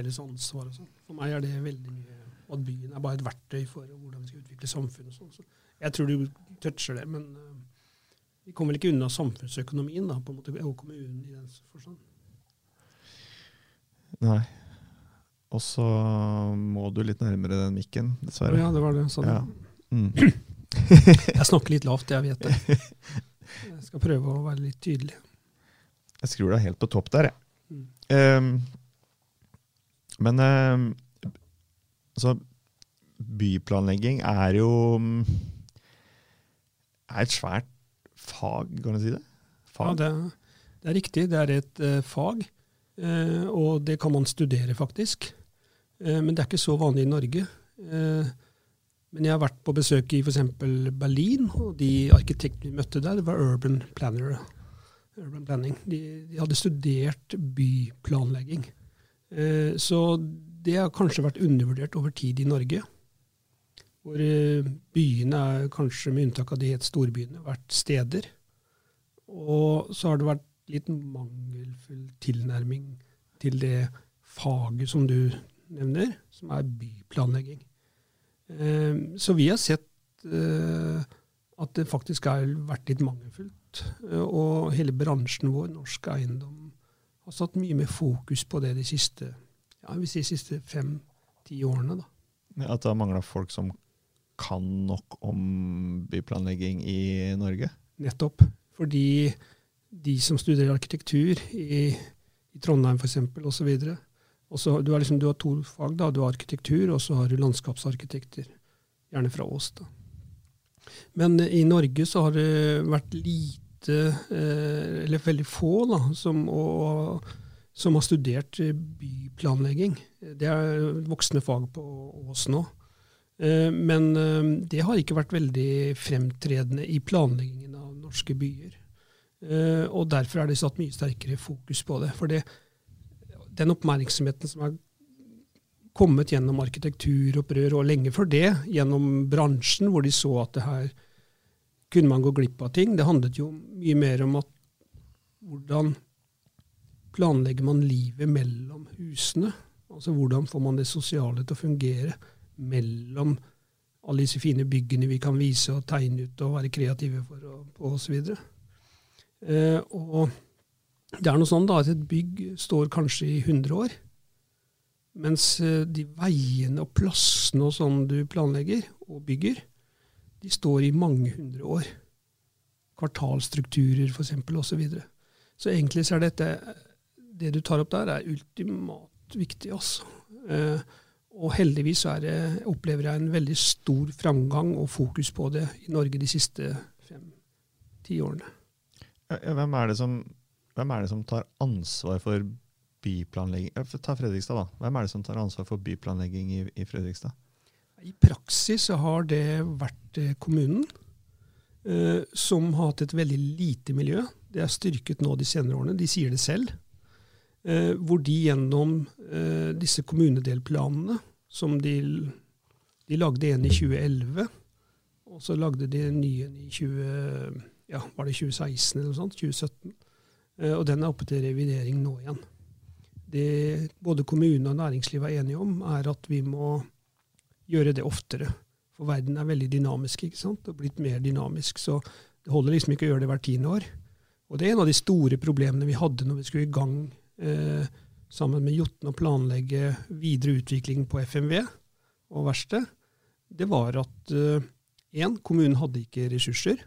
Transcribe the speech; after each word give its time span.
felles 0.00 0.20
ansvar. 0.22 0.66
og 0.66 0.74
sånn. 0.74 0.90
For 1.06 1.18
meg 1.18 1.36
er 1.36 1.44
det 1.44 1.54
veldig 1.62 1.94
mye 1.94 2.18
at 2.50 2.62
byen 2.66 2.94
er 2.94 3.02
bare 3.02 3.18
et 3.18 3.26
verktøy 3.26 3.64
for 3.70 3.86
hvordan 3.86 4.22
vi 4.22 4.30
skal 4.30 4.42
utvikle 4.42 4.70
samfunnet. 4.70 5.12
og 5.12 5.18
sånn. 5.18 5.34
Så 5.34 5.44
jeg 5.80 5.96
tror 5.96 6.10
du 6.10 6.26
toucher 6.60 6.98
det, 6.98 7.06
men 7.08 7.28
uh, 7.36 7.58
vi 8.44 8.54
kommer 8.56 8.74
vel 8.74 8.80
ikke 8.80 8.92
unna 8.92 9.08
samfunnsøkonomien 9.12 10.08
da, 10.10 10.18
på 10.18 10.32
en 10.32 10.40
måte, 10.40 10.54
og 10.64 10.74
kommunen 10.80 11.20
i 11.28 11.36
den 11.36 11.46
forstand. 11.70 12.00
Nei. 14.26 14.40
Og 15.50 15.62
så 15.62 15.84
må 16.54 16.90
du 16.94 17.02
litt 17.06 17.22
nærmere 17.22 17.64
den 17.64 17.78
mikken, 17.78 18.12
dessverre. 18.22 18.58
Ja, 18.60 18.70
det 18.74 18.82
var 18.82 18.94
det. 18.94 19.06
Sånn. 19.10 19.26
Ja. 19.30 19.40
Mm. 19.90 20.12
jeg 21.38 21.46
snakker 21.46 21.74
litt 21.74 21.86
lavt, 21.88 22.12
jeg 22.12 22.26
vet 22.28 22.46
det. 22.46 22.78
Jeg 23.66 23.82
skal 23.82 24.02
prøve 24.02 24.34
å 24.34 24.44
være 24.44 24.62
litt 24.62 24.78
tydelig. 24.82 25.16
Jeg 26.20 26.34
skrur 26.34 26.52
deg 26.54 26.62
helt 26.68 26.78
på 26.78 26.90
topp 26.92 27.08
der, 27.14 27.30
jeg. 27.30 27.38
Mm. 27.70 27.86
Um, 28.10 28.50
men 30.20 30.40
um, 30.44 30.86
altså 32.16 32.36
Byplanlegging 33.20 34.22
er 34.24 34.56
jo 34.56 34.68
um, 34.96 35.24
er 37.10 37.24
et 37.24 37.34
svært 37.34 37.68
fag, 38.20 38.70
kan 38.82 38.96
du 38.96 39.02
si 39.02 39.12
det? 39.12 39.22
Fag. 39.74 39.92
Ja, 39.92 39.96
det, 39.98 40.10
det, 40.80 40.90
er 40.90 40.98
riktig. 40.98 41.26
Det 41.32 41.40
er 41.40 41.54
et 41.58 41.82
uh, 41.82 41.98
fag, 42.06 42.44
uh, 43.02 43.46
og 43.48 43.84
det 43.86 43.98
kan 44.00 44.14
man 44.14 44.28
studere, 44.28 44.76
faktisk. 44.78 45.32
Uh, 46.00 46.20
men 46.20 46.32
det 46.32 46.44
er 46.44 46.50
ikke 46.50 46.62
så 46.68 46.76
vanlig 46.80 47.06
i 47.06 47.10
Norge. 47.10 47.46
men 49.10 49.24
jeg 49.24 49.32
har 49.32 49.40
vært 49.40 49.62
på 49.64 49.72
besøk 49.72 50.12
i 50.12 50.20
f.eks. 50.20 50.38
Berlin, 51.00 51.48
og 51.50 51.78
de 51.78 52.10
arkitektene 52.12 52.70
vi 52.70 52.76
møtte 52.76 53.00
der, 53.00 53.22
var 53.24 53.40
urban 53.40 53.80
planner. 53.96 54.36
Urban 55.16 55.46
planning. 55.48 55.78
De, 55.88 56.26
de 56.28 56.38
hadde 56.38 56.58
studert 56.58 57.34
byplanlegging. 57.56 58.68
Så 59.30 59.98
det 60.66 60.74
har 60.74 60.88
kanskje 60.90 61.22
vært 61.22 61.38
undervurdert 61.38 61.94
over 61.96 62.10
tid 62.10 62.40
i 62.42 62.46
Norge. 62.50 62.80
Hvor 64.02 64.18
byene 64.96 65.42
er 65.54 65.68
kanskje, 65.70 66.10
med 66.12 66.28
unntak 66.28 66.50
av 66.50 66.58
de 66.58 66.72
helt 66.72 66.86
storbyene, 66.86 67.44
vært 67.46 67.70
steder. 67.70 68.26
Og 69.30 69.92
så 69.94 70.10
har 70.10 70.18
det 70.18 70.28
vært 70.32 70.46
litt 70.70 70.90
mangelfull 70.90 72.08
tilnærming 72.22 72.90
til 73.42 73.58
det 73.62 73.88
faget 74.20 74.90
som 74.90 75.06
du 75.08 75.30
nevner, 75.70 76.14
som 76.34 76.52
er 76.54 76.66
byplanlegging. 76.66 77.62
Eh, 78.50 78.94
så 79.20 79.34
vi 79.38 79.48
har 79.50 79.60
sett 79.60 79.86
eh, 80.26 81.02
at 81.60 81.74
det 81.76 81.90
faktisk 81.90 82.26
har 82.30 82.46
vært 82.68 82.90
litt 82.90 83.04
mangelfullt. 83.04 83.84
Eh, 84.10 84.22
og 84.22 84.72
hele 84.76 84.94
bransjen 84.96 85.52
vår, 85.54 85.70
Norsk 85.74 86.10
Eiendom, 86.12 86.59
har 87.30 87.36
satt 87.36 87.58
mye 87.60 87.76
mer 87.78 87.90
fokus 87.90 88.42
på 88.44 88.60
det 88.62 88.74
de 88.78 88.84
siste 88.86 89.30
ja, 89.30 89.94
vi 89.96 90.08
sier 90.10 90.26
siste 90.26 90.60
fem-ti 90.66 91.62
årene. 91.64 91.96
da. 92.00 92.66
At 92.66 92.82
det 92.82 92.90
har 92.90 92.98
mangla 92.98 93.22
folk 93.24 93.52
som 93.54 93.70
kan 94.40 94.64
nok 94.88 95.18
om 95.24 96.06
byplanlegging 96.10 96.82
i 96.88 97.00
Norge? 97.38 97.70
Nettopp. 98.00 98.44
Fordi 98.76 99.32
de 99.90 100.14
som 100.22 100.38
studerer 100.40 100.72
arkitektur 100.72 101.40
i, 101.56 101.90
i 101.90 102.60
Trondheim 102.62 102.98
f.eks. 103.00 103.18
osv. 103.44 103.70
Du, 103.80 104.92
liksom, 104.96 105.18
du 105.20 105.26
har 105.28 105.36
to 105.38 105.56
fag. 105.66 105.96
da, 105.98 106.10
Du 106.10 106.22
har 106.22 106.32
arkitektur, 106.32 106.90
og 106.94 107.00
så 107.00 107.18
har 107.18 107.28
du 107.28 107.36
landskapsarkitekter. 107.36 108.48
Gjerne 109.12 109.30
fra 109.30 109.44
Ås. 109.44 109.72
da. 109.78 109.88
Men 111.14 111.40
i 111.40 111.64
Norge 111.64 112.06
så 112.06 112.24
har 112.26 112.36
det 112.36 112.84
vært 112.88 113.14
lite, 113.14 113.60
eh, 113.88 114.26
eller 115.06 115.22
veldig 115.24 115.46
få, 115.48 115.86
da, 115.88 116.00
som, 116.14 116.42
og, 116.52 117.24
som 117.72 117.96
har 117.96 118.04
studert 118.04 118.60
byplanlegging. 119.00 119.96
Det 120.20 120.50
er 120.50 120.84
voksne 121.08 121.40
fag 121.44 121.70
på 121.74 121.86
Ås 122.28 122.48
nå. 122.52 122.64
Eh, 123.40 123.70
men 123.72 124.12
eh, 124.16 124.50
det 124.68 124.84
har 124.84 125.00
ikke 125.00 125.16
vært 125.16 125.32
veldig 125.32 125.96
fremtredende 125.98 126.84
i 126.84 127.00
planleggingen 127.00 127.78
av 127.78 127.94
norske 127.96 128.36
byer. 128.36 128.76
Eh, 129.40 129.86
og 129.88 130.10
derfor 130.12 130.42
er 130.42 130.50
det 130.50 130.58
satt 130.60 130.80
mye 130.80 130.92
sterkere 130.92 131.40
fokus 131.40 131.80
på 131.86 132.02
det. 132.02 132.12
For 132.18 132.28
det, 132.28 132.42
den 133.56 133.72
oppmerksomheten 133.72 134.50
som 134.50 134.66
er 134.66 134.76
kommet 135.96 136.32
gjennom 136.32 136.60
arkitekturopprør, 136.62 137.78
og 137.78 137.88
lenge 137.88 138.12
før 138.14 138.28
det, 138.30 138.48
gjennom 138.70 139.24
bransjen, 139.32 139.88
hvor 139.90 140.04
de 140.04 140.12
så 140.14 140.36
at 140.44 140.52
det 140.56 140.66
her 140.66 140.90
kunne 141.90 142.10
man 142.10 142.22
gå 142.22 142.32
glipp 142.36 142.62
av 142.62 142.72
ting. 142.76 142.96
Det 142.96 143.06
handlet 143.06 143.38
jo 143.38 143.50
mye 143.52 143.96
mer 143.98 144.22
om 144.26 144.36
at 144.40 144.50
hvordan 145.40 145.94
planlegger 147.16 147.66
man 147.66 147.80
livet 147.82 148.30
mellom 148.30 148.86
husene? 148.98 149.50
Altså 149.90 150.14
hvordan 150.14 150.46
får 150.46 150.62
man 150.62 150.76
det 150.78 150.86
sosiale 150.86 151.42
til 151.42 151.56
å 151.56 151.62
fungere? 151.64 152.18
mellom 152.60 153.34
alle 154.08 154.24
disse 154.24 154.40
fine 154.42 154.64
byggene 154.68 155.08
vi 155.10 155.18
kan 155.22 155.36
vise 155.38 155.72
og 155.74 155.86
tegne 155.88 156.26
ut 156.26 156.44
og 156.44 156.56
være 156.58 156.72
kreative 156.72 157.22
for 157.26 157.42
og, 157.44 157.64
på 157.76 157.92
osv. 157.96 158.16
Eh, 159.40 159.80
det 161.20 161.26
er 161.26 161.40
noe 161.40 161.48
sånn 161.48 161.68
da, 161.68 161.80
at 161.80 161.90
et 161.92 162.06
bygg 162.08 162.54
står 162.60 162.90
kanskje 162.92 163.28
i 163.28 163.40
100 163.42 163.76
år. 163.76 163.96
Mens 165.20 165.52
eh, 165.64 165.82
de 165.84 166.06
veiene 166.16 166.84
og 166.84 166.94
plassene 166.96 167.68
og 167.68 167.76
sånn 167.76 168.04
du 168.10 168.22
planlegger 168.30 168.86
og 169.08 169.22
bygger, 169.28 169.60
de 170.40 170.50
står 170.50 170.86
i 170.88 170.94
mange 170.96 171.34
hundre 171.34 171.64
år. 171.76 171.90
Kvartalstrukturer 173.00 174.10
f.eks. 174.12 174.32
osv. 174.56 174.82
Så, 174.92 175.02
så 175.56 175.72
egentlig 175.72 176.06
så 176.06 176.16
er 176.16 176.26
dette 176.28 176.48
Det 177.40 177.54
du 177.54 177.60
tar 177.64 177.80
opp 177.80 177.92
der, 177.94 178.10
er 178.18 178.26
ultimat 178.28 179.36
viktig, 179.36 179.70
altså. 179.72 180.04
Eh, 180.50 180.80
og 181.40 181.54
heldigvis 181.54 182.02
det, 182.20 182.64
opplever 182.68 183.06
jeg 183.06 183.20
en 183.20 183.32
veldig 183.32 183.56
stor 183.56 184.10
framgang 184.12 184.74
og 184.76 184.90
fokus 184.90 185.30
på 185.32 185.48
det 185.54 185.62
i 185.86 185.92
Norge 185.94 186.18
de 186.18 186.28
siste 186.28 186.72
fem-ti 187.06 188.18
årene. 188.20 188.50
Hvem 189.30 189.76
er, 189.78 189.94
som, 189.94 190.18
hvem 190.74 190.90
er, 190.90 191.00
det 191.00 191.12
som, 191.12 191.22
tar 191.24 191.46
ansvar 191.62 192.18
for 192.18 192.42
byplanlegging? 193.04 193.70
Ta 194.02 194.16
Fredrikstad, 194.18 194.58
da. 194.58 194.66
Hvem 194.82 194.96
er 194.98 195.06
det 195.06 195.12
som 195.14 195.22
tar 195.22 195.38
ansvar 195.38 195.68
for 195.68 195.80
byplanlegging 195.80 196.50
i, 196.52 196.64
i 196.74 196.84
Fredrikstad? 196.84 197.32
I 198.02 198.12
praksis 198.16 198.88
har 198.88 199.26
det 199.28 199.60
vært 199.80 200.20
eh, 200.20 200.36
kommunen, 200.40 200.84
eh, 201.84 202.22
som 202.32 202.72
har 202.78 202.92
hatt 202.92 203.04
et 203.06 203.16
veldig 203.16 203.40
lite 203.58 203.96
miljø. 203.96 204.22
Det 204.50 204.62
er 204.64 204.72
styrket 204.72 205.20
nå 205.24 205.34
de 205.38 205.48
senere 205.48 205.76
årene. 205.76 205.98
De 205.98 206.08
sier 206.10 206.32
det 206.32 206.40
selv. 206.40 206.72
Eh, 207.62 207.92
hvor 208.00 208.22
de 208.24 208.36
gjennom 208.46 209.02
eh, 209.28 209.72
disse 209.76 210.02
kommunedelplanene, 210.08 211.18
som 211.50 211.74
de, 211.82 211.98
de 213.10 213.18
lagde 213.18 213.50
en 213.52 213.66
i 213.66 213.72
2011, 213.74 214.46
og 215.30 215.42
så 215.44 215.56
lagde 215.58 215.88
de 215.90 216.06
en 216.06 216.20
ny 216.22 216.30
en 216.46 216.54
i 216.56 216.70
20, 216.72 217.58
ja, 217.92 218.00
var 218.16 218.26
det 218.26 218.38
2016 218.38 218.96
eller 218.96 219.10
noe 219.10 219.18
sånt, 219.18 219.36
2017, 219.36 219.92
eh, 220.62 220.72
og 220.72 220.86
den 220.88 221.04
er 221.04 221.12
oppe 221.12 221.28
til 221.28 221.44
revidering 221.44 222.00
nå 222.00 222.14
igjen. 222.22 222.40
Det 223.30 223.50
både 224.02 224.24
kommune 224.26 224.72
og 224.72 224.80
næringslivet 224.80 225.28
er 225.28 225.42
enige 225.42 225.60
om, 225.60 225.82
er 225.86 226.08
at 226.10 226.30
vi 226.32 226.40
må 226.42 226.78
gjøre 227.70 227.94
det 227.96 228.04
oftere. 228.06 228.50
For 228.98 229.08
verden 229.08 229.38
er 229.40 229.48
veldig 229.48 229.70
dynamisk, 229.72 230.26
ikke 230.26 230.40
sant? 230.40 230.68
og 230.68 230.76
blitt 230.76 231.00
mer 231.00 231.22
dynamisk. 231.24 231.80
Så 231.80 231.98
det 232.02 232.52
holder 232.52 232.76
liksom 232.76 232.94
ikke 232.94 233.08
å 233.08 233.12
gjøre 233.14 233.24
det 233.24 233.30
hvert 233.30 233.46
tiende 233.46 233.74
år. 233.78 233.88
Og 234.50 234.58
det 234.58 234.66
er 234.66 234.74
en 234.74 234.82
av 234.82 234.90
de 234.90 234.96
store 234.96 235.38
problemene 235.40 235.88
vi 235.88 235.98
hadde 235.98 236.26
når 236.26 236.40
vi 236.40 236.46
skulle 236.48 236.66
i 236.66 236.74
gang 236.74 236.94
eh, 237.40 237.86
sammen 238.30 238.64
med 238.66 238.74
Jotun 238.76 239.12
å 239.12 239.16
planlegge 239.16 239.94
videre 240.10 240.58
utvikling 240.60 241.06
på 241.10 241.22
FMV 241.22 241.60
og 242.30 242.46
verksted, 242.50 242.86
det 243.50 243.66
var 243.70 243.96
at 244.02 244.32
én, 244.34 244.62
eh, 245.14 245.38
kommunen 245.42 245.78
hadde 245.80 246.04
ikke 246.04 246.28
ressurser. 246.30 246.82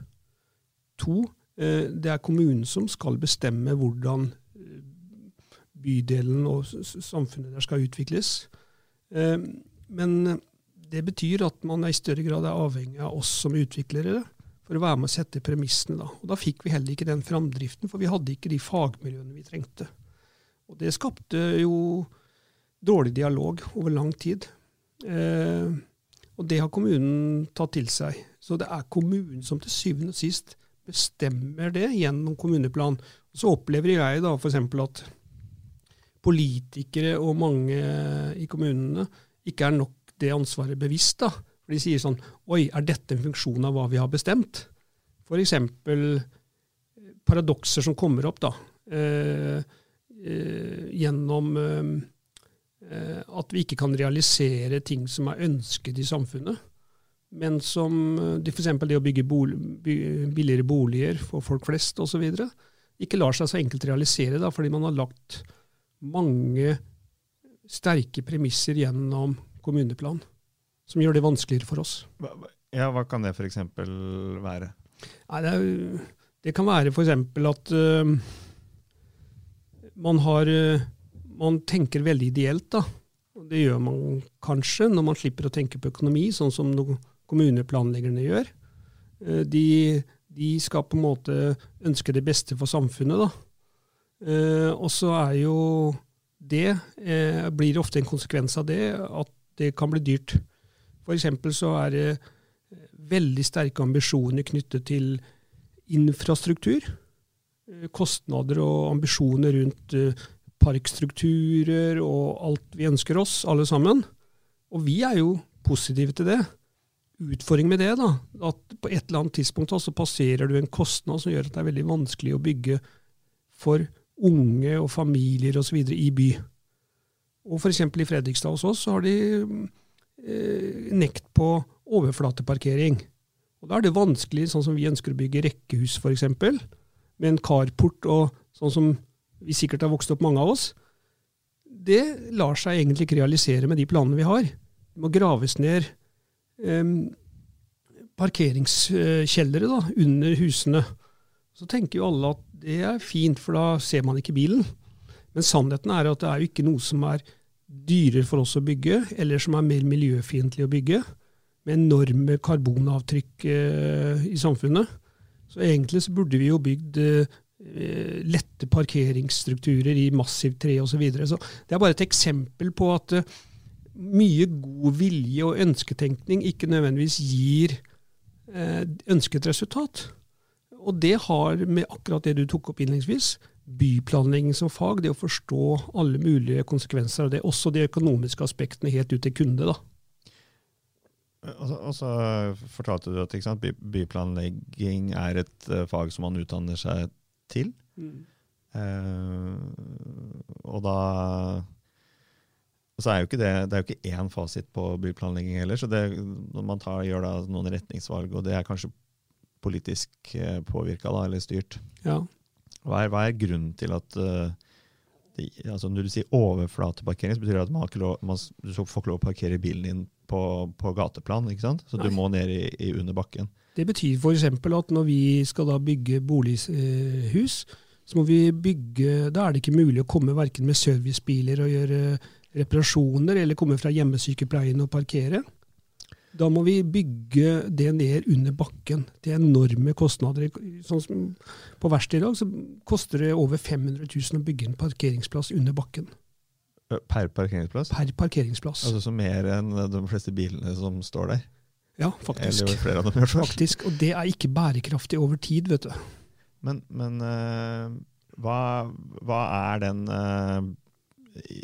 To, 1.03 1.23
eh, 1.57 1.89
det 1.89 2.11
er 2.11 2.23
kommunen 2.23 2.65
som 2.67 2.87
skal 2.91 3.17
bestemme 3.19 3.75
hvordan 3.79 4.29
eh, 4.59 4.81
bydelen 5.83 6.47
og 6.47 6.67
samfunnet 6.67 7.55
der 7.55 7.65
skal 7.65 7.83
utvikles. 7.83 8.47
Eh, 9.11 9.39
men 9.89 10.41
det 10.93 11.01
betyr 11.07 11.43
at 11.47 11.63
man 11.65 11.85
i 11.87 11.95
større 11.95 12.23
grad 12.25 12.45
er 12.45 12.63
avhengig 12.65 13.01
av 13.01 13.15
oss 13.17 13.31
som 13.43 13.55
utviklere 13.57 14.21
for 14.63 14.77
å 14.77 14.83
være 14.83 14.99
med 15.01 15.09
å 15.09 15.13
sette 15.13 15.41
premissene. 15.43 15.97
Da. 15.99 16.09
Og 16.21 16.29
da 16.29 16.37
fikk 16.39 16.63
vi 16.65 16.73
heller 16.73 16.93
ikke 16.93 17.07
den 17.09 17.23
framdriften, 17.25 17.89
for 17.91 18.01
vi 18.01 18.09
hadde 18.11 18.35
ikke 18.35 18.51
de 18.53 18.59
fagmiljøene 18.61 19.33
vi 19.35 19.45
trengte. 19.47 19.87
Og 20.71 20.77
det 20.79 20.93
skapte 20.95 21.39
jo 21.59 21.73
dårlig 22.83 23.15
dialog 23.17 23.63
over 23.73 23.95
lang 23.95 24.13
tid. 24.15 24.47
Eh, 25.03 25.73
og 26.33 26.47
det 26.49 26.61
har 26.61 26.71
kommunen 26.73 27.47
tatt 27.55 27.75
til 27.75 27.89
seg. 27.91 28.17
Så 28.43 28.57
det 28.59 28.69
er 28.71 28.87
kommunen 28.93 29.43
som 29.45 29.59
til 29.61 29.73
syvende 29.73 30.13
og 30.13 30.19
sist 30.19 30.55
bestemmer 30.87 31.71
det 31.73 31.89
gjennom 31.95 32.37
kommuneplan. 32.39 32.97
Så 33.33 33.53
opplever 33.55 33.95
jeg 33.95 34.23
da 34.23 34.33
f.eks. 34.35 34.57
at 34.85 35.03
politikere 36.23 37.17
og 37.19 37.35
mange 37.39 37.77
i 38.39 38.47
kommunene 38.49 39.05
ikke 39.47 39.67
er 39.67 39.75
nok 39.75 40.02
det 40.23 40.33
ansvaret 40.35 40.79
bevisst. 40.79 41.19
da. 41.25 41.29
De 41.69 41.79
sier 41.79 42.01
sånn 42.01 42.17
Oi, 42.51 42.65
er 42.71 42.87
dette 42.87 43.15
en 43.15 43.23
funksjon 43.29 43.67
av 43.67 43.75
hva 43.75 43.85
vi 43.91 44.01
har 44.01 44.09
bestemt? 44.11 44.65
F.eks. 45.23 45.53
paradokser 47.27 47.85
som 47.85 47.95
kommer 47.95 48.27
opp. 48.31 48.43
da. 48.43 48.51
Eh, 48.91 49.79
Eh, 50.23 50.87
gjennom 50.95 51.57
eh, 51.57 51.87
eh, 52.91 53.23
at 53.27 53.51
vi 53.51 53.65
ikke 53.65 53.75
kan 53.81 53.95
realisere 53.99 54.79
ting 54.79 55.03
som 55.11 55.27
er 55.27 55.41
ønsket 55.49 55.99
i 55.99 56.05
samfunnet. 56.07 56.61
Men 57.35 57.57
som 57.59 57.97
eh, 58.15 58.51
f.eks. 58.53 58.69
det 58.87 58.99
å 58.99 59.03
bygge 59.03 59.25
bol, 59.27 59.51
by, 59.83 59.95
billigere 60.31 60.63
boliger 60.63 61.19
for 61.19 61.43
folk 61.43 61.67
flest 61.67 61.99
osv. 61.99 62.23
ikke 63.03 63.19
lar 63.19 63.35
seg 63.35 63.51
så 63.51 63.59
enkelt 63.59 63.89
realisere, 63.89 64.39
da, 64.39 64.51
fordi 64.53 64.71
man 64.71 64.87
har 64.87 64.95
lagt 65.01 65.41
mange 66.07 66.77
sterke 67.67 68.23
premisser 68.23 68.79
gjennom 68.79 69.35
kommuneplan, 69.63 70.21
som 70.89 71.01
gjør 71.03 71.17
det 71.17 71.23
vanskeligere 71.25 71.69
for 71.69 71.83
oss. 71.83 72.03
Ja, 72.73 72.89
Hva 72.93 73.05
kan 73.05 73.25
det 73.25 73.35
f.eks. 73.35 73.59
være? 74.43 74.71
Nei, 75.03 75.41
det, 75.43 75.51
er, 75.51 76.01
det, 76.45 76.53
kan 76.57 76.67
være 76.67 76.93
f.eks. 76.93 77.11
at 77.13 77.73
uh, 77.75 78.13
man 79.93 80.21
har 80.25 80.49
uh, 80.49 80.89
Man 81.33 81.63
tenker 81.65 82.03
veldig 82.05 82.27
ideelt, 82.29 82.67
da. 82.73 82.83
Det 83.49 83.63
gjør 83.63 83.79
man 83.81 84.19
kanskje 84.45 84.85
når 84.91 85.05
man 85.07 85.17
slipper 85.17 85.47
å 85.49 85.53
tenke 85.53 85.79
på 85.81 85.89
økonomi, 85.89 86.27
sånn 86.31 86.53
som 86.53 86.69
kommuneplanleggerne 87.29 88.25
gjør. 88.25 88.51
Uh, 89.25 89.41
de, 89.41 90.03
de, 90.29 90.51
skal 90.61 90.85
på 90.85 90.97
en 90.97 91.05
måte 91.07 91.37
ønske 91.83 92.13
det 92.13 92.25
beste 92.25 92.57
for 92.57 92.69
samfunnet, 92.69 93.25
da. 93.25 93.31
og 94.77 94.87
så 94.93 95.09
er 95.17 95.33
jo 95.41 95.55
det 96.39 96.77
blir 97.55 97.79
ofte 97.79 97.99
en 97.99 98.07
konsekvens 98.07 98.55
av 98.59 98.67
det 98.69 98.93
at 98.95 99.31
det 99.59 99.73
kan 99.77 99.91
bli 99.93 100.01
dyrt. 100.03 100.35
Eksempel 101.13 101.53
så 101.55 101.73
er 101.81 101.93
det 101.93 102.07
veldig 103.11 103.45
sterke 103.45 103.83
ambisjoner 103.83 104.45
knyttet 104.47 104.85
til 104.89 105.17
infrastruktur. 105.93 106.85
Eh, 107.69 107.87
kostnader 107.91 108.61
og 108.63 108.91
ambisjoner 108.93 109.55
rundt 109.59 109.95
eh, 109.97 110.25
parkstrukturer 110.63 111.99
og 112.03 112.43
alt 112.47 112.77
vi 112.77 112.89
ønsker 112.89 113.19
oss, 113.19 113.41
alle 113.49 113.65
sammen. 113.67 114.03
Og 114.73 114.85
vi 114.85 115.01
er 115.05 115.19
jo 115.19 115.35
positive 115.63 116.15
til 116.15 116.31
det. 116.31 116.39
Utfordringen 117.23 117.71
med 117.71 117.83
det, 117.83 117.93
da, 117.99 118.09
at 118.49 118.77
på 118.81 118.89
et 118.89 119.05
eller 119.05 119.23
annet 119.23 119.37
tidspunkt 119.37 119.75
så 119.75 119.93
passerer 119.95 120.49
du 120.49 120.57
en 120.57 120.67
kostnad 120.67 121.21
som 121.21 121.31
gjør 121.31 121.47
at 121.47 121.55
det 121.55 121.61
er 121.61 121.69
veldig 121.69 121.85
vanskelig 121.91 122.33
å 122.35 122.41
bygge 122.43 122.79
for 123.63 123.85
unge 124.23 124.73
og 124.79 124.89
familier 124.91 125.59
osv. 125.59 125.77
i 125.93 126.09
by. 126.15 126.29
Og 127.43 127.59
f.eks. 127.59 127.81
i 127.83 128.07
Fredrikstad 128.07 128.53
hos 128.55 128.63
oss 128.67 128.83
så 128.85 128.95
har 128.95 129.03
de 129.05 129.15
eh, 130.23 130.91
nekt 130.95 131.25
på 131.35 131.57
overflateparkering. 131.83 133.01
Og 133.63 133.69
Da 133.69 133.77
er 133.77 133.85
det 133.85 133.95
vanskelig, 133.95 134.49
sånn 134.51 134.63
som 134.65 134.77
vi 134.77 134.87
ønsker 134.89 135.13
å 135.13 135.19
bygge 135.19 135.43
rekkehus 135.47 135.97
f.eks., 135.99 136.27
med 137.21 137.29
en 137.29 137.43
carport 137.43 138.07
og 138.09 138.31
sånn 138.57 138.73
som 138.73 138.87
vi 139.43 139.55
sikkert 139.55 139.85
har 139.85 139.91
vokst 139.91 140.11
opp 140.11 140.23
mange 140.23 140.41
av 140.41 140.53
oss. 140.55 140.71
Det 141.63 142.31
lar 142.35 142.57
seg 142.59 142.79
egentlig 142.79 143.07
ikke 143.07 143.19
realisere 143.19 143.67
med 143.69 143.79
de 143.79 143.87
planene 143.87 144.17
vi 144.19 144.27
har. 144.27 144.47
Det 144.47 145.03
må 145.03 145.11
graves 145.13 145.57
ned 145.61 145.87
eh, 146.63 146.93
parkeringskjellere 148.19 149.69
da, 149.69 149.79
under 150.05 150.35
husene. 150.39 150.83
Så 151.53 151.67
tenker 151.69 151.99
jo 151.99 152.09
alle 152.09 152.33
at 152.35 152.43
det 152.63 152.79
er 152.87 153.03
fint, 153.03 153.39
for 153.41 153.57
da 153.57 153.65
ser 153.83 154.05
man 154.07 154.19
ikke 154.19 154.35
bilen. 154.35 154.63
Men 155.33 155.45
sannheten 155.45 155.93
er 155.93 156.09
at 156.11 156.21
det 156.21 156.29
er 156.29 156.41
jo 156.41 156.49
ikke 156.49 156.65
noe 156.67 156.81
som 156.83 157.03
er 157.09 157.23
dyrere 157.67 158.25
for 158.27 158.43
oss 158.43 158.55
å 158.59 158.63
bygge, 158.65 159.01
eller 159.19 159.41
som 159.41 159.57
er 159.57 159.65
mer 159.65 159.85
miljøfiendtlig 159.87 160.65
å 160.65 160.71
bygge 160.71 161.01
med 161.63 161.77
enorme 161.77 162.37
karbonavtrykk 162.43 163.45
eh, 163.49 164.27
i 164.33 164.39
samfunnet. 164.39 164.89
Så 165.53 165.63
egentlig 165.63 166.03
så 166.03 166.13
burde 166.15 166.39
vi 166.41 166.49
jo 166.49 166.59
bygd 166.61 166.99
eh, 166.99 167.39
lette 168.27 168.67
parkeringsstrukturer 168.71 169.95
i 170.01 170.09
massivt 170.15 170.59
tre 170.65 170.75
osv. 170.81 170.95
Så, 170.95 171.01
videre. 171.01 171.27
så 171.29 171.39
det 171.39 171.75
er 171.75 171.81
bare 171.81 171.95
et 171.95 172.05
eksempel 172.05 172.73
på 172.75 172.91
at 172.95 173.15
eh, 173.19 173.39
mye 173.93 174.49
god 174.49 174.99
vilje 174.99 175.47
og 175.47 175.63
ønsketenkning 175.63 176.43
ikke 176.49 176.69
nødvendigvis 176.71 177.19
gir 177.21 177.79
ønsket 179.09 179.47
resultat. 179.47 180.01
Og 180.83 180.97
det 181.01 181.13
har 181.25 181.61
med 181.63 181.87
akkurat 181.89 182.25
det 182.25 182.33
du 182.37 182.43
tok 182.49 182.73
opp 182.73 182.81
innledningsvis, 182.83 183.37
byplanlegging 183.63 184.53
som 184.57 184.71
fag, 184.71 185.01
det 185.03 185.13
å 185.13 185.17
forstå 185.17 185.65
alle 185.99 186.19
mulige 186.21 186.65
konsekvenser 186.67 187.27
av 187.27 187.33
det, 187.33 187.43
også 187.47 187.71
de 187.73 187.85
økonomiske 187.87 188.43
aspektene 188.43 188.91
helt 188.93 189.13
ut 189.13 189.23
til 189.23 189.35
kunde. 189.35 189.71
da. 189.71 189.77
Og 191.53 191.91
så, 191.95 192.09
fortalte 192.71 193.11
du 193.11 193.21
at 193.23 193.35
sant, 193.43 193.63
byplanlegging 193.63 195.11
er 195.19 195.43
et 195.43 195.69
uh, 195.71 195.83
fag 195.91 196.11
som 196.15 196.27
man 196.27 196.39
utdanner 196.39 196.79
seg 196.79 197.11
til. 197.51 197.73
Mm. 197.99 198.23
Uh, 198.73 199.59
og 200.65 200.83
da 200.85 200.99
så 203.01 203.09
er 203.09 203.21
jo 203.21 203.27
ikke 203.27 203.39
det, 203.41 203.51
det 203.69 203.75
er 203.75 203.81
jo 203.81 203.87
ikke 203.87 204.13
én 204.13 204.29
fasit 204.31 204.67
på 204.75 204.83
byplanlegging 205.01 205.57
heller. 205.57 205.79
så 205.79 205.89
det, 205.89 206.03
Man 206.53 206.79
tar, 206.79 207.01
gjør 207.07 207.25
da 207.25 207.31
noen 207.49 207.71
retningsvalg, 207.73 208.33
og 208.35 208.45
det 208.45 208.53
er 208.53 208.67
kanskje 208.67 208.91
politisk 209.63 210.35
eh, 210.35 210.59
påvirka 210.67 211.09
eller 211.09 211.41
styrt. 211.41 211.79
Ja. 212.05 212.19
Hva, 212.83 213.03
er, 213.03 213.11
hva 213.13 213.25
er 213.27 213.37
grunnen 213.39 213.71
til 213.79 213.93
at 213.95 214.17
uh, 214.19 214.51
de, 215.37 215.47
altså 215.71 215.89
Når 215.89 216.05
du 216.05 216.11
sier 216.13 216.35
overflateparkering, 216.35 217.35
så 217.35 217.41
betyr 217.41 217.57
det 217.57 217.65
at 217.65 217.73
man, 217.73 217.87
lov, 218.01 218.17
man, 218.21 218.39
du 218.61 218.73
får 218.75 219.01
ikke 219.01 219.11
lov 219.13 219.21
å 219.21 219.23
parkere 219.23 219.61
bilen 219.61 219.87
din 219.87 220.03
på, 220.29 220.41
på 220.77 220.93
gateplan. 220.97 221.49
ikke 221.51 221.65
sant? 221.65 221.85
Så 221.89 221.97
Nei. 221.97 222.07
du 222.07 222.15
må 222.15 222.27
ned 222.33 222.51
i, 222.53 222.61
i 222.87 222.91
under 222.93 223.15
bakken. 223.17 223.49
Det 223.73 223.87
betyr 223.89 224.19
f.eks. 224.19 224.45
at 224.45 224.93
når 224.93 225.07
vi 225.07 225.21
skal 225.49 225.71
da 225.71 225.79
bygge 225.81 226.21
bolighus, 226.21 227.63
så 228.03 228.19
må 228.19 228.25
vi 228.27 228.51
bygge 228.51 229.31
Da 229.33 229.47
er 229.47 229.55
det 229.55 229.63
ikke 229.63 229.77
mulig 229.79 230.03
å 230.03 230.09
komme 230.09 230.35
verken 230.37 230.67
med 230.67 230.77
servicebiler 230.77 231.63
og 231.63 231.71
gjøre 231.71 232.01
reparasjoner, 232.53 233.39
eller 233.41 233.57
komme 233.57 233.79
fra 233.81 233.89
hjemmesykepleien 233.93 234.83
og 234.83 234.91
parkere. 234.93 235.41
Da 236.33 236.49
må 236.49 236.63
vi 236.65 236.79
bygge 236.81 237.69
det 237.69 237.91
ned 237.93 238.27
under 238.31 238.55
bakken. 238.57 239.05
Det 239.21 239.33
er 239.33 239.41
enorme 239.41 239.93
kostnader. 239.97 240.49
Sånn 240.85 241.01
som 241.03 241.23
på 241.81 241.91
verkstedet 241.93 242.23
i 242.23 242.25
dag 242.25 242.37
så 242.39 242.47
koster 242.89 243.21
det 243.21 243.33
over 243.37 243.61
500 243.61 244.07
000 244.07 244.41
å 244.41 244.45
bygge 244.47 244.71
en 244.71 244.77
parkeringsplass 244.79 245.51
under 245.53 245.75
bakken. 245.77 246.09
Per 246.89 247.29
parkeringsplass? 247.33 247.93
Per 247.93 248.13
parkeringsplass. 248.17 248.87
Altså 248.89 249.03
så 249.05 249.13
mer 249.13 249.47
enn 249.59 249.71
de 249.93 250.03
fleste 250.09 250.33
bilene 250.35 250.73
som 250.77 251.01
står 251.05 251.35
der? 251.35 251.45
Ja, 252.01 252.09
faktisk. 252.25 252.65
Eller 252.65 252.81
flere 252.81 253.01
av 253.01 253.09
dem 253.09 253.21
gjør 253.21 253.33
faktisk. 253.43 253.85
Og 253.89 253.97
det 254.01 254.13
er 254.17 254.29
ikke 254.29 254.49
bærekraftig 254.53 255.19
over 255.21 255.37
tid, 255.37 255.69
vet 255.69 255.85
du. 255.85 255.93
Men, 256.65 256.81
men 256.89 257.19
uh, 257.21 257.93
hva, 258.41 258.59
hva, 259.21 259.41
er 259.73 259.83
den 259.83 260.05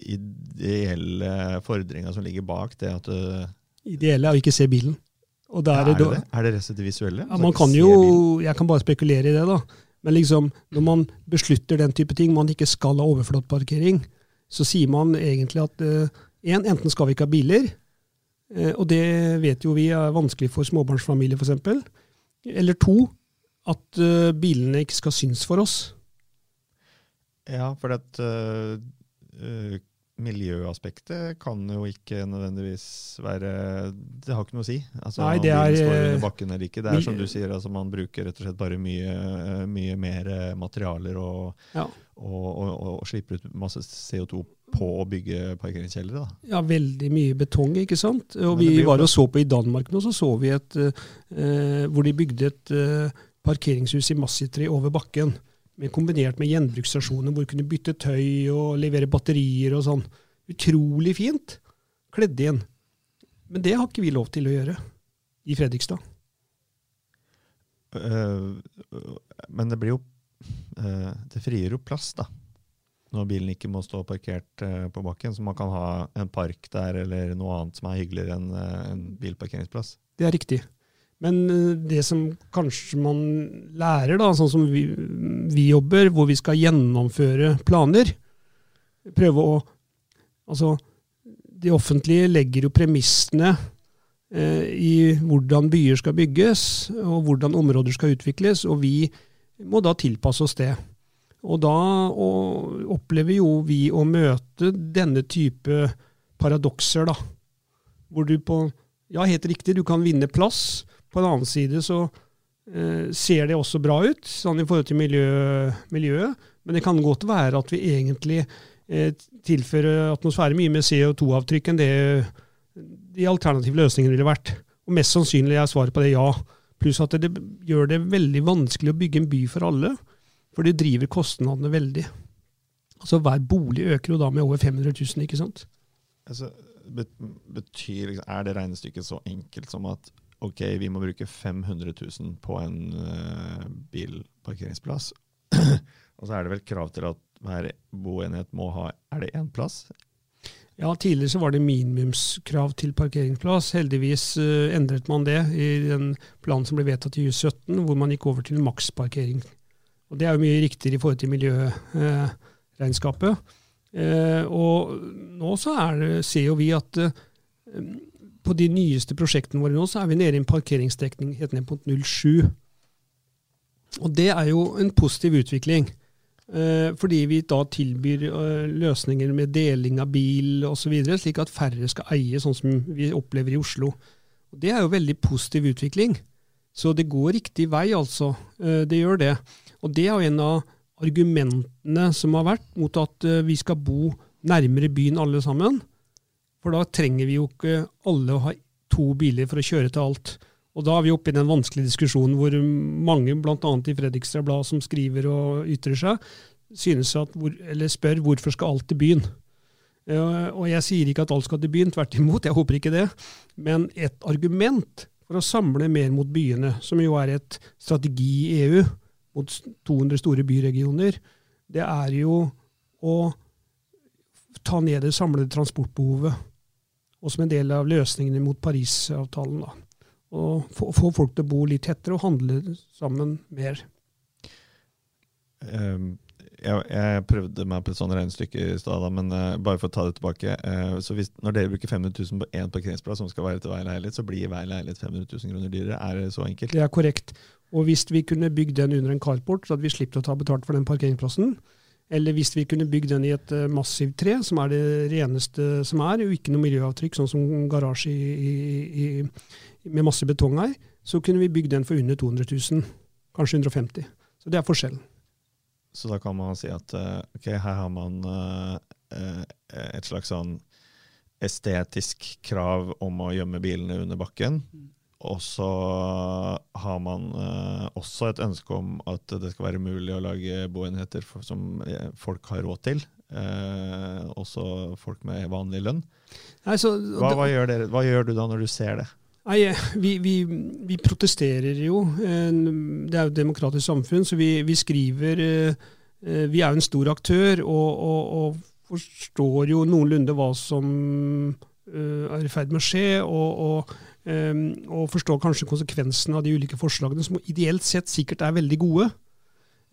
ideelle 0.01 1.61
fordringa 1.65 2.13
som 2.13 2.25
ligger 2.25 2.45
bak 2.45 2.73
det 2.81 2.91
at 2.93 3.09
uh, 3.09 3.49
Ideelle 3.87 4.27
er 4.27 4.37
å 4.37 4.41
ikke 4.41 4.53
se 4.55 4.67
bilen. 4.69 4.97
Er, 5.49 5.65
er, 5.65 5.87
det, 5.97 6.05
det? 6.05 6.21
er 6.29 6.45
det 6.45 6.51
rett 6.53 6.69
og 6.69 6.77
det 6.77 6.85
visuelle? 6.85 7.23
Ja, 7.25 7.37
man 7.41 7.53
kan 7.57 7.71
jo, 7.73 7.89
Jeg 8.43 8.53
kan 8.55 8.67
bare 8.69 8.83
spekulere 8.83 9.31
i 9.31 9.33
det, 9.33 9.45
da. 9.49 9.57
Men 10.05 10.15
liksom, 10.15 10.51
når 10.71 10.83
man 10.85 11.05
beslutter 11.27 11.79
den 11.79 11.91
type 11.95 12.13
ting, 12.15 12.33
man 12.35 12.49
ikke 12.51 12.67
skal 12.69 13.01
ha 13.01 13.07
overflateparkering, 13.09 14.03
så 14.49 14.65
sier 14.65 14.89
man 14.91 15.15
egentlig 15.17 15.63
at 15.63 15.83
uh, 15.83 16.05
en, 16.45 16.63
enten 16.63 16.93
skal 16.93 17.09
vi 17.09 17.17
ikke 17.17 17.25
ha 17.27 17.33
biler, 17.33 17.65
uh, 18.55 18.73
og 18.75 18.85
det 18.93 19.01
vet 19.43 19.65
jo 19.65 19.73
vi 19.75 19.89
er 19.95 20.13
vanskelig 20.15 20.51
for 20.53 20.69
småbarnsfamilier 20.69 21.39
f.eks., 21.39 21.81
eller 22.47 22.77
to, 22.79 23.09
at 23.69 23.99
uh, 23.99 24.29
bilene 24.37 24.85
ikke 24.85 25.01
skal 25.01 25.17
synes 25.17 25.43
for 25.49 25.65
oss. 25.65 25.75
Ja, 27.49 27.73
for 27.81 27.97
at 27.97 28.19
miljøaspektet 30.23 31.39
kan 31.41 31.61
jo 31.71 31.85
ikke 31.87 32.25
nødvendigvis 32.27 32.85
være 33.23 33.51
Det 33.93 34.35
har 34.35 34.43
ikke 34.43 34.57
noe 34.57 34.65
å 34.65 34.67
si. 34.67 34.77
Altså, 34.99 35.23
Nei, 35.23 35.39
det 35.43 35.53
er, 35.55 35.77
står 35.77 35.95
under 35.95 36.21
bakken 36.23 36.53
eller 36.53 36.67
ikke. 36.67 36.83
Det 36.85 36.93
er 36.93 37.05
som 37.05 37.17
du 37.17 37.25
sier, 37.29 37.49
altså, 37.55 37.71
man 37.73 37.91
bruker 37.93 38.27
rett 38.27 38.39
og 38.41 38.47
slett 38.47 38.59
bare 38.59 38.79
mye, 38.81 39.65
mye 39.69 39.97
mer 39.99 40.29
materialer 40.59 41.17
og, 41.19 41.65
ja. 41.73 41.85
og, 42.19 42.47
og, 42.49 42.71
og, 42.93 43.03
slipper 43.09 43.39
ut 43.39 43.49
masse 43.57 43.83
CO2 43.85 44.43
på 44.75 44.89
å 45.01 45.05
bygge 45.09 45.55
parkeringskjellere. 45.61 46.25
Ja, 46.51 46.61
veldig 46.65 47.09
mye 47.13 47.37
betong, 47.37 47.75
ikke 47.81 47.97
sant. 47.99 48.37
Og 48.37 48.59
vi 48.61 48.71
var 48.85 49.01
og 49.01 49.09
så 49.09 49.25
på 49.31 49.41
i 49.41 49.47
Danmark 49.49 49.89
nå, 49.93 50.03
så 50.03 50.13
så 50.15 50.35
vi 50.41 50.53
et 50.53 50.77
uh, 50.79 51.85
hvor 51.89 52.05
de 52.05 52.17
bygde 52.17 52.51
et 52.51 52.75
uh, 52.75 53.21
parkeringshus 53.45 54.11
i 54.13 54.19
massivtre 54.19 54.69
over 54.69 54.93
bakken 54.93 55.33
men 55.79 55.91
kombinert 55.95 56.39
med 56.41 56.49
gjenbruksstasjoner 56.51 57.31
hvor 57.31 57.45
du 57.45 57.51
kunne 57.53 57.67
bytte 57.67 57.95
tøy 57.95 58.51
og 58.51 58.79
levere 58.81 59.07
batterier 59.07 59.77
og 59.77 59.85
sånn. 59.85 60.03
Utrolig 60.51 61.13
fint. 61.15 61.55
Kledd 62.15 62.41
inn. 62.43 62.59
Men 63.49 63.63
det 63.63 63.77
har 63.77 63.87
ikke 63.87 64.03
vi 64.03 64.11
lov 64.11 64.27
til 64.33 64.49
å 64.49 64.55
gjøre 64.57 64.75
i 65.49 65.55
Fredrikstad. 65.57 66.01
Uh, 67.95 68.59
men 69.49 69.71
det 69.71 69.79
blir 69.81 69.95
jo 69.95 70.01
uh, 70.77 71.09
Det 71.33 71.39
frigjør 71.41 71.73
jo 71.73 71.81
plass, 71.81 72.11
da. 72.19 72.27
Når 73.15 73.25
bilen 73.31 73.53
ikke 73.55 73.71
må 73.71 73.81
stå 73.81 74.03
parkert 74.05 74.65
uh, 74.65 74.91
på 74.93 75.05
bakken. 75.05 75.33
Så 75.33 75.45
man 75.45 75.57
kan 75.57 75.71
ha 75.73 75.87
en 76.19 76.29
park 76.29 76.69
der 76.75 77.01
eller 77.05 77.33
noe 77.39 77.61
annet 77.61 77.79
som 77.79 77.89
er 77.89 78.03
hyggeligere 78.03 78.35
enn 78.35 78.51
en 78.59 79.07
bilparkeringsplass. 79.21 79.95
Det 80.19 80.27
er 80.27 80.35
riktig. 80.35 80.59
Men 81.23 81.39
eh, 81.51 81.73
det 81.89 82.03
som 82.07 82.27
kanskje 82.55 82.99
man 83.01 83.19
lærer, 83.79 84.19
da, 84.19 84.31
sånn 84.35 84.51
som 84.51 84.67
vi, 84.71 84.85
vi, 85.51 85.69
jobber, 85.73 86.11
hvor 86.15 86.29
vi 86.29 86.37
skal 86.39 86.59
gjennomføre 86.59 87.57
planer 87.67 88.15
Prøve 89.15 89.43
å 89.43 89.59
Altså, 90.49 90.71
det 91.61 91.69
offentlige 91.69 92.25
legger 92.25 92.65
jo 92.65 92.71
premissene 92.73 93.51
eh, 94.33 94.63
i 94.73 94.93
hvordan 95.19 95.67
byer 95.69 95.99
skal 95.99 96.15
bygges, 96.17 96.63
og 97.03 97.27
hvordan 97.27 97.53
områder 97.59 97.93
skal 97.93 98.15
utvikles, 98.15 98.63
og 98.65 98.79
vi 98.81 99.11
må 99.69 99.77
da 99.85 99.93
tilpasse 99.93 100.41
oss 100.47 100.57
det. 100.57 100.71
Og 101.45 101.61
da 101.61 101.75
og 102.09 102.81
opplever 102.95 103.37
jo 103.37 103.59
vi 103.67 103.91
å 103.93 104.01
møte 104.07 104.71
denne 104.73 105.21
type 105.29 105.85
paradokser, 106.41 107.05
da. 107.11 107.15
Hvor 108.09 108.25
du 108.25 108.39
på 108.41 108.63
Ja, 109.09 109.23
helt 109.25 109.45
riktig, 109.49 109.73
du 109.73 109.81
kan 109.85 110.03
vinne 110.05 110.27
plass. 110.29 110.85
På 111.09 111.21
den 111.21 111.29
annen 111.29 111.49
side 111.49 111.81
så 111.85 112.03
eh, 112.05 113.09
ser 113.15 113.49
det 113.49 113.57
også 113.57 113.81
bra 113.83 114.01
ut, 114.05 114.25
sånn 114.27 114.61
i 114.61 114.67
forhold 114.67 114.89
til 114.89 114.99
miljø, 114.99 115.25
miljøet. 115.93 116.49
Men 116.65 116.77
det 116.77 116.83
kan 116.85 116.99
godt 117.01 117.25
være 117.29 117.59
at 117.59 117.73
vi 117.73 117.81
egentlig 117.95 118.43
eh, 118.43 119.13
tilfører 119.45 120.13
atmosfæren 120.13 120.59
mye 120.59 120.73
mer 120.73 120.85
CO2-avtrykk 120.85 121.71
enn 121.71 121.81
det 121.81 121.91
de 123.15 123.27
alternative 123.27 123.79
løsningene 123.79 124.13
ville 124.13 124.27
vært. 124.27 124.53
Og 124.87 124.95
mest 124.97 125.15
sannsynlig 125.15 125.57
er 125.59 125.69
svaret 125.69 125.95
på 125.95 126.03
det 126.03 126.13
ja. 126.13 126.29
Pluss 126.79 127.01
at 127.03 127.17
det, 127.17 127.27
det 127.35 127.41
gjør 127.67 127.89
det 127.91 127.99
veldig 128.11 128.41
vanskelig 128.47 128.93
å 128.93 128.99
bygge 129.01 129.23
en 129.23 129.29
by 129.31 129.41
for 129.51 129.65
alle. 129.67 129.91
For 130.55 130.65
det 130.65 130.77
driver 130.79 131.11
kostnadene 131.11 131.71
veldig. 131.73 132.05
Altså 132.99 133.19
Hver 133.23 133.43
bolig 133.49 133.89
øker 133.95 134.13
jo 134.13 134.21
da 134.21 134.29
med 134.31 134.43
over 134.43 134.59
500 134.59 134.93
000, 134.93 135.25
ikke 135.25 135.39
sant? 135.39 135.65
Altså, 136.29 136.49
betyr, 137.55 138.17
er 138.21 138.47
det 138.47 138.55
regnestykket 138.57 139.05
så 139.07 139.19
enkelt 139.27 139.71
som 139.71 139.87
at 139.89 140.11
ok, 140.45 140.61
vi 140.81 140.89
må 140.91 141.01
bruke 141.03 141.25
500 141.27 141.93
000 142.01 142.35
på 142.43 142.59
en 142.61 142.93
uh, 142.93 143.65
bilparkeringsplass, 143.91 145.13
og 146.19 146.23
så 146.27 146.33
er 146.35 146.43
det 146.45 146.53
vel 146.55 146.67
krav 146.67 146.87
til 146.95 147.03
at 147.11 147.19
hver 147.39 147.71
boenhet 147.95 148.49
må 148.51 148.67
ha 148.75 148.91
Er 149.15 149.19
det 149.23 149.31
én 149.37 149.49
plass? 149.55 149.91
Ja, 150.79 150.95
Tidligere 150.95 151.29
så 151.29 151.39
var 151.39 151.51
det 151.51 151.61
minimumskrav 151.61 152.73
til 152.79 152.93
parkeringsplass. 152.95 153.71
Heldigvis 153.75 154.37
uh, 154.39 154.75
endret 154.75 155.07
man 155.11 155.25
det 155.27 155.51
i 155.51 155.87
den 155.89 156.15
planen 156.43 156.65
som 156.67 156.75
ble 156.79 156.85
vedtatt 156.87 157.17
i 157.19 157.27
2017, 157.27 157.83
hvor 157.83 157.95
man 157.99 158.11
gikk 158.15 158.25
over 158.31 158.41
til 158.47 158.63
maksparkering. 158.63 159.43
Og 160.09 160.19
Det 160.19 160.25
er 160.27 160.31
jo 160.33 160.43
mye 160.43 160.63
riktigere 160.63 160.95
i 160.95 160.99
forhold 161.03 161.19
til 161.21 161.31
miljøregnskapet. 161.35 163.33
Eh, 163.89 164.43
og 164.45 164.91
nå 165.39 165.55
så 165.57 165.73
det, 165.97 166.25
ser 166.25 166.45
jo 166.45 166.55
vi 166.59 166.69
at 166.77 166.97
eh, 167.01 167.09
på 168.45 168.55
de 168.57 168.69
nyeste 168.71 169.15
prosjektene 169.17 169.61
våre 169.63 169.75
nå, 169.75 169.85
så 169.89 170.01
er 170.01 170.09
vi 170.09 170.17
nede 170.19 170.37
i 170.37 170.41
en 170.41 170.47
parkeringsdekning 170.47 171.35
helt 171.39 171.55
ned 171.55 171.65
på 171.69 171.79
07. 171.85 172.49
Og 173.99 174.13
det 174.15 174.29
er 174.31 174.51
jo 174.51 174.63
en 174.79 174.91
positiv 174.95 175.39
utvikling. 175.41 175.89
Eh, 176.49 176.95
fordi 176.97 177.19
vi 177.29 177.41
da 177.45 177.59
tilbyr 177.69 178.25
løsninger 178.71 179.33
med 179.37 179.53
deling 179.53 179.99
av 180.01 180.09
bil 180.13 180.65
osv., 180.69 180.95
slik 181.11 181.41
at 181.41 181.51
færre 181.53 181.89
skal 181.91 182.09
eie, 182.15 182.41
sånn 182.41 182.57
som 182.57 182.81
vi 182.87 183.11
opplever 183.13 183.53
i 183.53 183.61
Oslo. 183.61 183.93
Og 184.49 184.59
Det 184.59 184.71
er 184.73 184.81
jo 184.81 184.95
veldig 184.95 185.19
positiv 185.21 185.69
utvikling. 185.73 186.17
Så 186.73 186.93
det 186.95 187.09
går 187.09 187.33
riktig 187.33 187.67
vei, 187.69 187.91
altså. 187.93 188.35
Det 188.57 188.97
gjør 188.97 189.17
det. 189.19 189.37
Og 189.83 189.93
det 189.93 190.07
er 190.07 190.13
jo 190.13 190.27
en 190.29 190.39
av 190.39 190.61
argumentene 191.03 192.09
som 192.15 192.35
har 192.37 192.47
vært 192.53 192.65
mot 192.79 192.99
at 192.99 193.27
eh, 193.27 193.43
vi 193.47 193.55
skal 193.59 193.79
bo 193.79 194.11
nærmere 194.47 194.91
byen 194.91 195.19
alle 195.21 195.41
sammen. 195.43 195.79
For 196.63 196.75
da 196.75 196.83
trenger 196.85 197.29
vi 197.29 197.37
jo 197.37 197.47
ikke 197.47 197.85
alle 198.09 198.35
å 198.35 198.43
ha 198.47 198.53
to 198.91 199.11
biler 199.19 199.47
for 199.49 199.61
å 199.61 199.65
kjøre 199.65 199.91
til 199.93 200.03
alt. 200.03 200.37
Og 200.77 200.85
da 200.87 200.95
er 200.97 201.05
vi 201.05 201.13
oppe 201.13 201.31
i 201.31 201.35
den 201.35 201.49
vanskelige 201.49 201.89
diskusjonen 201.89 202.37
hvor 202.39 202.55
mange, 202.55 203.35
bl.a. 203.41 203.57
i 203.59 203.95
Fredrikstad 203.97 204.45
Blad, 204.47 204.67
som 204.67 204.81
skriver 204.83 205.27
og 205.29 205.69
ytrer 205.71 205.97
seg, 205.99 206.31
synes 206.75 207.15
at, 207.17 207.33
eller 207.35 207.91
spør 207.91 208.21
hvorfor 208.23 208.53
skal 208.55 208.75
alt 208.75 208.87
til 208.89 208.99
byen. 209.01 209.23
Og 210.09 210.65
jeg 210.69 210.85
sier 210.85 211.09
ikke 211.09 211.25
at 211.27 211.33
alt 211.35 211.45
skal 211.45 211.61
til 211.61 211.71
byen, 211.73 211.91
tvert 211.93 212.15
imot, 212.17 212.47
jeg 212.47 212.55
håper 212.57 212.79
ikke 212.79 212.93
det. 212.93 213.07
Men 213.61 213.89
et 213.97 214.15
argument 214.29 215.05
for 215.29 215.37
å 215.37 215.45
samle 215.45 215.89
mer 215.91 216.09
mot 216.13 216.29
byene, 216.33 216.75
som 216.81 217.01
jo 217.01 217.17
er 217.21 217.35
et 217.35 217.59
strategi 217.77 218.31
i 218.49 218.63
EU, 218.65 218.85
mot 219.37 219.59
200 219.85 220.17
store 220.21 220.45
byregioner, 220.47 221.19
det 221.69 221.83
er 221.85 222.15
jo 222.17 222.41
å 223.05 223.17
ta 224.65 224.79
ned 224.81 225.05
det 225.05 225.13
samlede 225.15 225.51
transportbehovet. 225.53 226.33
Og 227.19 227.33
som 227.33 227.43
en 227.43 227.51
del 227.51 227.71
av 227.75 227.87
løsningene 227.89 228.41
mot 228.43 228.59
Parisavtalen. 228.63 229.61
da. 229.65 229.75
Og 230.39 230.65
få, 230.75 230.91
få, 230.93 231.11
folk 231.15 231.35
til 231.35 231.47
å 231.47 231.51
bo 231.51 231.63
litt 231.67 231.87
tettere 231.87 232.15
og 232.15 232.23
handle 232.23 232.75
sammen 232.95 233.39
mer. 233.55 233.81
Um, 235.59 236.17
jeg, 236.59 236.83
jeg, 236.91 237.23
prøvde 237.27 237.65
meg 237.67 237.83
på 237.83 237.91
et 237.91 237.99
sånt 237.99 238.13
regnestykke 238.15 238.65
i 238.75 238.77
stad, 238.79 239.05
men 239.15 239.31
uh, 239.33 239.57
bare 239.63 239.79
for 239.81 239.89
å 239.89 239.95
ta 239.95 240.05
det 240.07 240.17
tilbake. 240.19 240.55
Uh, 240.61 240.99
så 241.03 241.15
hvis, 241.17 241.31
Når 241.43 241.55
dere 241.55 241.71
bruker 241.71 241.91
500 241.91 242.13
000 242.13 242.43
på 242.43 242.49
én 242.61 242.71
parkeringsplass 242.71 243.23
som 243.23 243.31
skal 243.31 243.47
være 243.47 243.63
til 243.63 243.73
hver 243.73 243.87
leilighet, 243.87 244.19
så 244.19 244.25
blir 244.27 244.51
hver 244.51 244.69
leilighet 244.69 245.01
500 245.01 245.25
000 245.31 245.55
kroner 245.55 245.73
dyrere. 245.73 245.99
Er 245.99 246.21
det 246.21 246.33
så 246.35 246.45
enkelt? 246.45 246.75
Det 246.75 246.83
er 246.83 246.93
korrekt. 246.93 247.33
Og 247.73 247.89
hvis 247.89 248.05
vi 248.11 248.21
kunne 248.25 248.51
bygd 248.53 248.77
den 248.81 248.95
under 248.99 249.15
en 249.15 249.23
carport, 249.23 249.65
så 249.65 249.75
hadde 249.75 249.87
vi 249.87 249.93
sluppet 249.93 250.21
å 250.21 250.25
ta 250.29 250.37
betalt 250.37 250.67
for 250.67 250.77
den 250.77 250.87
parkeringsplassen. 250.89 251.55
Eller 252.09 252.33
hvis 252.33 252.55
vi 252.57 252.65
kunne 252.65 252.87
bygd 252.89 253.11
den 253.13 253.25
i 253.27 253.33
et 253.35 253.51
uh, 253.53 253.67
massivt 253.69 254.15
tre, 254.17 254.39
som 254.45 254.61
er 254.63 254.71
det 254.71 254.81
reneste 255.11 255.83
som 255.85 256.01
er, 256.07 256.23
og 256.25 256.33
ikke 256.33 256.53
noe 256.53 256.63
miljøavtrykk, 256.63 257.19
sånn 257.19 257.29
som 257.29 257.43
garasje 257.69 258.09
i, 258.09 258.39
i, 258.49 259.03
i, 259.03 259.89
med 259.93 260.07
masse 260.07 260.25
betong 260.29 260.57
her, 260.57 260.73
så 261.05 261.21
kunne 261.21 261.41
vi 261.43 261.51
bygd 261.53 261.75
den 261.75 261.85
for 261.85 262.01
under 262.01 262.17
200 262.17 262.49
000. 262.49 262.81
Kanskje 263.37 263.61
150 263.61 264.07
Så 264.41 264.49
det 264.49 264.57
er 264.57 264.65
forskjellen. 264.65 264.99
Så 265.93 266.09
da 266.09 266.17
kan 266.21 266.35
man 266.37 266.57
si 266.57 266.69
at 266.73 266.97
uh, 266.97 267.21
ok, 267.37 267.51
her 267.53 267.77
har 267.83 267.93
man 267.93 268.19
uh, 268.25 268.77
et 269.69 270.05
slags 270.05 270.33
sånn 270.33 270.57
estetisk 271.41 272.25
krav 272.45 272.91
om 272.99 273.21
å 273.23 273.31
gjemme 273.33 273.61
bilene 273.63 274.01
under 274.03 274.19
bakken. 274.19 274.59
Og 275.27 275.41
så 275.43 275.67
har 276.79 276.99
man 277.03 277.25
eh, 277.35 277.87
også 277.99 278.29
et 278.29 278.39
ønske 278.43 278.71
om 278.71 278.99
at 279.09 279.33
det 279.41 279.51
skal 279.51 279.65
være 279.67 279.81
mulig 279.83 280.13
å 280.15 280.21
lage 280.23 280.69
boenheter 280.71 281.25
for, 281.27 281.43
som 281.43 281.81
eh, 281.83 282.07
folk 282.15 282.47
har 282.53 282.63
råd 282.63 282.83
til. 282.87 283.03
Eh, 283.35 284.29
også 284.39 284.95
folk 284.99 285.25
med 285.27 285.49
vanlig 285.51 285.83
lønn. 285.83 285.99
Nei, 286.63 286.77
så, 286.79 286.93
hva, 287.19 287.33
hva, 287.35 287.49
gjør 287.51 287.67
dere, 287.67 287.89
hva, 287.91 288.05
gjør 288.07 288.29
du 288.29 288.33
da 288.37 288.47
når 288.47 288.63
du 288.63 288.71
ser 288.71 289.01
det? 289.01 289.07
Nei, 289.51 289.59
eh, 289.67 289.85
vi, 289.99 290.15
vi, 290.23 290.37
vi 290.87 290.99
protesterer 291.03 291.83
jo. 291.83 292.05
Det 292.15 293.11
er 293.11 293.27
jo 293.27 293.33
et 293.33 293.39
demokratisk 293.41 293.89
samfunn, 293.89 294.23
så 294.23 294.39
vi, 294.39 294.53
vi 294.63 294.79
skriver 294.79 295.43
Vi 296.19 296.61
er 296.61 296.67
jo 296.69 296.77
en 296.79 296.83
stor 296.83 297.11
aktør 297.11 297.65
og, 297.65 297.89
og, 298.07 298.21
og 298.39 298.87
forstår 298.87 299.75
jo 299.75 299.83
noenlunde 299.87 300.31
hva 300.35 300.53
som 300.55 300.87
er 301.89 302.45
i 302.45 302.51
ferd 302.51 302.71
med 302.71 302.79
å 302.79 302.87
skje. 302.87 303.09
og, 303.19 303.65
og 303.67 303.99
og 304.29 305.09
forstår 305.13 305.39
kanskje 305.41 305.67
konsekvensene 305.69 306.37
av 306.37 306.45
de 306.45 306.53
ulike 306.53 306.77
forslagene, 306.77 307.23
som 307.25 307.39
ideelt 307.49 307.85
sett 307.85 308.11
sikkert 308.11 308.43
er 308.45 308.55
veldig 308.57 308.77
gode. 308.81 309.07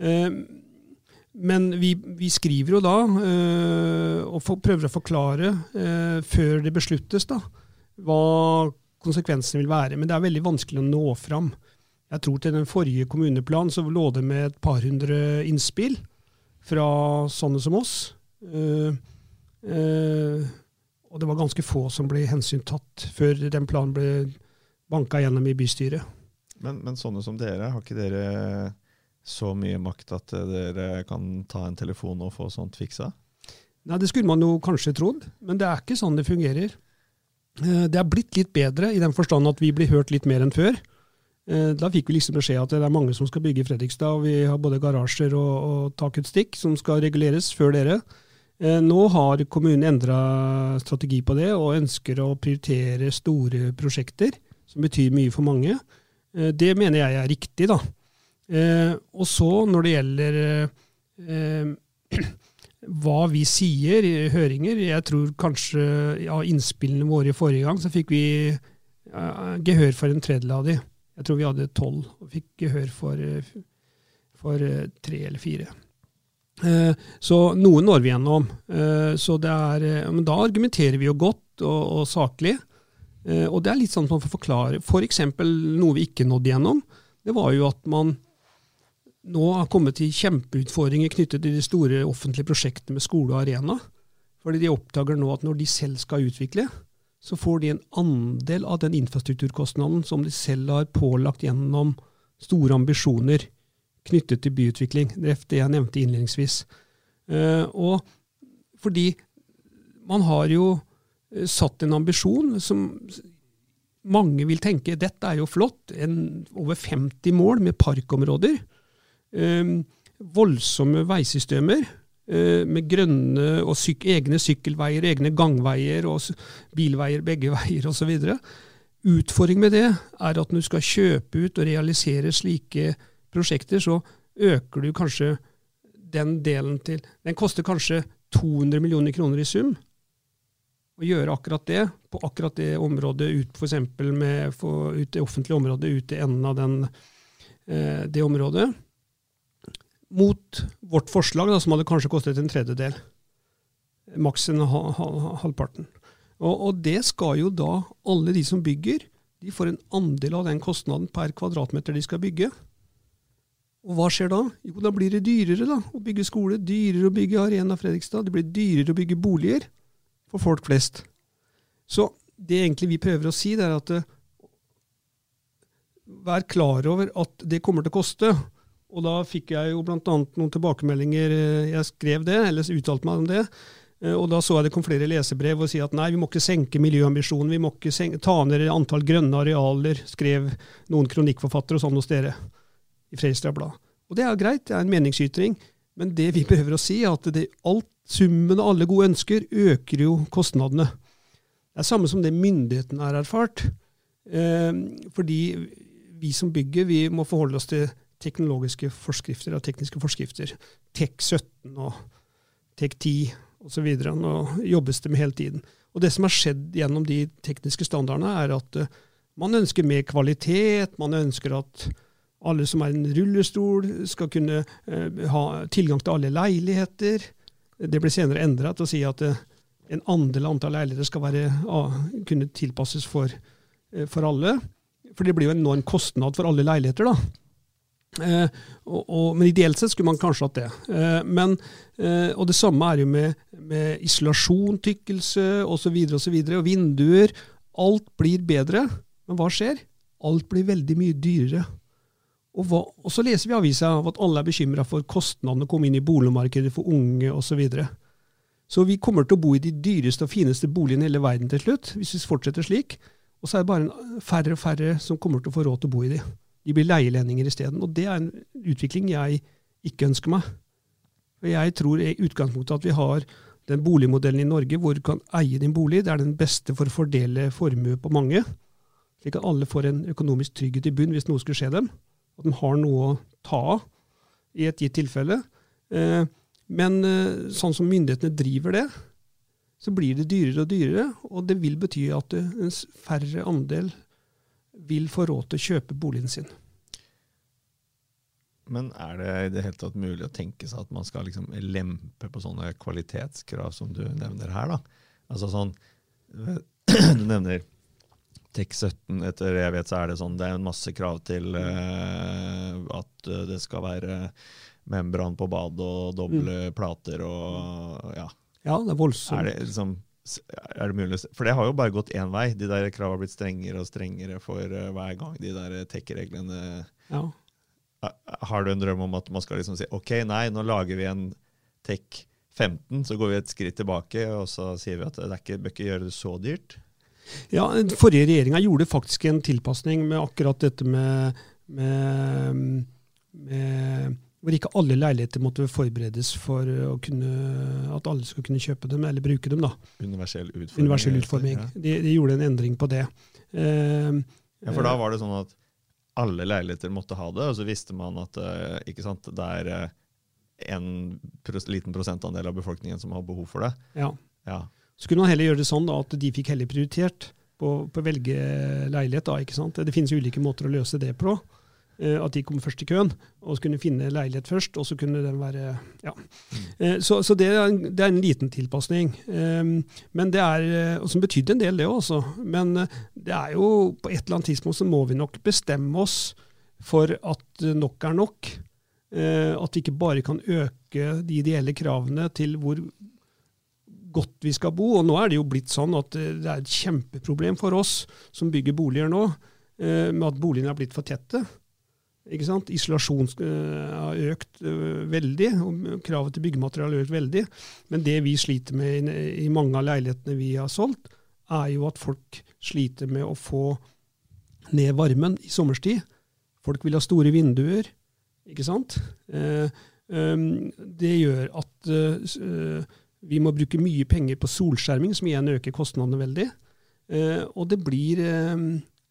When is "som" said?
17.62-17.76, 21.92-22.08, 27.24-27.36, 43.14-43.28, 46.58-46.74, 54.66-54.84, 100.06-100.22, 112.62-112.86, 151.60-151.74, 158.46-158.62, 202.06-202.20, 206.32-206.52, 216.12-216.26, 222.68-222.84, 265.02-265.20, 287.76-287.88, 303.76-303.92, 363.02-363.12, 381.08-381.24, 398.34-398.50, 425.16-425.28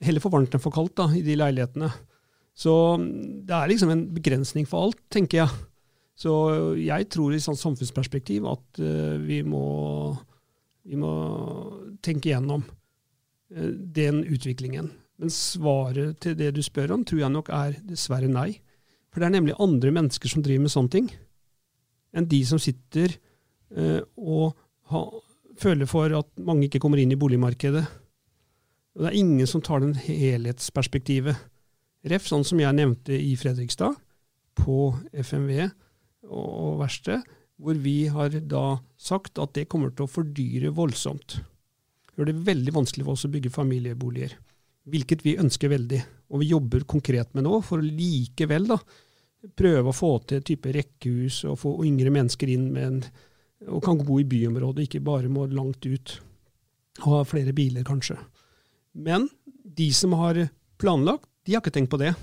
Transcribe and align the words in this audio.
heller 0.04 0.24
for 0.24 0.34
varmt 0.34 0.56
enn 0.56 0.64
for 0.64 0.76
kaldt 0.76 0.98
da, 1.00 1.08
i 1.16 1.24
de 1.26 1.38
leilighetene. 1.40 1.90
Så 2.56 2.74
det 3.00 3.56
er 3.56 3.72
liksom 3.72 3.92
en 3.92 4.06
begrensning 4.16 4.68
for 4.68 4.88
alt, 4.88 5.00
tenker 5.12 5.44
jeg. 5.44 5.64
Så 6.16 6.34
jeg 6.80 7.10
tror 7.12 7.36
i 7.36 7.42
sånn 7.44 7.60
samfunnsperspektiv 7.60 8.48
at 8.48 8.80
vi, 9.24 9.42
må, 9.44 9.66
vi, 10.88 11.00
må, 11.00 11.16
tenke 12.04 12.32
gjennom 12.32 12.64
den 13.52 14.24
utviklingen. 14.24 14.92
Men 15.20 15.32
svaret 15.32 16.20
til 16.24 16.36
det 16.40 16.54
du 16.56 16.64
spør 16.64 16.96
om, 16.96 17.04
tror 17.08 17.24
jeg 17.24 17.36
nok 17.36 17.52
er 17.56 17.76
dessverre 17.88 18.32
nei. 18.32 18.50
For 19.12 19.24
det 19.24 19.30
er 19.30 19.38
nemlig 19.38 19.60
andre 19.64 19.94
mennesker 19.96 20.32
som 20.32 20.44
driver 20.44 20.66
med 20.66 20.74
sånne 20.74 20.92
ting, 20.92 21.06
enn 22.16 22.28
de 22.32 22.42
som 22.48 22.60
sitter 22.60 23.14
og 23.76 24.56
ha, 24.92 25.02
føler 25.60 25.90
for 25.90 26.14
at 26.16 26.30
mange 26.40 26.68
ikke 26.68 26.82
kommer 26.84 27.02
inn 27.02 27.12
i 27.12 27.20
boligmarkedet. 27.20 27.84
Og 28.96 29.04
det 29.04 29.12
er 29.12 29.20
ingen 29.20 29.50
som 29.50 29.64
tar 29.64 29.84
den 29.84 29.96
helhetsperspektivet. 30.00 31.40
Ref, 32.06 32.28
sånn 32.30 32.46
som 32.48 32.62
jeg 32.62 32.78
nevnte 32.78 33.16
i 33.18 33.34
Fredrikstad, 33.40 33.98
på 34.56 34.94
FMV 35.12 35.66
og 36.32 36.80
verksted, 36.80 37.26
hvor 37.60 37.78
vi 37.80 38.06
har 38.12 38.34
da 38.48 38.78
sagt 39.00 39.40
at 39.42 39.56
det 39.56 39.68
kommer 39.72 39.92
til 39.92 40.06
å 40.06 40.12
fordyre 40.12 40.72
voldsomt. 40.76 41.40
Gjør 42.16 42.30
det 42.30 42.44
veldig 42.48 42.74
vanskelig 42.76 43.06
for 43.06 43.18
oss 43.18 43.28
å 43.28 43.32
bygge 43.32 43.52
familieboliger. 43.52 44.36
Hvilket 44.88 45.26
vi 45.26 45.38
ønsker 45.42 45.72
veldig. 45.72 46.02
Og 46.32 46.42
vi 46.42 46.52
jobber 46.52 46.86
konkret 46.88 47.34
med 47.36 47.46
nå 47.48 47.60
for 47.66 47.82
å 47.82 47.86
likevel 47.86 48.70
da, 48.70 48.80
prøve 49.56 49.92
å 49.92 49.96
få 49.96 50.12
til 50.30 50.44
type 50.46 50.72
rekkehus 50.74 51.44
og 51.50 51.60
få 51.62 51.74
yngre 51.86 52.14
mennesker 52.14 52.50
inn 52.54 52.70
med 52.74 52.88
en, 52.88 53.02
og 53.66 53.84
kan 53.86 54.00
bo 54.06 54.20
i 54.20 54.28
byområdet, 54.28 54.88
ikke 54.88 55.04
bare 55.06 55.32
må 55.32 55.48
langt 55.52 55.86
ut 55.88 56.20
og 57.04 57.10
ha 57.12 57.24
flere 57.28 57.54
biler, 57.56 57.84
kanskje. 57.88 58.18
Men 58.96 59.28
de 59.48 59.90
som 59.96 60.14
har 60.16 60.40
planlagt, 60.80 61.28
de 61.46 61.56
har 61.56 61.64
ikke 61.64 61.74
tenkt 61.76 61.92
på 61.92 62.00
det. 62.00 62.14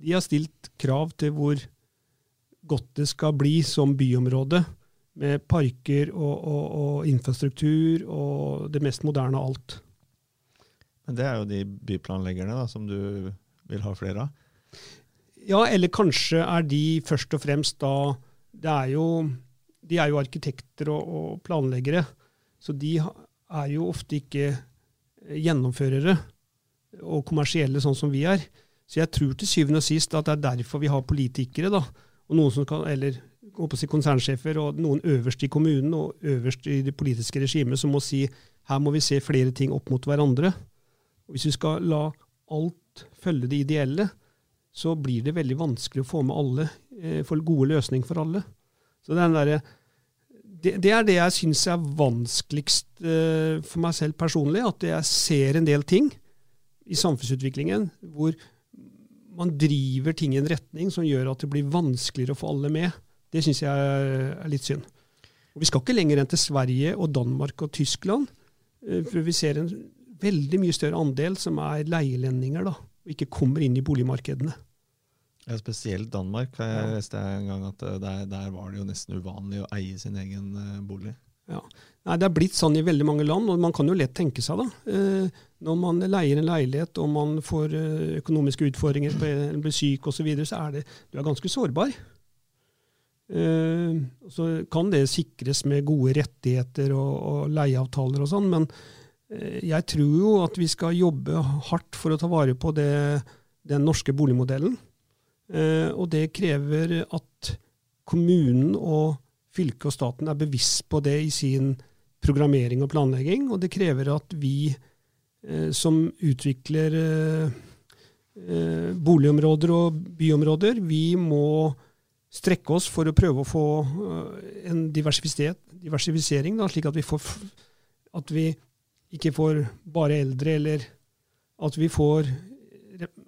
De 0.00 0.14
har 0.14 0.24
stilt 0.24 0.70
krav 0.80 1.12
til 1.20 1.34
hvor 1.36 1.60
godt 2.64 2.86
det 2.96 3.06
skal 3.10 3.36
bli 3.36 3.58
som 3.66 3.92
byområde, 3.98 4.64
med 5.14 5.44
parker 5.46 6.10
og, 6.10 6.32
og, 6.42 6.62
og 6.74 7.06
infrastruktur 7.06 8.02
og 8.10 8.64
det 8.74 8.82
mest 8.82 9.04
moderne 9.06 9.38
av 9.38 9.52
alt. 9.52 9.76
Men 11.06 11.18
det 11.18 11.26
er 11.28 11.36
jo 11.38 11.48
de 11.48 11.60
byplanleggerne 11.62 12.56
da, 12.56 12.64
som 12.70 12.88
du 12.88 13.30
vil 13.70 13.84
ha 13.84 13.92
flere 13.94 14.24
av? 14.24 14.80
Ja, 15.44 15.60
eller 15.68 15.92
kanskje 15.92 16.40
er 16.42 16.64
de 16.66 17.02
først 17.06 17.36
og 17.36 17.44
fremst 17.44 17.78
da 17.84 17.94
det 18.64 18.70
er 18.70 18.94
jo, 18.94 19.06
De 19.84 19.98
er 20.00 20.10
jo 20.10 20.20
arkitekter 20.20 20.90
og, 20.92 21.02
og 21.04 21.42
planleggere, 21.44 22.04
så 22.60 22.72
de 22.72 22.96
er 22.98 23.68
jo 23.74 23.90
ofte 23.90 24.18
ikke 24.20 24.54
gjennomførere 25.24 26.16
og 27.02 27.24
kommersielle 27.28 27.82
sånn 27.82 27.96
som 27.98 28.12
vi 28.12 28.24
er. 28.28 28.42
Så 28.88 29.00
jeg 29.00 29.12
tror 29.12 29.36
til 29.36 29.48
syvende 29.48 29.80
og 29.80 29.86
sist 29.86 30.14
at 30.14 30.26
det 30.28 30.34
er 30.34 30.42
derfor 30.50 30.82
vi 30.82 30.90
har 30.92 31.04
politikere, 31.08 31.72
da, 31.72 31.82
og 32.28 32.36
noen 32.38 32.52
som 32.52 32.66
kan, 32.68 32.84
eller 32.88 33.16
si 33.78 33.88
konsernsjefer 33.90 34.58
og 34.60 34.80
noen 34.80 35.02
øverst 35.04 35.44
i 35.46 35.50
kommunen 35.52 35.94
og 35.94 36.24
øverst 36.26 36.66
i 36.66 36.80
det 36.82 36.96
politiske 36.96 37.42
regimet 37.42 37.78
som 37.78 37.92
må 37.94 38.00
si 38.02 38.24
her 38.68 38.80
må 38.80 38.90
vi 38.94 39.02
se 39.04 39.20
flere 39.20 39.52
ting 39.52 39.72
opp 39.76 39.90
mot 39.92 40.06
hverandre. 40.08 40.50
Og 41.28 41.36
hvis 41.36 41.46
vi 41.50 41.54
skal 41.54 41.84
la 41.84 42.06
alt 42.54 43.04
følge 43.20 43.50
det 43.50 43.60
ideelle, 43.64 44.08
så 44.74 44.94
blir 44.98 45.22
det 45.22 45.36
veldig 45.36 45.56
vanskelig 45.60 46.02
å 46.02 46.08
få 46.08 46.22
med 46.26 46.36
alle, 46.36 46.68
eh, 47.00 47.22
få 47.22 47.36
gode 47.44 47.74
løsninger 47.74 48.06
for 48.06 48.22
alle. 48.24 48.42
Så 49.04 49.16
der, 49.16 49.60
det, 50.64 50.78
det 50.80 50.92
er 50.96 51.04
det 51.06 51.18
jeg 51.18 51.36
syns 51.36 51.66
er 51.68 51.88
vanskeligst 52.00 52.88
uh, 53.04 53.60
for 53.66 53.82
meg 53.84 53.96
selv 53.96 54.16
personlig, 54.20 54.64
at 54.64 54.88
jeg 54.88 55.08
ser 55.08 55.60
en 55.60 55.68
del 55.68 55.84
ting 55.88 56.10
i 56.84 56.96
samfunnsutviklingen 56.98 57.88
hvor 58.14 58.34
man 59.34 59.54
driver 59.58 60.14
ting 60.16 60.34
i 60.34 60.40
en 60.40 60.48
retning 60.50 60.92
som 60.94 61.06
gjør 61.06 61.32
at 61.32 61.42
det 61.42 61.50
blir 61.50 61.70
vanskeligere 61.72 62.36
å 62.36 62.38
få 62.38 62.52
alle 62.52 62.70
med. 62.72 62.94
Det 63.34 63.42
syns 63.42 63.64
jeg 63.64 63.86
er 63.88 64.50
litt 64.50 64.66
synd. 64.66 64.84
Og 65.54 65.62
Vi 65.62 65.68
skal 65.70 65.82
ikke 65.82 65.96
lenger 65.96 66.20
enn 66.20 66.30
til 66.30 66.40
Sverige 66.40 66.94
og 66.94 67.12
Danmark 67.14 67.64
og 67.66 67.72
Tyskland, 67.74 68.28
eh, 68.86 69.02
for 69.06 69.22
vi 69.26 69.34
ser 69.34 69.58
en 69.58 69.70
veldig 70.22 70.60
mye 70.62 70.74
større 70.74 70.98
andel 70.98 71.36
som 71.38 71.58
er 71.62 71.86
leielendinger, 71.90 72.66
da, 72.66 72.74
og 72.74 73.14
ikke 73.14 73.30
kommer 73.30 73.62
inn 73.62 73.76
i 73.78 73.84
boligmarkedene. 73.84 74.54
Ja, 75.44 75.58
Spesielt 75.60 76.08
Danmark. 76.12 76.56
Jeg 76.56 76.92
leste 76.94 77.20
en 77.20 77.50
gang 77.50 77.66
at 77.68 77.82
eh, 77.84 77.98
der, 78.00 78.24
der, 78.30 78.48
var 78.54 78.70
det 78.70 78.80
jo 78.80 78.86
nesten 78.88 79.18
uvanlig 79.20 79.60
å 79.60 79.68
eie 79.76 79.98
sin 80.00 80.16
egen 80.20 80.54
eh, 80.56 80.78
bolig. 80.84 81.12
Ja. 81.50 81.60
Nei, 82.08 82.16
Det 82.20 82.26
er 82.26 82.36
blitt 82.38 82.56
sånn 82.56 82.78
i 82.80 82.84
veldig 82.84 83.04
mange 83.04 83.26
land, 83.28 83.50
og 83.52 83.60
man 83.60 83.74
kan 83.76 83.88
jo 83.88 83.96
lett 83.96 84.14
tenke 84.16 84.40
seg 84.44 84.62
da, 84.62 84.66
eh, 84.88 85.42
når 85.64 85.76
man 85.80 86.00
leier 86.00 86.40
en 86.40 86.48
leilighet 86.48 87.00
og 87.00 87.10
man 87.12 87.36
får 87.44 87.76
økonomiske 88.22 88.70
utfordringer, 88.70 89.16
blir 89.20 89.72
syk 89.72 90.08
osv., 90.08 90.18
så, 90.18 90.26
videre, 90.26 90.48
så 90.48 90.62
er 90.62 90.78
det, 90.78 90.82
du 91.12 91.20
er 91.20 91.24
ganske 91.24 91.48
sårbar. 91.48 91.92
Så 93.24 94.48
kan 94.68 94.90
det 94.92 95.06
sikres 95.08 95.62
med 95.64 95.86
gode 95.88 96.12
rettigheter 96.18 96.92
og, 96.92 97.14
og 97.30 97.54
leieavtaler 97.56 98.20
og 98.20 98.28
sånn, 98.28 98.50
men 98.52 98.66
jeg 99.64 99.88
tror 99.94 100.18
jo 100.20 100.34
at 100.44 100.60
vi 100.60 100.68
skal 100.68 100.92
jobbe 100.98 101.40
hardt 101.70 101.96
for 101.96 102.12
å 102.12 102.20
ta 102.20 102.28
vare 102.28 102.52
på 102.52 102.74
det, 102.76 102.92
den 103.64 103.88
norske 103.88 104.12
boligmodellen. 104.12 104.76
Og 105.52 106.06
det 106.08 106.32
krever 106.32 107.02
at 107.04 107.50
kommunen 108.08 108.72
og 108.76 109.18
fylket 109.54 109.88
og 109.90 109.94
staten 109.94 110.30
er 110.30 110.38
bevisst 110.38 110.86
på 110.90 111.00
det 111.04 111.18
i 111.26 111.30
sin 111.32 111.74
programmering 112.24 112.82
og 112.84 112.90
planlegging, 112.92 113.48
og 113.52 113.60
det 113.62 113.72
krever 113.74 114.10
at 114.14 114.34
vi 114.40 114.70
eh, 114.72 115.70
som 115.76 116.06
utvikler 116.24 116.96
eh, 117.00 117.56
eh, 118.40 118.90
boligområder 118.96 119.74
og 119.74 119.98
byområder, 120.18 120.80
vi 120.80 121.16
må 121.20 121.74
strekke 122.34 122.78
oss 122.78 122.88
for 122.90 123.06
å 123.06 123.16
prøve 123.16 123.44
å 123.44 123.48
få 123.48 123.66
eh, 123.84 124.48
en 124.72 124.86
diversifisering, 124.94 126.58
da, 126.58 126.70
slik 126.70 126.88
at 126.90 126.96
vi, 126.96 127.04
får, 127.04 127.28
at 128.16 128.34
vi 128.34 128.48
ikke 129.14 129.34
får 129.36 129.62
bare 129.84 130.22
eldre, 130.24 130.56
eller 130.58 130.88
at 131.64 131.76
vi 131.78 131.90
får 131.92 132.26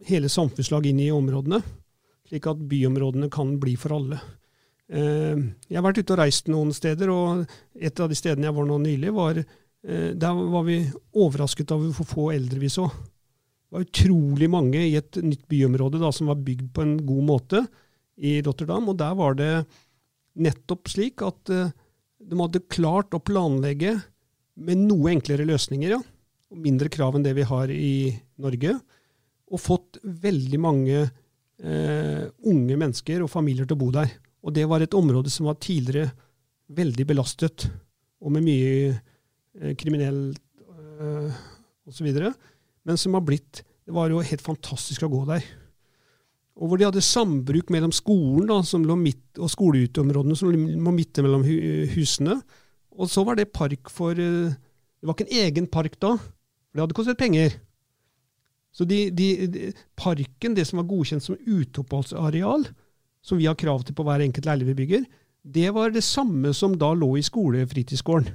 hele 0.09 0.31
samfunnslag 0.31 0.88
inn 0.88 1.05
i 1.05 1.12
områdene, 1.14 1.61
slik 2.26 2.48
at 2.50 2.66
byområdene 2.70 3.30
kan 3.32 3.54
bli 3.62 3.76
for 3.80 3.96
alle. 3.96 4.20
Eh, 4.86 5.34
jeg 5.66 5.78
har 5.78 5.84
vært 5.86 6.00
ute 6.02 6.14
og 6.14 6.20
reist 6.20 6.50
noen 6.50 6.72
steder, 6.74 7.10
og 7.10 7.46
et 7.74 8.02
av 8.02 8.10
de 8.10 8.18
stedene 8.18 8.48
jeg 8.48 8.56
var 8.56 8.68
nå 8.68 8.78
nylig, 8.82 9.12
var 9.14 9.40
eh, 9.42 10.12
der 10.14 10.42
var 10.54 10.66
vi 10.66 10.80
overrasket 11.16 11.74
over 11.74 11.94
hvor 11.96 12.10
få 12.10 12.28
eldre 12.36 12.62
vi 12.62 12.70
så. 12.72 12.86
Det 13.66 13.74
var 13.74 13.86
utrolig 13.86 14.48
mange 14.50 14.84
i 14.84 14.94
et 14.98 15.18
nytt 15.22 15.46
byområde 15.50 16.00
da, 16.02 16.12
som 16.14 16.30
var 16.30 16.42
bygd 16.42 16.70
på 16.74 16.84
en 16.84 16.96
god 17.06 17.26
måte 17.26 17.64
i 18.16 18.38
Rotterdam. 18.46 18.86
Og 18.92 18.98
der 19.00 19.16
var 19.18 19.34
det 19.38 19.50
nettopp 20.38 20.92
slik 20.92 21.24
at 21.26 21.50
uh, 21.50 21.72
de 22.22 22.38
hadde 22.38 22.62
klart 22.70 23.16
å 23.16 23.22
planlegge 23.24 23.96
med 24.56 24.84
noe 24.86 25.10
enklere 25.12 25.44
løsninger, 25.48 25.96
ja, 25.96 25.98
og 25.98 26.60
mindre 26.62 26.88
krav 26.92 27.16
enn 27.16 27.26
det 27.26 27.34
vi 27.36 27.44
har 27.48 27.72
i 27.72 28.14
Norge, 28.40 28.76
og 29.50 29.62
fått 29.62 29.98
veldig 30.02 30.60
mange 30.62 31.02
uh, 31.64 32.26
unge 32.44 32.76
mennesker 32.76 33.22
og 33.24 33.32
familier 33.32 33.66
til 33.66 33.76
å 33.76 33.80
bo 33.80 33.90
der. 33.94 34.10
Og 34.46 34.54
det 34.54 34.66
var 34.70 34.82
et 34.82 34.94
område 34.94 35.30
som 35.32 35.48
var 35.48 35.58
tidligere 35.62 36.12
veldig 36.76 37.06
belastet, 37.06 37.68
og 38.22 38.32
med 38.34 38.44
mye 38.46 38.70
eh, 38.90 39.74
kriminelt 39.78 40.38
eh, 40.66 41.40
osv., 41.86 42.08
men 42.86 42.98
som 42.98 43.16
har 43.18 43.24
blitt 43.26 43.64
Det 43.86 43.94
var 43.94 44.10
jo 44.10 44.18
helt 44.18 44.42
fantastisk 44.42 45.04
å 45.06 45.08
gå 45.10 45.20
der. 45.28 45.44
og 46.56 46.68
hvor 46.68 46.78
de 46.78 46.86
hadde 46.88 47.02
sambruk 47.04 47.68
mellom 47.70 47.92
skolen 47.92 48.48
da, 48.48 48.96
midt, 48.96 49.38
og 49.38 49.50
skoleuteområdene 49.50 50.36
som 50.36 50.50
lå 50.50 50.92
midt 50.92 51.20
mellom 51.22 51.44
husene. 51.44 52.40
Og 52.90 53.10
så 53.10 53.22
var 53.22 53.36
det 53.36 53.52
park 53.52 53.90
for 53.90 54.10
eh, 54.10 54.50
Det 54.50 55.06
var 55.06 55.14
ikke 55.14 55.28
en 55.28 55.44
egen 55.44 55.66
park 55.66 56.00
da, 56.00 56.16
for 56.16 56.74
det 56.74 56.82
hadde 56.82 56.98
kostet 56.98 57.18
penger. 57.18 57.60
Så 58.76 58.84
de, 58.84 59.06
de, 59.10 59.28
de, 59.48 59.68
parken, 59.96 60.54
det 60.54 60.66
som 60.68 60.82
var 60.82 60.88
godkjent 60.90 61.24
som 61.24 61.38
uteoppholdsareal, 61.40 62.66
som 63.24 63.38
vi 63.40 63.48
har 63.48 63.56
krav 63.56 63.86
til 63.86 63.96
på 63.96 64.04
hver 64.04 64.20
enkelt 64.26 64.48
leilighet 64.48 64.74
vi 64.74 64.80
bygger, 64.82 65.06
det 65.46 65.70
var 65.72 65.94
det 65.94 66.02
samme 66.04 66.52
som 66.54 66.74
da 66.76 66.90
lå 66.92 67.14
i 67.16 67.22
skolefritidsgården. 67.24 68.34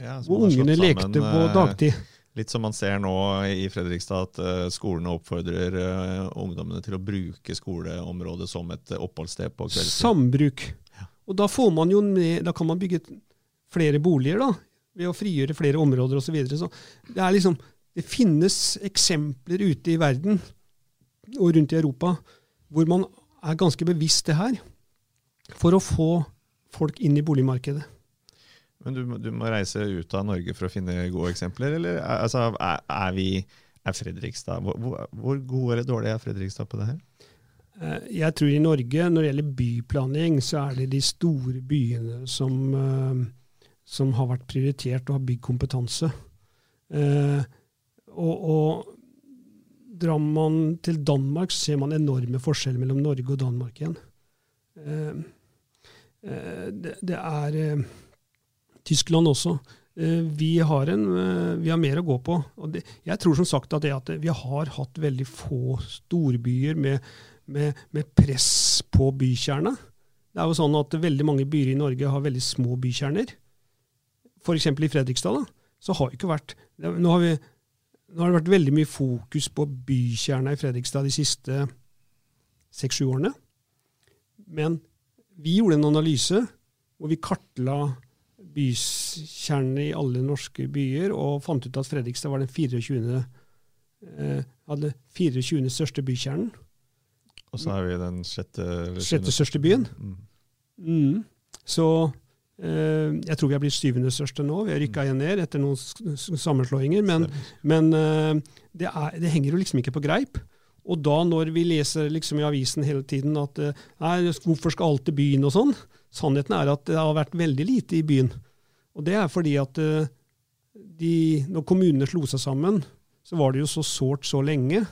Ja, 0.00 0.18
hvor 0.26 0.46
ungene 0.46 0.74
lekte 0.78 1.22
på 1.22 1.38
eh, 1.44 1.52
dagtid. 1.54 2.02
Litt 2.38 2.50
som 2.50 2.62
man 2.62 2.74
ser 2.74 2.98
nå 3.02 3.14
i 3.50 3.66
Fredrikstad, 3.70 4.28
at 4.28 4.42
uh, 4.42 4.66
skolene 4.70 5.14
oppfordrer 5.16 5.74
uh, 5.74 6.28
ungdommene 6.38 6.82
til 6.82 6.94
å 6.96 7.02
bruke 7.02 7.54
skoleområdet 7.58 8.46
som 8.50 8.70
et 8.74 8.94
oppholdssted 8.94 9.54
på 9.54 9.66
kveldstid. 9.66 9.96
Sambruk. 9.98 10.62
Ja. 10.98 11.10
Og 11.30 11.38
da 11.38 11.50
får 11.50 11.74
man 11.74 11.90
jo 11.94 12.02
med, 12.06 12.44
da 12.46 12.54
kan 12.56 12.70
man 12.70 12.78
bygge 12.80 13.02
flere 13.70 14.02
boliger, 14.02 14.42
da, 14.42 14.54
ved 14.98 15.10
å 15.10 15.14
frigjøre 15.14 15.58
flere 15.58 15.82
områder 15.82 16.18
osv. 16.18 16.30
Så, 16.30 16.34
videre. 16.34 16.58
så 16.58 17.14
det 17.14 17.22
er 17.22 17.34
liksom 17.34 17.58
det 17.96 18.06
finnes 18.06 18.78
eksempler 18.86 19.62
ute 19.72 19.94
i 19.94 20.00
verden 20.00 20.38
og 21.38 21.54
rundt 21.56 21.72
i 21.74 21.78
Europa 21.78 22.14
hvor 22.70 22.86
man 22.90 23.06
er 23.42 23.58
ganske 23.58 23.86
bevisst 23.86 24.28
det 24.28 24.36
her, 24.38 24.58
for 25.58 25.74
å 25.74 25.82
få 25.82 26.10
folk 26.70 27.00
inn 27.02 27.16
i 27.18 27.24
boligmarkedet. 27.26 27.82
Men 28.84 28.96
du, 28.96 29.02
du 29.20 29.30
må 29.34 29.50
reise 29.50 29.82
ut 29.82 30.14
av 30.16 30.24
Norge 30.28 30.54
for 30.56 30.68
å 30.68 30.72
finne 30.72 31.08
gode 31.12 31.32
eksempler, 31.34 31.74
eller 31.76 31.98
altså, 32.00 32.46
er, 32.54 32.84
er, 32.86 33.10
vi, 33.16 33.28
er 33.84 33.96
Fredrikstad 33.96 34.62
hvor, 34.64 35.02
hvor 35.10 35.42
god 35.50 35.74
eller 35.74 35.88
dårlig 35.88 36.14
er 36.14 36.22
Fredrikstad 36.22 36.70
på 36.70 36.80
det 36.80 36.92
her? 36.92 37.00
Eh, 37.80 38.08
jeg 38.20 38.36
tror 38.36 38.52
i 38.52 38.62
Norge, 38.62 39.10
når 39.10 39.22
det 39.22 39.32
gjelder 39.32 39.52
byplanlegging, 39.60 40.40
så 40.44 40.64
er 40.66 40.80
det 40.80 40.90
de 40.94 41.02
store 41.04 41.60
byene 41.74 42.22
som, 42.30 42.56
eh, 42.76 43.68
som 43.84 44.14
har 44.16 44.30
vært 44.32 44.48
prioritert 44.48 45.08
og 45.08 45.18
har 45.18 45.26
bygd 45.32 45.44
kompetanse. 45.50 46.12
Og, 48.10 48.50
og, 48.54 48.96
drar 50.00 50.20
man 50.22 50.78
til 50.80 51.02
Danmark, 51.04 51.52
så 51.52 51.66
ser 51.66 51.80
man 51.82 51.92
enorme 51.92 52.40
forskjeller 52.40 52.80
mellom 52.80 53.02
Norge 53.04 53.34
og 53.34 53.40
Danmark 53.42 53.82
igjen. 53.82 53.98
Eh, 54.80 55.18
eh, 56.24 56.70
det, 56.72 56.94
det, 57.04 57.18
er 57.18 57.58
eh, 57.60 57.82
Tyskland 58.86 59.28
også. 59.28 59.58
Vi 60.00 60.54
har, 60.64 60.88
en, 60.88 61.02
vi 61.60 61.68
har, 61.68 61.76
mer 61.76 61.98
å 62.00 62.06
gå 62.06 62.14
på. 62.24 62.38
det, 62.72 62.80
Jeg 63.04 63.20
tror 63.20 63.34
som 63.36 63.48
sagt 63.48 63.74
at, 63.76 63.84
at 63.84 64.12
vi 64.22 64.30
har 64.32 64.70
hatt 64.72 65.00
veldig 65.02 65.26
få 65.28 65.76
storbyer 65.82 66.78
med, 66.78 67.04
med, 67.50 67.76
med 67.92 68.08
press 68.16 68.80
på 68.88 69.10
bykjerna. 69.20 69.74
Det 70.30 70.40
er 70.40 70.48
jo 70.48 70.56
sånn 70.56 70.78
at 70.78 70.96
veldig 71.02 71.26
mange 71.26 71.44
byer 71.50 71.74
i 71.74 71.76
Norge 71.76 72.14
har 72.14 72.24
veldig 72.24 72.42
små 72.46 72.78
bykjerner. 72.80 73.34
F.eks. 74.40 74.70
i 74.70 74.92
Fredrikstad. 74.94 75.36
da, 75.36 75.44
så 75.82 75.96
har 75.98 76.14
ikke 76.14 76.30
vært 76.30 76.56
Nå 76.80 77.12
har 77.12 77.20
vi 77.20 77.32
nå 78.10 78.22
har 78.22 78.30
det 78.30 78.40
vært 78.40 78.54
veldig 78.54 78.74
mye 78.74 78.88
fokus 78.88 79.48
på 79.54 79.66
bykjerna 79.86 80.54
i 80.54 80.58
Fredrikstad 80.60 81.06
de 81.06 81.12
siste 81.14 81.64
seks-sju 82.74 83.06
årene. 83.06 83.32
Men 84.50 84.80
vi 85.40 85.58
gjorde 85.58 85.78
en 85.78 85.90
analyse 85.92 86.40
hvor 87.00 87.10
vi 87.10 87.20
kartla 87.22 87.76
bykjernene 88.50 89.86
i 89.88 89.96
alle 89.96 90.22
norske 90.24 90.66
byer, 90.72 91.14
og 91.14 91.44
fant 91.44 91.64
ut 91.64 91.78
at 91.80 91.88
Fredrikstad 91.88 92.32
var 92.32 92.42
den 92.42 92.50
24. 92.50 93.22
Eh, 94.10 94.42
hadde 94.70 94.92
24. 95.16 95.70
største 95.70 96.04
bykjernen. 96.04 96.50
Og 97.50 97.58
så 97.58 97.72
er 97.74 97.86
vi 97.88 97.98
den 97.98 98.20
sjette 98.26 98.64
Sjette 99.02 99.32
største 99.34 99.58
byen. 99.62 99.86
Mm. 99.98 100.16
Mm. 100.78 101.16
Så 101.66 101.86
jeg 102.60 103.38
tror 103.38 103.48
vi 103.48 103.56
har 103.56 103.62
blitt 103.62 103.76
syvende 103.76 104.12
største 104.12 104.44
nå. 104.44 104.66
Vi 104.66 104.74
har 104.74 104.80
rykka 104.82 105.06
igjen 105.06 105.20
ned 105.22 105.40
etter 105.40 105.62
noen 105.62 105.78
sammenslåinger. 106.18 107.04
Men, 107.06 107.26
men 107.64 107.88
eh, 107.96 108.34
det, 108.76 108.90
er, 108.90 109.16
det, 109.16 109.32
henger 109.32 109.54
jo 109.54 109.60
liksom 109.62 109.80
ikke 109.80 109.94
på 109.96 110.04
greip. 110.04 110.40
Og 110.90 111.00
da 111.04 111.20
når 111.24 111.52
vi 111.54 111.64
leser 111.68 112.10
liksom 112.12 112.40
i 112.40 112.46
avisen 112.48 112.84
hele 112.84 113.04
tiden 113.08 113.38
at 113.40 113.60
eh, 113.62 113.84
nei, 114.02 114.14
hvorfor 114.44 114.74
skal 114.74 114.92
alt 114.92 115.06
til 115.08 115.16
byen 115.16 115.46
og 115.48 115.54
sånn, 115.56 115.74
sannheten 116.12 116.56
er 116.58 116.72
at 116.72 116.84
det 116.90 116.98
har 116.98 117.16
vært 117.16 117.36
veldig 117.38 117.66
lite 117.68 118.00
i 118.00 118.06
byen. 118.06 118.32
Og 118.98 119.06
det 119.06 119.16
er 119.16 119.30
fordi 119.32 119.54
at 119.60 119.78
de, 119.80 121.14
når 121.48 121.64
kommunene 121.64 122.08
slo 122.10 122.26
seg 122.28 122.42
sammen, 122.42 122.80
så 123.24 123.38
var 123.38 123.54
det 123.54 123.62
jo 123.62 123.70
så 123.70 123.84
sårt 123.86 124.26
så 124.28 124.42
lenge 124.44 124.82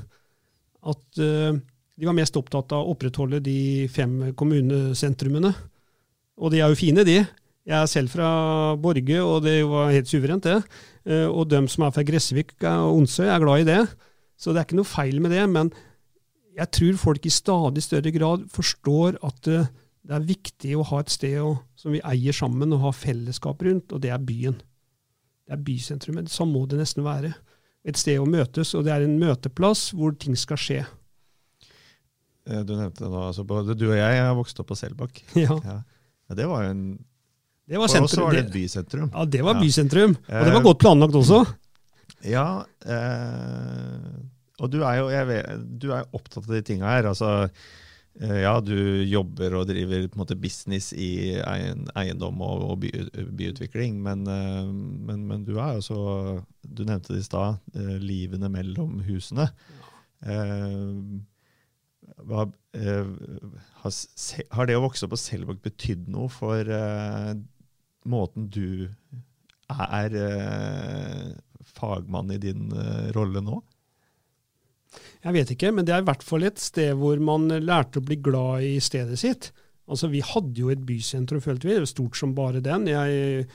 at 0.89 1.19
de 1.19 2.07
var 2.07 2.15
mest 2.15 2.37
opptatt 2.39 2.71
av 2.77 2.87
å 2.87 2.95
opprettholde 2.95 3.41
de 3.43 3.89
fem 3.91 4.31
kommunesentrumene. 4.39 5.51
Og 6.39 6.55
de 6.55 6.63
er 6.63 6.71
jo 6.71 6.79
fine, 6.79 7.03
de. 7.05 7.19
Jeg 7.69 7.77
er 7.77 7.91
selv 7.91 8.09
fra 8.09 8.29
Borge, 8.81 9.19
og 9.21 9.43
det 9.45 9.59
var 9.69 9.91
helt 9.93 10.09
suverent, 10.09 10.47
det. 10.47 10.63
Eh, 11.05 11.27
og 11.29 11.51
de 11.51 11.61
som 11.69 11.85
er 11.85 11.93
fra 11.93 12.05
Gressvik 12.07 12.55
og 12.65 13.03
Onsøy, 13.03 13.27
er 13.29 13.43
glad 13.43 13.65
i 13.65 13.69
det. 13.69 13.83
Så 14.41 14.55
det 14.55 14.63
er 14.63 14.69
ikke 14.69 14.79
noe 14.79 14.89
feil 14.89 15.19
med 15.21 15.35
det. 15.37 15.45
Men 15.53 15.73
jeg 16.57 16.73
tror 16.75 17.03
folk 17.03 17.29
i 17.29 17.35
stadig 17.35 17.85
større 17.85 18.13
grad 18.15 18.47
forstår 18.55 19.21
at 19.27 19.51
eh, 19.53 19.69
det 20.09 20.17
er 20.17 20.25
viktig 20.31 20.73
å 20.79 20.87
ha 20.89 21.03
et 21.03 21.13
sted 21.13 21.59
som 21.77 21.93
vi 21.93 22.01
eier 22.09 22.33
sammen 22.33 22.73
og 22.73 22.87
har 22.87 22.97
fellesskap 22.97 23.61
rundt, 23.67 23.93
og 23.93 24.01
det 24.01 24.15
er 24.15 24.25
byen. 24.25 24.57
Det 25.45 25.57
er 25.59 25.65
bysentrumet. 25.67 26.33
Sånn 26.33 26.55
må 26.55 26.65
det 26.71 26.81
nesten 26.81 27.05
være. 27.05 27.35
Et 27.85 28.01
sted 28.01 28.17
å 28.21 28.29
møtes, 28.29 28.73
og 28.77 28.87
det 28.87 28.95
er 28.95 29.05
en 29.05 29.19
møteplass 29.21 29.91
hvor 29.97 30.17
ting 30.17 30.37
skal 30.41 30.61
skje. 30.61 30.81
Eh, 32.49 32.65
du 32.65 32.73
nevnte 32.79 33.05
nå, 33.05 33.29
altså, 33.29 33.45
både 33.45 33.77
du 33.77 33.91
og 33.91 33.99
jeg 34.01 34.25
har 34.25 34.35
vokst 34.39 34.65
opp 34.65 34.73
på 34.73 34.81
Selbakk. 34.81 35.21
Ja. 35.37 35.61
ja. 35.61 35.79
Det 36.37 36.49
var 36.49 36.65
jo 36.65 36.73
en 36.73 36.83
det 37.69 37.81
var 37.81 37.91
sentrum. 37.93 38.25
Og 38.25 38.31
var 38.31 38.37
det 38.37 38.45
et 38.47 38.53
bysentrum. 38.55 39.09
Ja, 39.13 39.25
det 39.29 39.41
var 39.45 39.59
ja. 39.59 39.63
bysentrum. 39.63 40.15
Og 40.17 40.47
det 40.47 40.55
var 40.55 40.63
godt 40.65 40.81
planlagt 40.81 41.19
også. 41.19 41.43
Ja, 42.27 42.65
eh, 42.89 44.07
og 44.59 44.71
du 44.73 44.81
er 44.83 44.99
jo 44.99 45.11
vet, 45.29 45.67
du 45.79 45.93
er 45.95 46.09
opptatt 46.17 46.49
av 46.49 46.57
de 46.57 46.63
tinga 46.67 46.91
her. 46.91 47.11
altså 47.13 47.31
eh, 48.19 48.41
ja, 48.43 48.57
du 48.61 48.75
jobber 49.07 49.55
og 49.61 49.69
driver 49.69 50.09
måte 50.19 50.35
business 50.39 50.91
i 50.93 51.39
eiendom 51.39 52.43
og, 52.43 52.65
og 52.73 52.81
by, 52.83 52.91
byutvikling, 53.39 54.01
men, 54.03 54.27
eh, 54.27 54.65
men, 54.67 55.27
men, 55.31 55.45
du 55.47 55.59
er 55.59 55.79
jo 55.79 55.85
så 55.91 56.01
Du 56.63 56.85
nevnte 56.85 57.15
det 57.15 57.23
i 57.23 57.29
stad, 57.29 57.61
eh, 57.77 57.97
livene 58.03 58.51
mellom 58.51 58.99
husene. 59.07 59.49
Eh, 60.27 60.99
har, 62.29 62.51
har, 63.85 64.67
det 64.67 64.75
å 64.75 64.83
vokse 64.83 65.07
opp 65.07 65.15
på 65.15 65.21
Selvåg 65.23 65.63
betydd 65.63 66.09
noe 66.11 66.27
for 66.33 66.67
måten 68.07 68.49
du 68.53 68.89
er 69.69 70.15
eh, 70.17 71.27
fagmann 71.79 72.33
i 72.33 72.41
din 72.43 72.71
eh, 72.73 73.11
rolle 73.17 73.43
nå? 73.45 73.61
Jeg 75.25 75.35
vet 75.35 75.53
ikke, 75.53 75.73
men 75.75 75.87
det 75.87 75.95
er 75.95 76.03
i 76.03 76.09
hvert 76.09 76.25
fall 76.25 76.47
et 76.47 76.61
sted 76.63 76.95
hvor 76.99 77.19
man 77.21 77.51
lærte 77.61 78.01
å 78.01 78.07
bli 78.07 78.21
glad 78.23 78.65
i 78.65 78.77
stedet 78.83 79.19
sitt. 79.21 79.51
Altså, 79.89 80.11
Vi 80.13 80.21
hadde 80.25 80.61
jo 80.61 80.71
et 80.73 80.85
bysentrum, 80.85 81.43
følte 81.45 81.69
vi. 81.69 81.79
Stort 81.89 82.17
som 82.17 82.35
bare 82.37 82.63
den. 82.65 82.87
Jeg, 82.91 83.47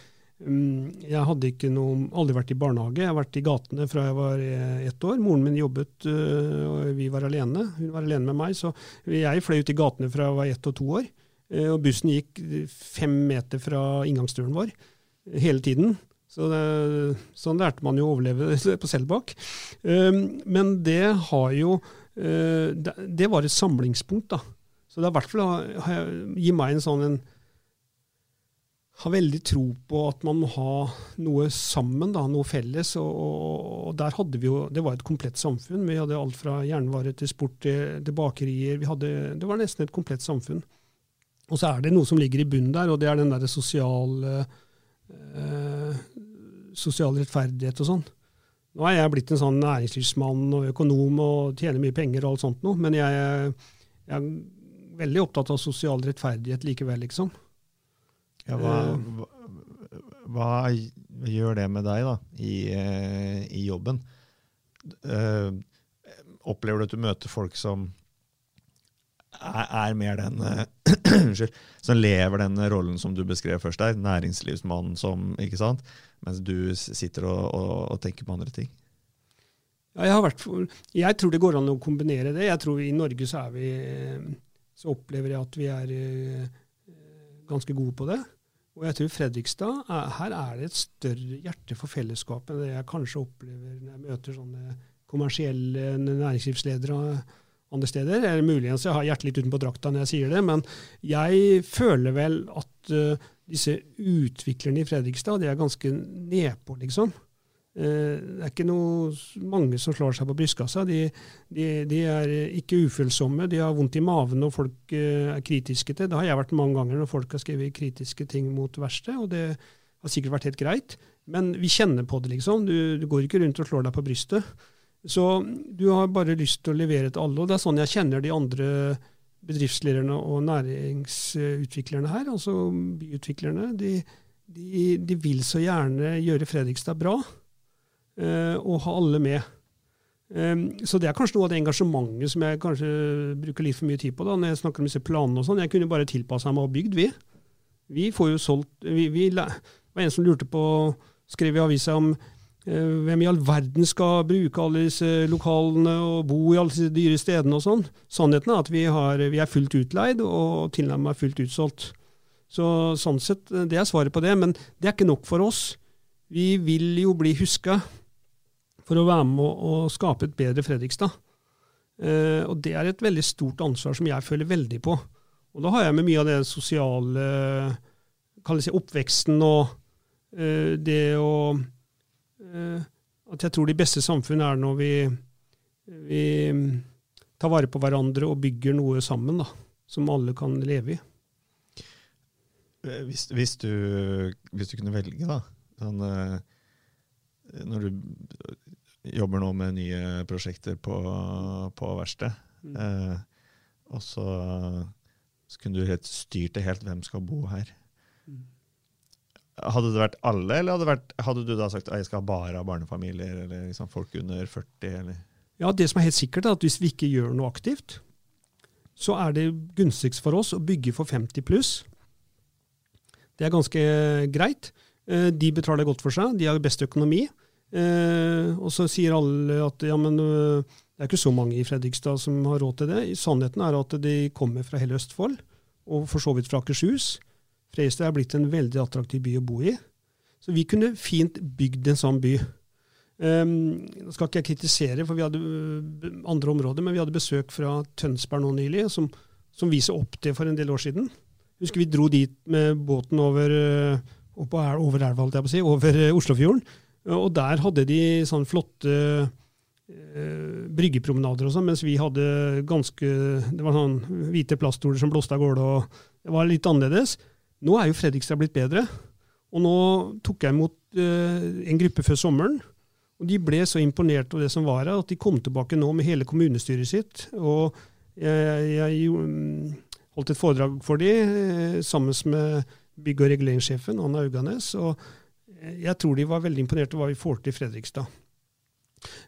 um, 0.45 0.91
jeg 1.05 1.25
hadde 1.29 1.71
noe, 1.73 2.09
aldri 2.11 2.37
vært 2.37 2.53
i 2.53 2.59
barnehage. 2.59 3.01
Jeg 3.01 3.11
har 3.11 3.17
vært 3.17 3.39
i 3.39 3.45
gatene 3.45 3.87
fra 3.89 4.07
jeg 4.09 4.17
var 4.17 4.43
eh, 4.43 4.85
ett 4.89 5.07
år. 5.09 5.19
Moren 5.23 5.45
min 5.47 5.59
jobbet, 5.61 5.93
uh, 6.09 6.63
og 6.69 6.93
vi 6.99 7.09
var 7.13 7.29
alene. 7.29 7.67
Hun 7.77 7.93
var 7.95 8.03
alene 8.05 8.31
med 8.31 8.39
meg. 8.41 8.57
Så 8.59 8.73
jeg 9.09 9.45
fløy 9.45 9.61
ut 9.61 9.73
i 9.73 9.77
gatene 9.77 10.11
fra 10.13 10.29
jeg 10.29 10.39
var 10.41 10.55
ett 10.55 10.71
og 10.73 10.77
to 10.81 10.89
år. 10.99 11.11
Eh, 11.51 11.69
og 11.69 11.81
bussen 11.83 12.13
gikk 12.13 12.41
fem 12.71 13.15
meter 13.29 13.61
fra 13.61 13.81
inngangsdøren 14.07 14.55
vår 14.55 14.73
hele 15.43 15.63
tiden. 15.63 15.97
Så 16.33 16.47
det, 16.49 16.63
sånn 17.37 17.61
lærte 17.61 17.85
man 17.85 17.99
jo 17.99 18.07
å 18.07 18.15
overleve 18.15 18.55
på 18.81 18.89
Selbakk. 18.89 19.35
Ehm, 19.85 20.41
men 20.49 20.79
det 20.85 21.13
har 21.29 21.53
jo 21.53 21.77
eh, 22.17 22.73
Det 22.73 23.29
var 23.29 23.45
et 23.45 23.53
samlingspunkt, 23.53 24.33
da. 24.33 24.41
Så 24.89 25.01
det 25.01 25.09
har 25.09 25.13
i 25.13 25.17
hvert 25.19 25.31
fall 25.31 26.35
gi 26.37 26.51
meg 26.53 26.75
en 26.75 26.83
sånn 26.83 27.07
en 27.07 27.21
har 29.01 29.11
veldig 29.11 29.39
tro 29.41 29.63
på 29.89 30.01
at 30.05 30.21
man 30.27 30.37
må 30.43 30.47
ha 30.53 30.73
noe 31.25 31.47
sammen, 31.53 32.11
da, 32.13 32.27
noe 32.29 32.45
felles. 32.45 32.93
Og, 33.01 33.09
og, 33.09 33.63
og, 33.87 33.95
der 33.99 34.13
hadde 34.19 34.39
vi 34.39 34.49
jo, 34.49 34.67
Det 34.69 34.83
var 34.85 34.97
et 34.97 35.05
komplett 35.07 35.39
samfunn. 35.41 35.87
Vi 35.89 35.97
hadde 35.97 36.19
alt 36.19 36.37
fra 36.37 36.59
jernvare 36.67 37.15
til 37.17 37.31
sport 37.31 37.57
til, 37.65 38.03
til 38.05 38.15
bakerier. 38.15 38.77
Hadde, 38.87 39.33
det 39.39 39.49
var 39.49 39.59
nesten 39.59 39.87
et 39.87 39.95
komplett 39.95 40.23
samfunn. 40.23 40.61
Og 41.51 41.59
så 41.59 41.73
er 41.73 41.83
det 41.83 41.91
noe 41.93 42.07
som 42.07 42.19
ligger 42.19 42.43
i 42.43 42.47
bunnen 42.49 42.73
der, 42.75 42.91
og 42.91 42.99
det 43.01 43.09
er 43.11 43.19
den 43.19 43.33
derre 43.33 43.49
sosiale 43.51 44.43
eh, 45.11 46.03
sosial 46.77 47.17
rettferdighet 47.19 47.81
og 47.83 47.89
sånn. 47.89 48.03
Nå 48.73 48.87
er 48.89 48.97
jeg 48.97 49.13
blitt 49.13 49.31
en 49.33 49.41
sånn 49.43 49.59
næringslivsmann 49.61 50.47
og 50.57 50.67
økonom 50.71 51.19
og 51.21 51.59
tjener 51.59 51.81
mye 51.81 51.93
penger 51.95 52.25
og 52.25 52.33
alt 52.33 52.45
sånt 52.45 52.63
noe, 52.65 52.79
men 52.79 52.97
jeg, 52.97 53.51
jeg 54.09 54.17
er 54.17 54.29
veldig 55.03 55.21
opptatt 55.21 55.51
av 55.53 55.61
sosial 55.61 56.01
rettferdighet 56.05 56.65
likevel, 56.65 57.03
liksom. 57.05 57.29
Ja, 58.47 58.57
hva, 58.59 58.73
eh. 58.81 60.01
hva, 60.25 60.49
hva, 60.73 61.29
gjør 61.29 61.59
det 61.61 61.67
med 61.71 61.85
deg 61.87 62.07
da, 62.07 62.15
i, 62.41 62.55
eh, 62.73 63.43
i 63.53 63.67
jobben? 63.67 64.01
Uh, 65.07 65.55
opplever 66.51 66.81
du 66.81 66.87
at 66.89 66.95
du 66.95 66.99
møter 66.99 67.31
folk 67.31 67.53
som 67.55 67.85
er, 69.43 69.67
er 69.83 69.97
mer 69.97 70.19
den 70.19 70.39
eh, 70.47 70.63
Unnskyld. 71.23 71.59
Som 71.83 71.99
lever 71.99 72.43
den 72.43 72.61
rollen 72.71 72.99
som 73.01 73.15
du 73.15 73.23
beskrev 73.27 73.59
først 73.59 73.81
der, 73.81 73.99
næringslivsmannen 73.99 74.95
som 74.99 75.33
ikke 75.41 75.59
sant? 75.59 75.83
Mens 76.23 76.39
du 76.45 76.71
sitter 76.75 77.27
og, 77.27 77.43
og, 77.51 77.73
og 77.93 78.01
tenker 78.03 78.27
på 78.27 78.37
andre 78.37 78.53
ting. 78.55 78.71
Ja, 79.93 80.07
jeg, 80.07 80.21
vært, 80.25 80.45
jeg, 80.97 81.17
tror 81.19 81.33
det 81.33 81.41
går 81.43 81.59
an 81.59 81.73
å 81.73 81.79
kombinere 81.81 82.31
det. 82.33 82.47
Jeg 82.47 82.61
tror 82.63 82.79
I 82.81 82.93
Norge 82.95 83.27
så, 83.29 83.43
vi, 83.53 83.73
så 84.73 84.93
opplever 84.95 85.35
jeg 85.35 85.45
at 85.45 85.59
vi 85.59 85.67
er 85.69 85.91
eh, 85.97 86.47
ganske 87.49 87.75
gode 87.77 87.93
på 87.99 88.07
det. 88.09 88.21
Og 88.73 88.87
jeg 88.87 88.97
tror 88.97 89.11
Fredrikstad, 89.13 89.83
her 90.17 90.33
er 90.33 90.57
det 90.57 90.71
et 90.71 90.79
større 90.79 91.37
hjerte 91.45 91.77
for 91.77 91.91
fellesskapet 91.91 92.55
enn 92.55 92.63
det 92.63 92.71
jeg 92.71 92.89
kanskje 92.89 93.21
opplever 93.21 93.75
når 93.77 93.91
jeg 93.91 94.03
møter 94.07 94.37
sånne 94.39 94.77
kommersielle 95.13 95.91
næringslivsledere 96.01 96.95
andre 97.73 97.89
steder. 97.89 98.21
Eller 98.21 98.45
muligens 98.45 98.85
jeg 98.87 98.95
har 98.95 99.07
hjertet 99.07 99.29
litt 99.29 99.41
utenpå 99.41 99.59
drakta 99.61 99.91
når 99.91 100.05
jeg 100.05 100.13
sier 100.13 100.33
det, 100.33 100.43
men 100.45 100.63
jeg 101.05 101.61
føler 101.67 102.15
vel 102.15 102.39
at 102.53 102.93
uh, 102.93 103.29
disse 103.49 103.75
utviklerne 103.99 104.83
i 104.83 104.87
Fredrikstad 104.87 105.41
de 105.41 105.51
er 105.51 105.59
ganske 105.59 105.91
nedpå, 105.91 106.77
liksom. 106.81 107.13
Uh, 107.73 108.17
det 108.17 108.45
er 108.45 108.51
ikke 108.51 108.67
noe, 108.69 109.13
mange 109.49 109.79
som 109.81 109.95
slår 109.97 110.17
seg 110.17 110.29
på 110.29 110.37
brystkassa. 110.41 110.85
De, 110.89 111.05
de, 111.49 111.69
de, 111.89 112.03
er 112.09 112.35
ikke 112.59 112.83
ufølsomme. 112.87 113.49
De 113.51 113.61
har 113.63 113.73
vondt 113.77 113.97
i 113.99 114.05
maven 114.05 114.43
når 114.43 114.53
folk 114.53 114.93
uh, 114.95 115.33
er 115.37 115.45
kritiske 115.45 115.97
til. 115.97 116.11
Det 116.11 116.19
har 116.19 116.29
jeg 116.29 116.43
vært 116.43 116.57
mange 116.57 116.77
ganger 116.79 117.01
når 117.01 117.09
folk 117.13 117.33
har 117.33 117.43
skrevet 117.43 117.73
kritiske 117.75 118.29
ting 118.29 118.53
mot 118.53 118.77
verkstedet, 118.81 119.17
og 119.21 119.33
det 119.33 119.47
har 119.53 120.11
sikkert 120.11 120.37
vært 120.37 120.51
helt 120.51 120.61
greit. 120.61 120.99
Men 121.31 121.53
vi 121.55 121.71
kjenner 121.71 122.05
på 122.07 122.19
det, 122.19 122.33
liksom. 122.35 122.65
Du, 122.67 122.99
du 122.99 123.07
går 123.09 123.25
ikke 123.25 123.39
rundt 123.43 123.61
og 123.63 123.69
slår 123.69 123.85
deg 123.87 123.95
på 123.95 124.03
brystet. 124.05 124.55
Så 125.03 125.23
du 125.67 125.89
har 125.91 126.11
bare 126.15 126.37
lyst 126.39 126.61
til 126.63 126.73
å 126.73 126.79
levere 126.79 127.11
til 127.11 127.23
alle. 127.25 127.41
og 127.43 127.49
Det 127.49 127.57
er 127.57 127.63
sånn 127.63 127.81
jeg 127.81 127.91
kjenner 127.91 128.23
de 128.23 128.31
andre 128.31 128.67
bedriftslederne 129.43 130.15
og 130.15 130.45
næringsutviklerne 130.47 132.11
her, 132.11 132.29
altså 132.31 132.69
byutviklerne. 132.71 133.73
De, 133.79 133.97
de, 134.47 134.85
de 135.03 135.17
vil 135.19 135.43
så 135.43 135.59
gjerne 135.63 136.15
gjøre 136.23 136.47
Fredrikstad 136.47 136.99
bra, 136.99 137.17
eh, 138.19 138.55
og 138.55 138.85
ha 138.85 138.95
alle 139.01 139.19
med. 139.23 139.51
Um, 140.33 140.63
så 140.87 140.97
det 140.97 141.11
er 141.11 141.13
kanskje 141.13 141.37
noe 141.37 141.45
av 141.45 141.51
det 141.51 141.59
engasjementet 141.59 142.31
som 142.31 142.41
jeg 142.41 142.61
kanskje 142.63 142.87
bruker 143.37 143.67
litt 143.67 143.77
for 143.77 143.85
mye 143.85 143.99
tid 144.01 144.15
på 144.17 144.25
da, 144.25 144.33
når 144.39 144.53
jeg 144.53 144.63
snakker 144.63 144.81
om 144.81 144.87
disse 144.87 145.03
planene 145.05 145.43
og 145.43 145.45
sånn. 145.45 145.61
Jeg 145.61 145.73
kunne 145.75 145.89
bare 145.91 146.07
tilpassa 146.09 146.53
meg 146.55 146.65
og 146.65 146.73
bygd, 146.73 146.95
vi. 146.97 147.09
Vi 147.93 148.07
får 148.15 148.31
jo 148.31 148.39
solgt 148.41 148.87
vi, 148.87 149.09
vi, 149.13 149.27
Det 149.29 149.43
var 149.93 150.05
en 150.05 150.13
som 150.15 150.25
lurte 150.25 150.47
på, 150.49 150.63
skrev 151.29 151.59
i 151.59 151.61
avisa 151.61 151.99
om 151.99 152.13
hvem 152.63 153.23
i 153.23 153.27
all 153.27 153.39
verden 153.43 153.83
skal 153.87 154.21
bruke 154.27 154.61
alle 154.63 154.85
disse 154.85 155.07
lokalene 155.27 155.97
og 155.99 156.29
bo 156.29 156.53
i 156.53 156.59
alle 156.59 156.71
disse 156.71 156.93
dyre 156.95 157.17
stedene 157.19 157.57
og 157.57 157.63
sånn? 157.65 157.81
Sannheten 158.07 158.53
er 158.53 158.61
at 158.63 158.71
vi, 158.71 158.85
har, 158.87 159.19
vi 159.19 159.41
er 159.43 159.49
fullt 159.51 159.75
utleid 159.81 160.23
og 160.23 160.71
tilnærmet 160.75 161.19
fullt 161.19 161.41
utsolgt. 161.43 161.89
Så 162.53 162.65
sånn 162.99 163.19
sett, 163.19 163.51
eh, 163.51 163.65
Det 163.67 163.81
er 163.81 163.89
svaret 163.89 164.13
på 164.15 164.23
det, 164.23 164.31
men 164.39 164.53
det 164.53 164.87
er 164.87 164.95
ikke 164.95 165.09
nok 165.09 165.27
for 165.27 165.43
oss. 165.43 165.75
Vi 166.31 166.55
vil 166.57 166.95
jo 167.01 167.13
bli 167.17 167.33
huska 167.35 167.81
for 168.87 168.99
å 168.99 169.05
være 169.09 169.27
med 169.27 169.43
å, 169.43 169.89
skape 169.91 170.29
et 170.29 170.39
bedre 170.39 170.63
Fredrikstad. 170.63 171.11
Eh, 171.99 172.47
og 172.47 172.61
det 172.63 172.77
er 172.79 172.87
et 172.87 173.03
veldig 173.03 173.23
stort 173.23 173.59
ansvar 173.65 173.97
som 173.97 174.07
jeg 174.07 174.23
føler 174.23 174.47
veldig 174.47 174.81
på. 174.83 174.95
Og 175.53 175.61
da 175.61 175.69
har 175.75 175.87
jeg 175.89 175.99
med 175.99 176.07
mye 176.07 176.23
av 176.23 176.31
det 176.31 176.39
sosiale, 176.47 177.27
kall 178.43 178.59
det 178.59 178.65
si 178.65 178.73
oppveksten 178.73 179.43
og 179.43 179.75
eh, 180.37 180.79
det 180.79 181.17
å 181.19 181.59
Eh, 181.59 181.82
at 182.53 183.45
jeg 183.45 183.53
tror 183.55 183.69
de 183.69 183.75
beste 183.77 184.01
samfunn 184.03 184.43
er 184.45 184.59
når 184.59 184.75
vi, 184.77 184.91
vi 186.09 186.23
tar 187.41 187.51
vare 187.51 187.69
på 187.71 187.81
hverandre 187.81 188.29
og 188.29 188.39
bygger 188.43 188.77
noe 188.77 189.01
sammen 189.03 189.41
da, 189.41 189.47
som 189.89 190.11
alle 190.13 190.35
kan 190.37 190.55
leve 190.63 190.95
i. 190.95 190.99
Eh, 192.83 193.03
hvis, 193.07 193.27
hvis, 193.31 193.57
du, 193.61 193.71
hvis 194.51 194.71
du, 194.71 194.77
kunne 194.79 194.95
velge, 194.95 195.27
da 195.27 195.39
sånn, 195.79 196.01
eh, 196.07 196.39
Når 197.67 197.85
du 197.85 199.13
jobber 199.13 199.43
nå 199.43 199.51
med 199.59 199.77
nye 199.77 200.23
prosjekter 200.27 200.77
på, 200.79 200.95
på 201.75 201.91
verkstedet, 201.99 202.33
mm. 202.63 202.75
eh, 202.79 203.15
og 203.93 204.01
så, 204.01 204.25
så, 205.45 205.59
kunne 205.61 205.79
du 205.81 205.89
helt 205.89 206.07
styrt 206.07 206.55
det 206.55 206.63
helt 206.65 206.85
hvem 206.87 207.03
skal 207.05 207.23
bo 207.27 207.43
her. 207.51 207.67
Mm. 208.25 208.45
Hadde 209.61 209.91
det 209.93 210.01
vært 210.01 210.15
alle, 210.25 210.55
eller 210.57 210.77
hadde, 210.77 210.87
vært, 210.89 211.13
hadde, 211.21 211.43
du 211.45 211.53
da 211.57 211.67
sagt 211.69 211.91
at 211.91 211.99
jeg 212.01 212.07
skal 212.07 212.23
ha 212.23 212.25
bare 212.25 212.57
ha 212.57 212.65
barnefamilier 212.65 213.43
eller 213.43 213.67
liksom 213.67 213.91
folk 213.91 214.15
under 214.17 214.47
40? 214.49 214.95
Eller? 215.03 215.19
Ja, 215.61 215.71
Det 215.71 215.89
som 215.91 216.01
er 216.01 216.07
helt 216.07 216.17
sikkert, 216.17 216.47
er 216.47 216.57
at 216.57 216.65
hvis 216.65 216.79
vi 216.81 216.89
ikke 216.89 217.11
gjør 217.11 217.35
noe 217.37 217.51
aktivt, 217.51 217.99
så 218.97 219.17
er 219.21 219.35
det 219.35 219.51
gunstigst 219.77 220.23
for 220.25 220.37
oss 220.37 220.53
å 220.53 220.61
bygge 220.61 220.93
for 220.97 221.09
50 221.09 221.45
pluss. 221.45 221.71
Det 223.37 223.45
er 223.45 223.53
ganske 223.53 223.83
greit. 224.33 224.71
Eh, 225.09 225.29
de 225.29 225.51
betaler 225.53 225.87
godt 225.87 226.01
for 226.01 226.13
seg, 226.13 226.37
de 226.39 226.49
har 226.49 226.61
best 226.63 226.81
økonomi. 226.85 227.25
Eh, 227.73 228.49
og 228.53 228.69
så 228.73 228.85
sier 228.91 229.15
alle 229.17 229.57
at 229.65 229.85
ja, 229.85 229.97
men 229.97 230.19
eh, 230.21 230.81
det 230.93 231.01
er 231.01 231.09
ikke 231.09 231.23
så 231.23 231.33
mange 231.33 231.57
i 231.57 231.65
Fredrikstad 231.65 232.21
som 232.21 232.43
har 232.51 232.61
råd 232.61 232.81
til 232.81 232.91
det. 232.91 233.03
Sannheten 233.17 233.63
er 233.65 233.77
at 233.79 233.95
de 234.01 234.17
kommer 234.37 234.65
fra 234.65 234.81
hele 234.81 234.97
Østfold, 234.99 235.39
og 235.89 236.05
for 236.11 236.23
så 236.23 236.35
vidt 236.37 236.51
fra 236.51 236.61
Akershus. 236.61 237.17
Fredrikstad 237.73 238.07
er 238.07 238.15
blitt 238.15 238.35
en 238.37 238.49
veldig 238.51 238.81
attraktiv 238.83 239.23
by 239.25 239.37
å 239.39 239.45
bo 239.45 239.61
i. 239.65 239.73
Så 240.43 240.53
vi 240.53 240.65
kunne 240.69 240.91
fint 240.99 241.39
bygd 241.57 241.89
en 241.93 241.99
sånn 241.99 242.19
by. 242.23 242.35
Um, 243.23 243.85
skal 244.11 244.27
ikke 244.27 244.41
jeg 244.41 244.47
kritisere, 244.51 245.05
for 245.07 245.15
vi 245.15 245.23
hadde 245.23 245.39
uh, 245.39 246.15
andre 246.29 246.51
områder, 246.53 246.83
men 246.83 246.95
vi 246.95 246.99
hadde 246.99 247.15
besøk 247.15 247.53
fra 247.55 247.77
Tønsberg 247.99 248.43
nå 248.43 248.51
nylig, 248.57 248.87
som, 248.91 249.07
som 249.55 249.71
viser 249.71 249.95
opp 249.95 250.17
det 250.25 250.33
for 250.35 250.49
en 250.49 250.57
del 250.57 250.73
år 250.73 250.81
siden. 250.83 251.07
Husker 251.63 251.79
vi 251.79 251.87
dro 251.87 252.09
dit 252.11 252.33
med 252.51 252.81
båten 252.83 253.21
over, 253.23 253.53
uh, 253.53 254.17
over 254.35 255.05
elva, 255.05 255.21
holdt 255.21 255.39
jeg 255.39 255.45
på 255.45 255.51
å 255.51 255.53
si, 255.53 255.63
over 255.63 256.01
uh, 256.01 256.17
Oslofjorden. 256.17 256.65
Og 257.13 257.29
der 257.35 257.59
hadde 257.63 257.87
de 257.87 258.01
sånne 258.27 258.47
flotte 258.49 258.91
uh, 259.23 260.67
bryggepromenader 260.73 261.47
og 261.47 261.55
sånn, 261.55 261.67
mens 261.67 261.83
vi 261.83 261.97
hadde 261.99 262.63
ganske 262.67 263.07
Det 263.49 263.63
var 263.63 263.75
sånn 263.75 263.97
hvite 264.31 264.57
plaststoler 264.59 264.99
som 264.99 265.11
blåste 265.11 265.35
av 265.35 265.43
gårde, 265.43 265.63
og 265.63 266.03
det 266.23 266.33
var 266.33 266.49
litt 266.49 266.67
annerledes. 266.67 267.17
Nå 267.63 267.79
er 267.79 267.89
jo 267.89 267.97
Fredrikstad 267.97 268.39
blitt 268.39 268.55
bedre. 268.55 268.85
Og 269.53 269.61
nå 269.61 269.77
tok 270.25 270.45
jeg 270.45 270.55
imot 270.55 270.75
uh, 270.97 271.47
en 271.69 271.81
gruppe 271.81 272.05
før 272.05 272.19
sommeren. 272.19 272.59
Og 273.21 273.29
de 273.29 273.39
ble 273.39 273.61
så 273.69 273.79
imponert 273.79 274.33
over 274.33 274.47
det 274.47 274.51
som 274.51 274.65
var 274.67 274.83
her, 274.83 274.95
at 274.97 275.11
de 275.11 275.19
kom 275.19 275.37
tilbake 275.39 275.77
nå 275.79 275.91
med 275.95 276.07
hele 276.07 276.27
kommunestyret 276.27 276.89
sitt. 276.89 277.27
Og 277.37 277.75
jeg, 278.19 278.71
jeg 278.73 279.11
holdt 280.17 280.33
et 280.33 280.39
foredrag 280.39 280.79
for 280.85 281.01
dem 281.01 281.35
uh, 281.37 281.77
sammen 281.85 282.17
med 282.33 282.73
bygg- 283.03 283.23
og 283.23 283.31
reguleringssjefen, 283.33 284.01
Anna 284.01 284.25
Auganes. 284.25 284.73
Og 284.77 284.97
jeg 285.61 285.95
tror 286.01 286.17
de 286.17 286.27
var 286.27 286.43
veldig 286.43 286.65
imponert 286.65 286.93
over 286.93 287.05
hva 287.05 287.13
vi 287.13 287.21
får 287.21 287.41
til 287.41 287.53
i 287.53 287.57
Fredrikstad. 287.61 288.19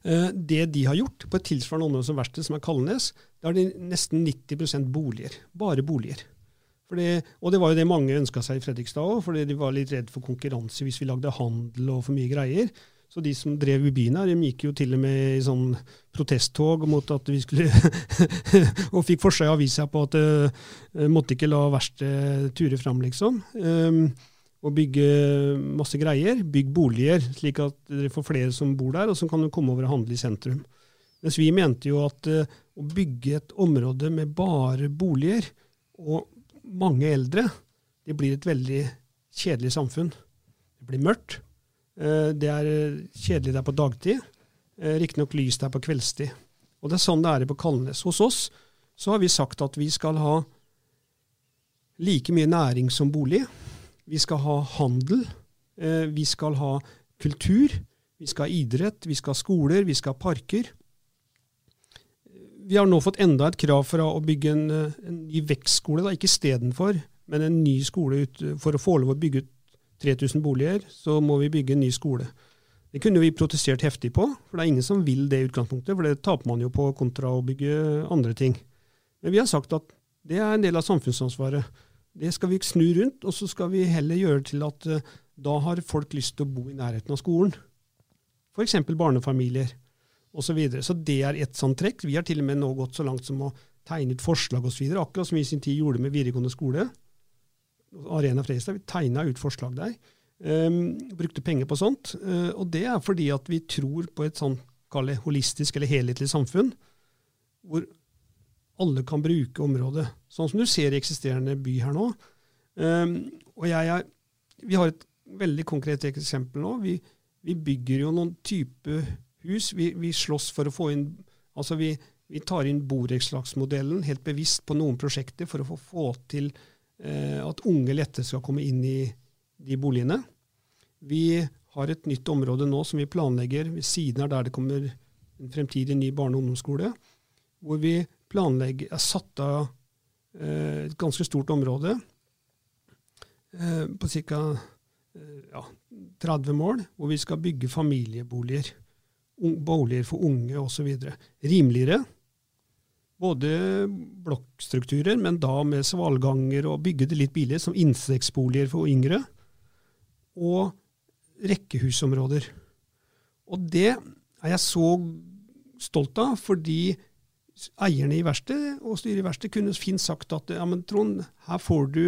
Uh, 0.01 0.31
det 0.33 0.65
de 0.73 0.87
har 0.89 0.97
gjort 0.97 1.29
på 1.29 1.37
et 1.37 1.49
tilsvarende 1.53 1.91
område 1.91 2.09
som 2.09 2.17
verksted, 2.17 2.49
som 2.49 2.57
er 2.57 2.65
Kalnes, 2.65 3.11
da 3.39 3.51
er 3.51 3.59
det 3.59 3.69
nesten 3.93 4.25
90% 4.25 4.89
boliger. 4.89 5.37
Bare 5.53 5.85
boliger. 5.85 6.25
Fordi, 6.89 7.07
og 7.41 7.53
det 7.53 7.59
var 7.61 7.71
jo 7.71 7.79
det 7.79 7.87
mange 7.89 8.17
ønska 8.17 8.43
seg 8.45 8.59
i 8.59 8.63
Fredrikstad 8.63 9.01
òg, 9.01 9.23
fordi 9.25 9.45
de 9.49 9.57
var 9.57 9.73
litt 9.73 9.93
redd 9.93 10.11
for 10.13 10.25
konkurranse 10.25 10.85
hvis 10.85 10.99
vi 11.01 11.07
lagde 11.09 11.33
handel 11.33 11.95
og 11.95 12.03
for 12.05 12.17
mye 12.17 12.29
greier. 12.29 12.69
Så 13.09 13.21
de 13.23 13.31
som 13.37 13.53
drev 13.55 13.85
i 13.87 13.93
byen 13.95 14.17
her, 14.19 14.27
de 14.27 14.49
gikk 14.49 14.65
jo 14.67 14.73
til 14.75 14.91
og 14.97 14.99
med 14.99 15.37
i 15.37 15.43
sånn 15.43 15.69
protesttog 16.15 16.83
mot 16.89 17.11
at 17.15 17.29
vi 17.31 17.37
skulle 17.43 17.69
Og 18.95 19.05
fikk 19.07 19.21
for 19.23 19.35
seg 19.35 19.53
avisa 19.53 19.85
på 19.87 20.01
at 20.07 20.17
uh, 20.19 20.65
måtte 21.11 21.37
ikke 21.37 21.49
la 21.49 21.61
verste 21.73 22.09
ture 22.57 22.79
fram, 22.81 22.99
liksom. 23.05 23.39
Um, 23.55 24.01
og 24.65 24.73
bygge 24.75 25.07
masse 25.77 25.99
greier. 26.01 26.41
Bygg 26.43 26.71
boliger, 26.75 27.23
slik 27.37 27.61
at 27.63 27.77
dere 27.87 28.11
får 28.11 28.27
flere 28.33 28.53
som 28.55 28.75
bor 28.77 28.95
der, 28.97 29.13
og 29.13 29.17
som 29.17 29.31
kan 29.31 29.47
komme 29.53 29.73
over 29.73 29.87
og 29.87 29.95
handle 29.95 30.17
i 30.17 30.19
sentrum. 30.19 30.63
Mens 31.23 31.39
vi 31.39 31.51
mente 31.55 31.93
jo 31.93 32.03
at 32.03 32.27
uh, 32.27 32.43
å 32.75 32.87
bygge 32.91 33.39
et 33.39 33.55
område 33.61 34.11
med 34.11 34.33
bare 34.35 34.91
boliger, 34.91 35.47
og 36.03 36.25
mange 36.65 37.09
eldre, 37.13 37.45
det 38.05 38.15
blir 38.17 38.35
et 38.35 38.45
veldig 38.45 38.83
kjedelig 39.35 39.73
samfunn. 39.75 40.11
Det 40.79 40.87
blir 40.89 41.03
mørkt. 41.03 41.39
Eh, 41.99 42.31
det 42.35 42.49
er 42.51 42.69
eh, 42.69 42.99
kjedelig 43.15 43.55
der 43.55 43.65
på 43.65 43.75
dagtid. 43.75 44.21
Eh, 44.81 44.97
riktignok 45.01 45.35
lys 45.37 45.59
der 45.61 45.71
på 45.73 45.81
kveldstid. 45.83 46.33
Og 46.83 46.91
det 46.91 46.99
er 46.99 47.05
sånn 47.05 47.23
det 47.23 47.33
er 47.33 47.49
på 47.49 47.57
Kalnes. 47.59 48.03
Hos 48.05 48.21
oss 48.21 48.39
så 48.95 49.15
har 49.15 49.23
vi 49.23 49.31
sagt 49.31 49.63
at 49.65 49.77
vi 49.79 49.89
skal 49.91 50.19
ha 50.21 50.35
like 52.05 52.33
mye 52.35 52.49
næring 52.51 52.91
som 52.93 53.11
bolig. 53.11 53.41
Vi 54.05 54.19
skal 54.21 54.43
ha 54.43 54.59
handel. 54.75 55.23
Vi 55.75 56.25
skal 56.27 56.55
ha 56.59 56.77
kultur. 57.19 57.73
Vi 58.19 58.27
skal 58.29 58.45
ha 58.45 58.53
idrett. 58.53 59.07
Vi 59.07 59.15
skal 59.17 59.33
ha 59.33 59.39
skoler. 59.39 59.87
Vi 59.87 59.95
skal 59.97 60.13
ha 60.13 60.19
parker 60.21 60.69
vi 62.65 62.77
har 62.77 62.87
nå 62.89 62.97
fått 63.03 63.19
enda 63.21 63.49
et 63.49 63.59
krav 63.61 63.85
for 63.85 64.01
å 64.01 64.21
bygge 64.25 64.51
en, 64.51 64.65
eh, 64.71 64.95
en 65.05 65.19
ny 65.27 65.41
vekstskole, 65.45 66.03
da, 66.03 66.13
ikke 66.15 66.29
istedenfor, 66.29 67.01
men 67.27 67.41
en 67.41 67.63
ny 67.63 67.79
skole 67.83 68.23
ut, 68.25 68.41
for 68.61 68.73
å 68.73 68.81
få 68.81 68.99
lov 69.01 69.13
å 69.13 69.19
bygge 69.19 69.43
ut 69.43 69.51
3000 70.01 70.41
boliger, 70.41 70.81
så 70.89 71.21
må 71.21 71.39
vi 71.39 71.49
bygge 71.49 71.73
en 71.73 71.79
ny 71.85 71.91
skole. 71.91 72.27
Det 72.91 73.01
kunne 73.01 73.19
vi 73.19 73.31
protestert 73.31 73.81
heftig 73.81 74.13
på, 74.13 74.25
for 74.49 74.57
det 74.57 74.63
er 74.63 74.71
ingen 74.71 74.85
som 74.85 75.03
vil 75.03 75.27
det 75.29 75.39
i 75.39 75.47
utgangspunktet, 75.49 75.95
for 75.95 76.03
det 76.03 76.21
taper 76.23 76.47
man 76.47 76.61
jo 76.61 76.69
på 76.69 76.95
kontra 76.95 77.27
å 77.27 77.43
bygge 77.43 78.09
andre 78.11 78.33
ting. 78.33 78.55
Men 79.21 79.31
vi 79.31 79.37
har 79.37 79.47
sagt 79.47 79.73
at 79.73 79.83
Det 80.25 80.39
er 80.39 80.55
en 80.55 80.61
del 80.61 80.75
av 80.75 80.81
samfunnsansvaret. 80.81 81.63
Det 82.17 82.33
skal 82.33 82.49
vi 82.49 82.57
snu 82.57 82.95
rundt, 82.97 83.23
og 83.23 83.31
så 83.31 83.45
skal 83.47 83.69
vi 83.69 83.83
heller 83.85 84.15
gjøre 84.15 84.41
til 84.41 84.63
at 84.65 84.87
uh, 84.87 84.99
da 85.37 85.59
har 85.59 85.77
folk 85.85 86.15
lyst 86.17 86.37
til 86.37 86.47
å 86.47 86.49
bo 86.49 86.63
i 86.67 86.73
nærheten 86.73 87.13
av 87.13 87.19
skolen. 87.21 87.53
F.eks. 88.57 88.73
barnefamilier 88.97 89.69
osv. 90.35 90.49
Så, 90.49 90.53
videre. 90.57 90.83
så 90.83 90.93
det 90.93 91.21
er 91.23 91.39
ett 91.39 91.55
sånt 91.55 91.79
trekk. 91.79 92.03
Vi 92.03 92.17
har 92.17 92.25
til 92.27 92.41
og 92.43 92.49
med 92.49 92.59
nå 92.59 92.73
gått 92.75 92.97
så 92.97 93.05
langt 93.07 93.25
som 93.27 93.41
å 93.45 93.53
tegne 93.87 94.15
ut 94.17 94.23
forslag 94.23 94.65
osv., 94.65 94.89
akkurat 94.97 95.29
som 95.29 95.37
vi 95.37 95.45
i 95.45 95.47
sin 95.47 95.63
tid 95.63 95.79
gjorde 95.79 96.01
med 96.03 96.13
videregående 96.13 96.51
skole. 96.51 96.89
Arena 98.09 98.43
Fredrikstad. 98.43 98.79
Vi 98.79 98.85
tegna 98.89 99.23
ut 99.23 99.39
forslag 99.39 99.75
der. 99.77 99.95
Um, 100.43 100.97
brukte 101.15 101.43
penger 101.45 101.69
på 101.69 101.77
sånt. 101.79 102.15
Uh, 102.19 102.51
og 102.57 102.67
det 102.73 102.83
er 102.89 103.03
fordi 103.03 103.29
at 103.33 103.47
vi 103.51 103.61
tror 103.63 104.09
på 104.15 104.27
et 104.27 104.41
sånn 104.41 104.57
holistisk 104.95 105.75
eller 105.75 105.91
helhetlig 105.91 106.29
samfunn, 106.31 106.69
hvor 107.67 107.83
alle 108.79 109.01
kan 109.07 109.23
bruke 109.23 109.63
området. 109.63 110.05
Sånn 110.31 110.47
som 110.47 110.61
du 110.61 110.67
ser 110.69 110.93
i 110.93 110.99
eksisterende 110.99 111.57
by 111.59 111.73
her 111.83 111.95
nå. 111.95 112.05
Um, 112.79 113.17
og 113.55 113.67
jeg 113.67 113.91
er, 113.91 114.03
Vi 114.63 114.75
har 114.75 114.87
et 114.87 115.03
veldig 115.25 115.65
konkret 115.67 116.03
eksempel 116.07 116.63
nå. 116.63 116.77
Vi, 116.83 116.95
vi 117.43 117.55
bygger 117.55 118.05
jo 118.05 118.11
noen 118.15 118.35
type 118.43 119.01
hus. 119.47 119.71
Vi, 119.73 119.93
vi, 119.99 120.13
slåss 120.13 120.51
for 120.55 120.69
å 120.69 120.73
få 120.73 120.91
inn 120.93 121.09
altså 121.55 121.77
vi, 121.79 121.93
vi 122.27 122.41
tar 122.43 122.67
inn 122.67 122.83
borettslagsmodellen 122.87 124.03
helt 124.07 124.23
bevisst 124.25 124.65
på 124.67 124.75
noen 124.77 124.97
prosjekter 124.99 125.47
for 125.49 125.63
å 125.63 125.67
få, 125.69 125.77
få 125.79 126.07
til 126.31 126.49
eh, 126.99 127.39
at 127.39 127.63
unge 127.69 127.95
lettere 127.95 128.27
skal 128.27 128.43
komme 128.43 128.65
inn 128.65 128.81
i 128.83 128.99
de 129.55 129.77
boligene. 129.79 130.19
Vi 131.05 131.39
har 131.75 131.91
et 131.91 132.07
nytt 132.09 132.27
område 132.31 132.67
nå 132.67 132.83
som 132.87 132.99
vi 132.99 133.07
planlegger 133.09 133.69
ved 133.73 133.85
siden 133.85 134.25
av 134.25 134.31
der 134.31 134.47
det 134.47 134.55
kommer 134.55 134.85
en 134.85 135.51
fremtidig 135.51 135.97
ny 135.97 136.11
barne- 136.15 136.37
og 136.37 136.43
ungdomsskole, 136.43 136.91
hvor 137.65 137.79
vi 137.81 137.97
planlegger, 138.31 138.91
er 138.93 139.01
satt 139.01 139.41
av 139.43 139.67
eh, 140.39 140.85
et 140.85 140.97
ganske 140.99 141.25
stort 141.27 141.51
område 141.53 141.95
eh, 143.55 143.85
på 143.91 144.11
ca. 144.29 144.41
Eh, 145.15 145.41
ja, 145.51 145.63
30 146.23 146.55
mål, 146.55 146.81
hvor 146.95 147.11
vi 147.11 147.19
skal 147.19 147.41
bygge 147.43 147.71
familieboliger. 147.71 148.71
Boliger 149.37 150.05
for 150.07 150.23
unge 150.23 150.57
osv. 150.59 150.91
Rimeligere. 151.43 151.99
Både 153.19 153.49
blokkstrukturer, 154.25 155.15
men 155.19 155.39
da 155.39 155.61
med 155.67 155.87
svalganger 155.87 156.67
og 156.67 156.83
bygge 156.83 157.07
det 157.11 157.19
litt 157.19 157.33
billig, 157.35 157.61
som 157.63 157.75
insektsboliger 157.75 158.67
for 158.71 158.91
yngre 158.91 159.21
og 160.35 160.73
rekkehusområder. 161.47 162.47
Og 163.47 163.67
det 163.71 163.93
er 163.93 164.51
jeg 164.51 164.63
så 164.63 164.89
stolt 165.81 166.19
av, 166.19 166.35
fordi 166.39 166.95
eierne 167.79 168.17
i 168.17 168.23
verkstedet 168.25 168.77
og 168.83 168.99
styret 168.99 169.21
i 169.21 169.25
verkstedet 169.25 169.53
kunne 169.55 169.75
fint 169.79 170.01
sagt 170.03 170.33
at 170.35 170.51
ja, 170.51 170.65
men 170.67 170.83
Trond, 170.87 171.23
her 171.47 171.61
får 171.61 171.87
du 171.95 172.05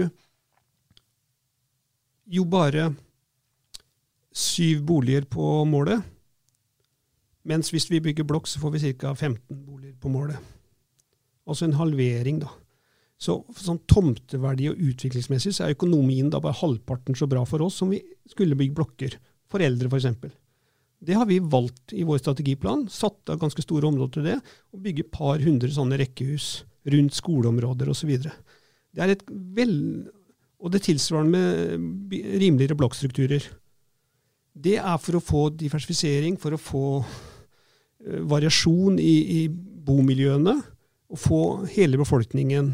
jo 2.28 2.44
bare 2.52 2.90
syv 4.36 4.84
boliger 4.90 5.24
på 5.30 5.64
målet. 5.70 6.04
Mens 7.48 7.72
hvis 7.72 7.88
vi 7.92 8.04
bygger 8.04 8.28
blokk, 8.28 8.48
så 8.50 8.60
får 8.60 8.74
vi 8.76 8.94
ca. 9.00 9.14
15 9.16 9.40
boliger 9.64 9.96
på 10.02 10.12
målet. 10.12 10.40
Altså 11.48 11.68
en 11.68 11.78
halvering, 11.80 12.42
da. 12.44 12.52
Så 13.18 13.40
sånn 13.58 13.80
tomteverdi 13.90 14.68
og 14.70 14.82
utviklingsmessig 14.92 15.56
så 15.56 15.66
er 15.66 15.78
økonomien 15.78 16.30
da 16.30 16.42
bare 16.44 16.60
halvparten 16.60 17.18
så 17.18 17.26
bra 17.30 17.42
for 17.50 17.64
oss 17.66 17.80
som 17.82 17.90
vi 17.90 18.02
skulle 18.30 18.58
bygge 18.60 18.78
blokker. 18.78 19.16
For 19.50 19.64
eldre, 19.64 19.90
f.eks. 19.90 20.36
Det 21.00 21.16
har 21.16 21.28
vi 21.30 21.40
valgt 21.40 21.94
i 21.94 22.04
vår 22.06 22.20
strategiplan. 22.22 22.88
Satt 22.92 23.32
av 23.32 23.40
ganske 23.42 23.64
store 23.64 23.90
områder 23.90 24.18
til 24.18 24.28
det. 24.32 24.38
Og 24.74 24.84
bygge 24.84 25.06
et 25.06 25.14
par 25.14 25.42
hundre 25.42 25.70
sånne 25.74 26.00
rekkehus 26.02 26.66
rundt 26.94 27.18
skoleområder 27.18 27.90
osv. 27.94 28.14
Det 28.28 29.04
er 29.04 29.16
et 29.16 29.26
vel... 29.30 29.74
Og 30.58 30.72
det 30.74 30.82
tilsvarende 30.88 31.38
med 31.38 32.14
rimeligere 32.42 32.76
blokkstrukturer. 32.80 33.44
Det 34.58 34.80
er 34.82 34.96
for 34.98 35.20
å 35.20 35.22
få 35.22 35.42
diversifisering, 35.54 36.34
for 36.42 36.56
å 36.56 36.58
få 36.58 36.86
variasjon 38.30 39.00
i, 39.00 39.16
i 39.42 39.42
bomiljøene, 39.88 40.56
og 41.08 41.22
få 41.22 41.42
hele 41.72 42.00
befolkningen 42.00 42.74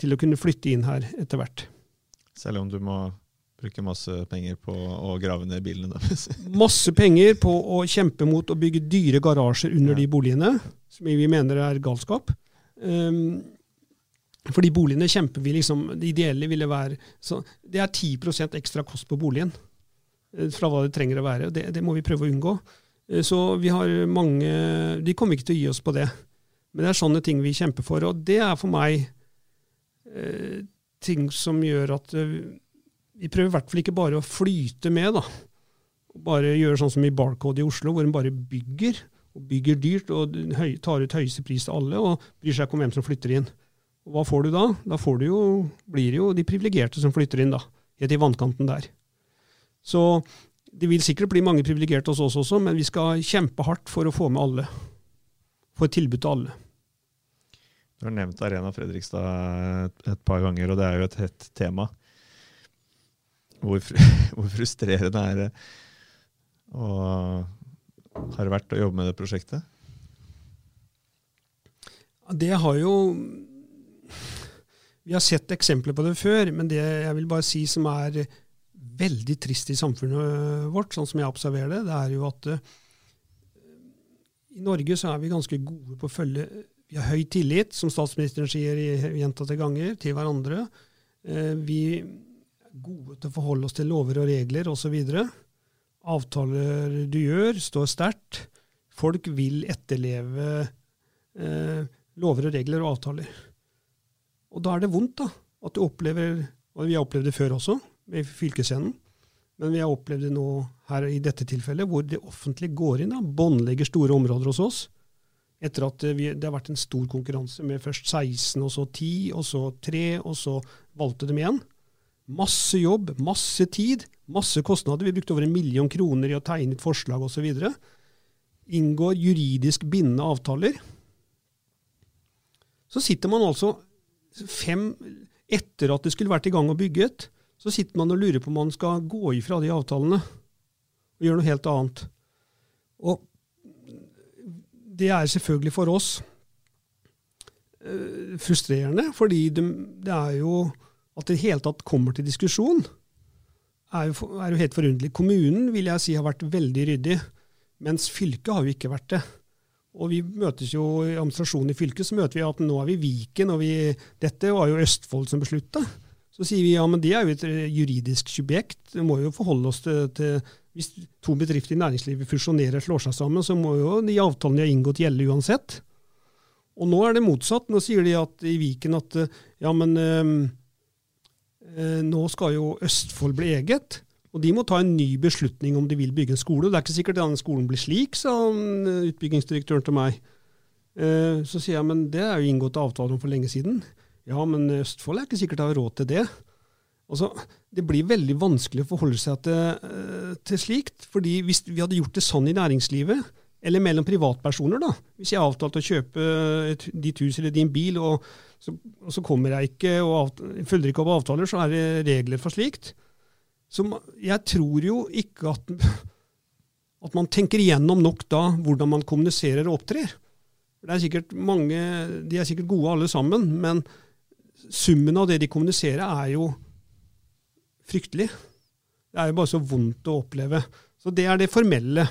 til 0.00 0.14
å 0.14 0.18
kunne 0.20 0.38
flytte 0.38 0.70
inn 0.70 0.86
her 0.86 1.04
etter 1.18 1.40
hvert. 1.40 1.66
Selv 2.38 2.62
om 2.62 2.70
du 2.70 2.78
må 2.82 3.08
bruke 3.60 3.84
masse 3.84 4.12
penger 4.30 4.56
på 4.56 4.72
å 4.72 5.16
grave 5.20 5.46
ned 5.48 5.62
bilene 5.64 5.92
deres? 5.92 6.28
masse 6.62 6.92
penger 6.96 7.36
på 7.40 7.52
å 7.76 7.82
kjempe 7.88 8.28
mot 8.28 8.50
å 8.50 8.58
bygge 8.58 8.84
dyre 8.90 9.20
garasjer 9.22 9.74
under 9.76 9.94
ja. 9.94 10.00
de 10.00 10.10
boligene, 10.10 10.52
som 10.90 11.10
vi 11.10 11.28
mener 11.30 11.60
er 11.66 11.82
galskap. 11.82 12.32
Um, 12.80 13.40
for 14.48 14.64
de 14.64 14.70
boligene 14.72 15.04
kjemper 15.10 15.42
vi 15.44 15.52
liksom 15.52 15.82
Det 16.00 16.06
ideelle 16.14 16.46
ville 16.48 16.64
være 16.64 16.94
så 17.20 17.42
Det 17.60 17.76
er 17.76 17.90
10% 17.92 18.54
ekstra 18.56 18.80
kost 18.88 19.04
på 19.10 19.18
boligen 19.20 19.50
eh, 20.32 20.48
fra 20.54 20.70
hva 20.72 20.86
det 20.86 20.94
trenger 20.96 21.20
å 21.20 21.26
være. 21.26 21.50
Det, 21.52 21.66
det 21.76 21.82
må 21.84 21.92
vi 21.92 22.04
prøve 22.06 22.24
å 22.24 22.30
unngå. 22.30 22.54
Eh, 23.10 23.22
så 23.26 23.56
vi 23.60 23.72
har 23.74 23.90
mange 24.06 24.50
De 25.02 25.14
kommer 25.18 25.36
ikke 25.36 25.50
til 25.50 25.58
å 25.58 25.60
gi 25.60 25.70
oss 25.74 25.82
på 25.84 25.94
det. 25.96 26.06
Men 26.72 26.86
det 26.86 26.92
er 26.92 27.00
sånne 27.00 27.22
ting 27.24 27.42
vi 27.42 27.56
kjemper 27.56 27.86
for. 27.86 28.04
Og 28.06 28.24
det 28.26 28.38
er 28.44 28.56
for 28.58 28.70
meg 28.70 29.08
eh, 30.14 30.62
ting 31.02 31.30
som 31.34 31.58
gjør 31.64 31.96
at 31.98 32.14
eh, 32.14 32.36
vi 33.20 33.28
prøver 33.28 33.50
i 33.50 33.54
hvert 33.56 33.70
fall 33.70 33.82
ikke 33.82 33.96
bare 33.96 34.20
å 34.20 34.24
flyte 34.24 34.92
med, 34.94 35.18
da. 35.18 35.24
Bare 36.24 36.56
gjøre 36.56 36.78
sånn 36.80 36.92
som 36.94 37.04
i 37.06 37.12
Barcode 37.14 37.60
i 37.60 37.66
Oslo, 37.66 37.92
hvor 37.92 38.06
en 38.06 38.14
bare 38.14 38.32
bygger, 38.32 39.02
og 39.36 39.44
bygger 39.50 39.76
dyrt 39.78 40.08
og 40.14 40.38
tar 40.82 41.04
ut 41.04 41.14
høyeste 41.14 41.44
pris 41.46 41.66
til 41.66 41.76
alle, 41.76 42.00
og 42.00 42.24
bryr 42.40 42.56
seg 42.56 42.66
ikke 42.66 42.78
om 42.78 42.82
hvem 42.82 42.94
som 42.96 43.04
flytter 43.06 43.34
inn. 43.36 43.50
Og 44.08 44.16
hva 44.16 44.24
får 44.26 44.46
du 44.46 44.54
da? 44.54 44.64
Da 44.88 44.98
du 45.20 45.26
jo, 45.26 45.42
blir 45.86 46.14
det 46.14 46.18
jo 46.18 46.30
de 46.34 46.46
privilegerte 46.48 47.02
som 47.02 47.12
flytter 47.14 47.44
inn, 47.44 47.52
da. 47.52 47.60
Helt 48.00 48.16
i 48.16 48.18
vannkanten 48.18 48.70
der. 48.70 48.88
Så 49.84 50.22
det 50.70 50.88
vil 50.90 51.02
sikkert 51.02 51.32
bli 51.32 51.42
mange 51.44 51.64
privilegerte 51.66 52.12
hos 52.12 52.22
oss 52.22 52.38
også, 52.38 52.60
men 52.62 52.78
vi 52.78 52.86
skal 52.86 53.22
kjempe 53.26 53.64
hardt 53.66 53.90
for 53.90 54.06
å 54.06 54.14
få 54.14 54.28
med 54.32 54.42
alle. 54.42 54.66
Få 55.78 55.88
et 55.88 55.96
tilbud 55.96 56.20
til 56.22 56.30
alle. 56.30 56.58
Du 58.00 58.06
har 58.06 58.14
nevnt 58.16 58.40
Arena 58.40 58.70
Fredrikstad 58.72 59.88
et, 59.90 60.04
et 60.14 60.20
par 60.24 60.40
ganger, 60.44 60.72
og 60.72 60.78
det 60.80 60.86
er 60.86 61.00
jo 61.00 61.08
et 61.08 61.18
hett 61.20 61.48
tema. 61.58 61.88
Hvor, 63.60 63.82
hvor, 64.36 64.48
frustrerende 64.54 65.24
er 65.32 65.40
det 65.42 65.48
å 66.72 66.90
har 68.10 68.46
det 68.46 68.52
vært 68.52 68.72
å 68.74 68.78
jobbe 68.80 68.98
med 68.98 69.06
det 69.10 69.18
prosjektet? 69.18 69.62
Det 72.30 72.50
har 72.62 72.76
jo 72.78 72.94
Vi 75.06 75.14
har 75.14 75.22
sett 75.24 75.50
eksempler 75.50 75.94
på 75.96 76.04
det 76.06 76.14
før, 76.18 76.50
men 76.54 76.68
det 76.70 76.78
jeg 76.78 77.14
vil 77.16 77.28
bare 77.30 77.46
si 77.46 77.64
som 77.70 77.86
er 77.90 78.22
veldig 79.00 79.36
trist 79.42 79.72
i 79.72 79.78
samfunnet 79.78 80.68
vårt, 80.74 80.94
sånn 80.94 81.08
som 81.08 81.22
jeg 81.22 81.30
observerer 81.30 81.72
det, 81.72 81.84
det 81.88 81.96
er 81.96 82.14
jo 82.14 82.26
at 82.28 82.50
uh, 82.52 82.76
i 84.50 84.64
Norge 84.66 84.96
så 84.98 85.12
er 85.12 85.20
vi 85.22 85.30
ganske 85.30 85.60
gode 85.62 85.96
på 85.98 86.08
å 86.08 86.12
følge 86.12 86.46
vi 86.90 86.98
har 86.98 87.06
høy 87.06 87.22
tillit, 87.30 87.70
som 87.70 87.90
statsministeren 87.92 88.50
sier 88.50 88.78
gjentatte 89.14 89.54
ganger, 89.58 89.92
til 90.02 90.16
hverandre. 90.16 90.64
Uh, 91.22 91.54
vi 91.62 91.82
er 92.00 92.08
gode 92.82 93.20
til 93.20 93.30
å 93.30 93.36
forholde 93.36 93.68
oss 93.68 93.76
til 93.78 93.90
lover 93.90 94.18
og 94.22 94.30
regler 94.30 94.70
osv. 94.70 94.96
Avtaler 96.10 96.96
du 97.12 97.20
gjør, 97.20 97.60
står 97.62 97.86
sterkt. 97.92 98.42
Folk 99.00 99.30
vil 99.36 99.62
etterleve 99.70 100.48
uh, 100.66 101.86
lover 102.20 102.50
og 102.50 102.58
regler 102.58 102.82
og 102.82 102.96
avtaler. 102.96 103.30
Og 104.50 104.66
da 104.66 104.74
er 104.74 104.82
det 104.82 104.90
vondt, 104.90 105.22
da. 105.22 105.30
At 105.60 105.76
du 105.76 105.82
opplever 105.84 106.38
Og 106.80 106.86
vi 106.88 106.94
har 106.96 107.02
opplevd 107.04 107.26
det 107.28 107.34
før 107.36 107.58
også, 107.58 107.74
med 108.10 108.28
fylkesscenen. 108.28 108.94
Men 109.60 109.74
vi 109.74 109.82
har 109.82 109.92
opplevd 109.92 110.24
det 110.24 110.32
nå 110.32 110.46
her 110.88 111.06
i 111.10 111.18
dette 111.22 111.44
tilfellet, 111.48 111.88
hvor 111.88 112.06
det 112.06 112.22
offentlige 112.24 112.74
går 112.76 113.04
inn, 113.04 113.12
og 113.16 113.28
båndlegger 113.36 113.88
store 113.88 114.16
områder 114.16 114.50
hos 114.50 114.62
oss 114.64 114.80
etter 115.60 115.84
at 115.84 116.04
vi, 116.16 116.30
det 116.32 116.46
har 116.46 116.54
vært 116.54 116.70
en 116.72 116.80
stor 116.80 117.04
konkurranse 117.10 117.64
med 117.68 117.82
først 117.84 118.08
16, 118.08 118.62
og 118.64 118.70
så 118.72 118.86
10, 118.86 119.10
og 119.36 119.44
så 119.44 119.60
3, 119.84 120.04
og 120.24 120.36
så 120.38 120.56
valgte 120.96 121.28
de 121.28 121.36
igjen. 121.36 121.60
Masse 122.40 122.80
jobb, 122.80 123.12
masse 123.20 123.66
tid, 123.74 124.06
masse 124.30 124.62
kostnader. 124.64 125.04
Vi 125.08 125.18
brukte 125.18 125.34
over 125.34 125.44
en 125.44 125.52
million 125.52 125.90
kroner 125.92 126.32
i 126.32 126.38
å 126.38 126.44
tegne 126.44 126.78
et 126.78 126.84
forslag 126.84 127.20
osv. 127.26 127.50
Inngår 128.70 129.18
juridisk 129.18 129.84
bindende 129.90 130.30
avtaler. 130.32 130.78
Så 132.90 133.02
sitter 133.04 133.30
man 133.30 133.44
altså 133.44 133.74
fem 134.48 134.94
etter 135.50 135.92
at 135.92 136.06
det 136.06 136.14
skulle 136.14 136.32
vært 136.32 136.48
i 136.48 136.54
gang 136.54 136.70
og 136.72 136.78
bygget, 136.80 137.28
så 137.60 137.72
sitter 137.72 137.98
man 138.00 138.12
og 138.14 138.20
lurer 138.20 138.40
på 138.40 138.48
om 138.48 138.58
man 138.62 138.72
skal 138.72 139.02
gå 139.04 139.34
ifra 139.36 139.60
de 139.60 139.72
avtalene 139.72 140.20
og 140.20 141.26
gjøre 141.26 141.40
noe 141.40 141.48
helt 141.50 141.68
annet. 141.68 142.04
Og 143.04 143.20
det 145.00 145.10
er 145.12 145.28
selvfølgelig 145.28 145.72
for 145.74 145.90
oss 145.92 146.08
uh, 147.84 148.36
frustrerende, 148.40 149.10
fordi 149.16 149.42
det, 149.56 149.66
det, 150.06 150.14
er 150.14 150.38
jo 150.40 150.62
at 151.20 151.28
det 151.28 151.36
i 151.36 151.44
hele 151.48 151.60
tatt 151.64 151.84
kommer 151.88 152.16
til 152.16 152.24
diskusjon, 152.28 152.80
er 153.96 154.08
jo, 154.08 154.30
er 154.40 154.54
jo 154.54 154.60
helt 154.60 154.76
forunderlig. 154.76 155.12
Kommunen 155.16 155.68
vil 155.74 155.90
jeg 155.90 156.04
si 156.04 156.16
har 156.16 156.24
vært 156.24 156.46
veldig 156.48 156.88
ryddig, 156.92 157.18
mens 157.84 158.08
fylket 158.12 158.52
har 158.54 158.64
jo 158.64 158.74
ikke 158.76 158.92
vært 158.92 159.08
det. 159.16 159.22
Og 160.00 160.12
vi 160.12 160.20
møtes 160.22 160.70
jo 160.72 161.02
i 161.02 161.16
administrasjonen 161.16 161.72
i 161.72 161.76
fylket, 161.76 162.06
så 162.06 162.16
møter 162.16 162.38
vi 162.38 162.46
at 162.46 162.60
nå 162.62 162.76
er 162.78 162.92
vi 162.92 163.00
Viken, 163.02 163.50
og 163.56 163.60
vi, 163.64 163.90
dette 164.22 164.52
var 164.54 164.70
jo 164.70 164.78
Østfold 164.80 165.26
som 165.28 165.42
beslutta. 165.42 165.82
Så 166.40 166.46
sier 166.48 166.64
vi 166.64 166.72
ja, 166.72 166.86
men 166.88 167.02
det 167.04 167.12
er 167.12 167.26
jo 167.26 167.34
et 167.34 167.44
eh, 167.44 167.68
juridisk 167.68 168.30
subjekt. 168.32 168.80
Det 168.94 169.04
må 169.04 169.18
jo 169.20 169.32
forholde 169.34 169.68
oss 169.68 169.82
til, 169.84 170.06
til 170.16 170.38
Hvis 170.72 170.94
to 171.20 171.34
bedrifter 171.36 171.76
i 171.76 171.80
næringslivet 171.82 172.28
fusjonerer 172.30 172.78
og 172.78 172.86
slår 172.86 173.04
seg 173.08 173.16
sammen, 173.18 173.44
så 173.44 173.56
må 173.58 173.74
jo 173.76 173.98
de 174.06 174.16
avtalene 174.22 174.62
de 174.62 174.64
har 174.64 174.72
inngått, 174.72 175.02
gjelde 175.02 175.28
uansett. 175.28 175.80
Og 176.80 176.88
nå 176.88 177.02
er 177.04 177.18
det 177.18 177.26
motsatt. 177.26 177.68
Nå 177.68 177.82
sier 177.84 178.06
de 178.06 178.16
at, 178.16 178.32
i 178.46 178.56
Viken 178.62 178.96
at 178.96 179.18
ja, 179.20 179.74
men 179.76 179.92
øh, 180.00 180.30
nå 182.06 182.22
skal 182.32 182.54
jo 182.56 182.78
Østfold 182.80 183.36
bli 183.36 183.52
eget. 183.58 184.00
Og 184.30 184.42
de 184.44 184.52
må 184.54 184.62
ta 184.64 184.78
en 184.80 184.94
ny 184.94 185.16
beslutning 185.20 185.76
om 185.76 185.88
de 185.90 185.98
vil 185.98 186.14
bygge 186.14 186.36
en 186.36 186.40
skole. 186.40 186.70
Det 186.70 186.78
er 186.78 186.84
ikke 186.84 186.98
sikkert 187.00 187.18
denne 187.18 187.38
skolen 187.40 187.66
blir 187.68 187.80
slik, 187.80 188.14
sa 188.16 188.32
utbyggingsdirektøren 189.10 189.84
til 189.86 189.96
meg. 189.96 190.20
Eh, 190.94 191.42
så 191.46 191.58
sier 191.58 191.78
jeg 191.78 191.86
men 191.86 192.06
det 192.14 192.22
er 192.22 192.38
jo 192.38 192.50
inngått 192.50 192.78
avtale 192.80 193.16
om 193.16 193.20
for 193.22 193.30
lenge 193.32 193.50
siden. 193.50 193.80
Ja, 194.30 194.46
men 194.46 194.68
Østfold 194.80 195.18
er 195.18 195.26
ikke 195.26 195.40
sikkert 195.40 195.64
har 195.64 195.74
råd 195.74 196.00
til 196.00 196.10
det. 196.12 196.24
Altså, 197.10 197.32
det 197.74 197.82
blir 197.86 198.06
veldig 198.06 198.36
vanskelig 198.38 198.84
å 198.84 198.90
forholde 198.92 199.18
seg 199.18 199.40
til, 199.42 199.58
eh, 199.82 200.34
til, 200.46 200.58
slikt. 200.58 201.08
fordi 201.10 201.40
hvis 201.42 201.64
vi 201.66 201.80
hadde 201.80 201.98
gjort 201.98 202.14
det 202.14 202.22
sånn 202.22 202.46
i 202.48 202.54
næringslivet, 202.54 203.24
eller 203.62 203.82
mellom 203.82 204.06
privatpersoner, 204.06 204.80
da. 204.80 204.92
Hvis 205.18 205.34
jeg 205.34 205.40
avtalte 205.40 205.76
avtalt 205.76 205.80
å 205.80 205.88
kjøpe 205.88 206.28
et, 206.70 206.86
ditt 206.94 207.18
hus 207.20 207.38
eller 207.38 207.50
din 207.52 207.68
bil, 207.68 207.98
og 207.98 208.22
så, 208.60 208.72
og 209.02 209.12
så 209.12 209.20
kommer 209.24 209.50
jeg 209.56 209.72
ikke 209.72 209.98
og 210.04 210.40
følger 210.68 210.92
ikke 210.92 211.02
opp 211.02 211.12
avtaler, 211.18 211.48
så 211.48 211.60
er 211.64 211.74
det 211.74 212.06
regler 212.06 212.40
for 212.40 212.54
slikt. 212.54 212.94
Så 213.70 213.84
jeg 214.22 214.40
tror 214.48 214.86
jo 214.86 215.02
ikke 215.12 215.52
at, 215.52 215.74
at 217.06 217.18
man 217.18 217.28
tenker 217.28 217.60
igjennom 217.60 218.00
nok 218.00 218.24
da 218.32 218.46
hvordan 218.56 218.94
man 218.94 219.06
kommuniserer 219.06 219.66
og 219.66 219.80
opptrer. 219.80 220.14
Det 220.80 220.94
er 220.94 221.02
sikkert 221.02 221.34
mange, 221.36 221.80
De 222.24 222.38
er 222.40 222.46
sikkert 222.48 222.70
gode 222.70 222.94
alle 222.94 223.10
sammen, 223.12 223.44
men 223.60 223.82
summen 224.68 225.16
av 225.20 225.28
det 225.30 225.40
de 225.42 225.48
kommuniserer, 225.50 226.04
er 226.04 226.34
jo 226.34 226.50
fryktelig. 227.90 228.28
Det 229.10 229.20
er 229.20 229.30
jo 229.30 229.38
bare 229.40 229.50
så 229.50 229.60
vondt 229.62 230.10
å 230.10 230.20
oppleve. 230.22 230.62
Så 231.00 231.12
det 231.14 231.26
er 231.26 231.40
det 231.40 231.50
formelle. 231.50 232.06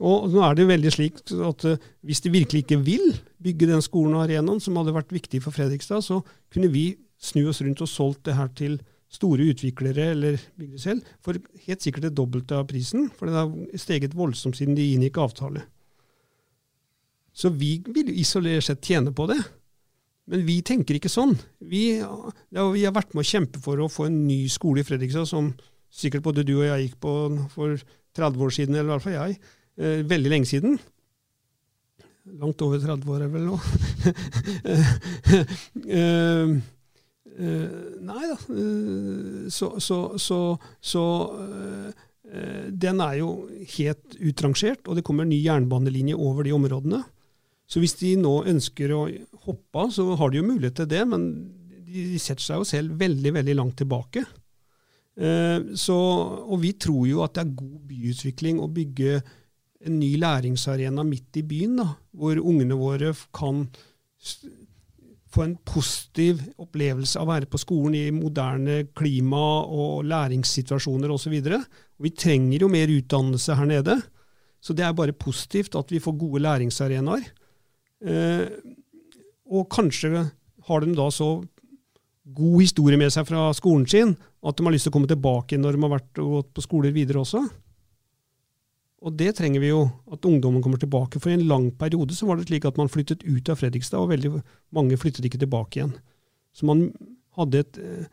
Og 0.00 0.30
nå 0.32 0.42
er 0.44 0.56
det 0.56 0.68
veldig 0.68 0.92
slik 0.92 1.18
at 1.44 1.66
uh, 1.68 1.80
hvis 2.06 2.22
de 2.24 2.32
virkelig 2.32 2.64
ikke 2.64 2.80
vil 2.84 3.10
bygge 3.42 3.68
den 3.68 3.82
skolen 3.84 4.16
og 4.16 4.24
arenaen, 4.24 4.60
som 4.62 4.78
hadde 4.80 4.94
vært 4.96 5.12
viktig 5.12 5.42
for 5.44 5.56
Fredrikstad, 5.56 6.04
så 6.04 6.20
kunne 6.52 6.70
vi 6.72 6.94
snu 7.20 7.42
oss 7.50 7.60
rundt 7.64 7.82
og 7.84 7.90
solgt 7.90 8.24
det 8.28 8.38
her 8.38 8.48
til 8.56 8.78
store 9.10 9.48
utviklere 9.50 10.12
eller 10.14 10.38
bygde 10.56 10.80
selv, 10.80 11.06
for 11.24 11.36
helt 11.66 11.82
sikkert 11.82 12.06
det 12.06 12.14
dobbelte 12.16 12.56
av 12.56 12.68
prisen. 12.70 13.08
For 13.16 13.28
det 13.28 13.36
har 13.36 13.80
steget 13.82 14.16
voldsomt 14.16 14.56
siden 14.56 14.78
de 14.78 14.86
inngikk 14.94 15.18
avtale. 15.20 15.66
Så 17.34 17.50
vi 17.54 17.78
vil 17.86 18.12
isolert 18.20 18.66
sett 18.66 18.84
tjene 18.86 19.12
på 19.16 19.26
det. 19.30 19.40
Men 20.30 20.44
vi 20.46 20.60
tenker 20.66 20.98
ikke 20.98 21.10
sånn. 21.10 21.32
Vi, 21.58 21.84
ja, 21.98 22.66
vi, 22.70 22.84
har 22.84 22.94
vært 22.94 23.14
med 23.16 23.24
å 23.24 23.30
kjempe 23.30 23.62
for 23.62 23.80
å 23.80 23.90
få 23.90 24.06
en 24.10 24.22
ny 24.28 24.44
skole 24.52 24.82
i 24.82 24.86
Fredrikstad, 24.86 25.26
som 25.28 25.52
sikkert 25.90 26.26
både 26.26 26.44
du 26.46 26.56
og 26.60 26.68
jeg 26.68 26.86
gikk 26.86 27.00
på 27.02 27.14
for 27.54 27.80
30 28.18 28.46
år 28.46 28.54
siden, 28.54 28.76
eller 28.76 28.90
i 28.90 28.94
hvert 28.94 29.06
fall 29.06 29.16
jeg. 29.16 29.38
Eh, 29.80 30.02
veldig 30.06 30.32
lenge 30.32 30.50
siden. 30.50 30.76
Langt 32.38 32.62
over 32.62 32.78
30 32.82 33.10
år 33.10 33.24
er 33.24 33.32
vel 33.32 33.48
nå. 33.48 33.56
eh, 35.98 36.52
eh, 37.40 37.70
nei 38.06 38.24
da. 38.28 38.36
Uh, 38.50 39.48
så, 39.50 39.72
så, 39.82 39.98
så, 40.20 40.40
så 40.78 41.04
uh, 41.40 41.90
den 42.70 43.00
er 43.02 43.16
jo 43.22 43.30
helt 43.78 44.18
utrangert, 44.20 44.86
og 44.86 44.98
det 44.98 45.04
kommer 45.06 45.26
en 45.26 45.32
ny 45.32 45.40
jernbanelinje 45.42 46.18
over 46.18 46.46
de 46.46 46.54
områdene. 46.54 47.02
Så 47.70 47.82
hvis 47.82 47.94
de 48.00 48.16
nå 48.18 48.32
ønsker 48.50 48.92
å 48.96 49.04
hoppe 49.46 49.84
av, 49.84 49.92
så 49.94 50.08
har 50.18 50.32
de 50.32 50.40
jo 50.40 50.46
mulighet 50.48 50.80
til 50.80 50.88
det, 50.90 51.04
men 51.06 51.26
de, 51.86 52.18
setter 52.18 52.42
seg 52.42 52.62
jo 52.62 52.66
selv 52.66 52.96
veldig, 52.98 53.34
veldig 53.38 53.54
langt 53.58 53.76
tilbake. 53.78 54.24
Så, 55.78 55.96
og 55.96 56.56
vi 56.62 56.72
tror 56.80 57.04
jo 57.06 57.22
at 57.22 57.36
det 57.36 57.44
er 57.44 57.54
god 57.60 57.78
byutvikling 57.90 58.60
å 58.62 58.70
bygge 58.72 59.20
en 59.86 59.96
ny 60.00 60.14
læringsarena 60.20 61.04
midt 61.06 61.40
i 61.40 61.44
byen, 61.46 61.78
da, 61.80 61.86
hvor 62.16 62.40
ungene 62.40 62.76
våre 62.78 63.12
kan 63.36 63.64
få 65.30 65.44
en 65.46 65.56
positiv 65.66 66.42
opplevelse 66.60 67.18
av 67.20 67.28
å 67.28 67.30
være 67.30 67.48
på 67.50 67.60
skolen 67.62 67.96
i 67.96 68.06
moderne 68.14 68.82
klima 68.98 69.44
og 69.62 70.02
læringssituasjoner 70.10 71.12
osv. 71.14 71.36
Vi 72.02 72.12
trenger 72.18 72.64
jo 72.66 72.70
mer 72.72 72.90
utdannelse 72.90 73.56
her 73.56 73.70
nede, 73.70 74.00
så 74.60 74.74
det 74.76 74.84
er 74.84 74.96
bare 74.96 75.16
positivt 75.16 75.78
at 75.78 75.92
vi 75.94 76.02
får 76.02 76.18
gode 76.18 76.42
læringsarenaer. 76.44 77.30
Eh, 78.00 78.46
og 79.50 79.66
kanskje 79.72 80.28
har 80.68 80.84
de 80.84 80.94
da 80.96 81.08
så 81.12 81.32
god 82.30 82.60
historie 82.62 82.98
med 83.00 83.10
seg 83.12 83.26
fra 83.28 83.48
skolen 83.56 83.88
sin 83.90 84.14
at 84.46 84.56
de 84.56 84.64
har 84.64 84.72
lyst 84.72 84.86
til 84.86 84.92
å 84.92 84.96
komme 84.96 85.10
tilbake 85.10 85.58
når 85.58 85.76
de 85.76 85.82
har 85.84 85.92
vært 85.96 86.20
og 86.22 86.36
gått 86.36 86.54
på 86.56 86.64
skoler 86.64 86.94
videre 86.94 87.22
også. 87.24 87.42
Og 89.00 89.16
det 89.16 89.32
trenger 89.38 89.62
vi 89.62 89.70
jo, 89.70 89.86
at 90.12 90.26
ungdommen 90.28 90.60
kommer 90.64 90.80
tilbake. 90.80 91.20
For 91.20 91.32
i 91.32 91.38
en 91.38 91.46
lang 91.48 91.70
periode 91.80 92.12
så 92.16 92.28
var 92.28 92.36
det 92.36 92.50
slik 92.50 92.66
at 92.68 92.76
man 92.76 92.90
flyttet 92.92 93.24
ut 93.24 93.48
av 93.48 93.56
Fredrikstad, 93.56 94.02
og 94.02 94.12
veldig 94.12 94.42
mange 94.76 94.98
flyttet 95.00 95.24
ikke 95.24 95.40
tilbake 95.40 95.80
igjen. 95.80 95.94
Så 96.52 96.68
man 96.68 96.90
hadde 97.38 97.62
et 97.64 97.80
eh, 97.80 98.10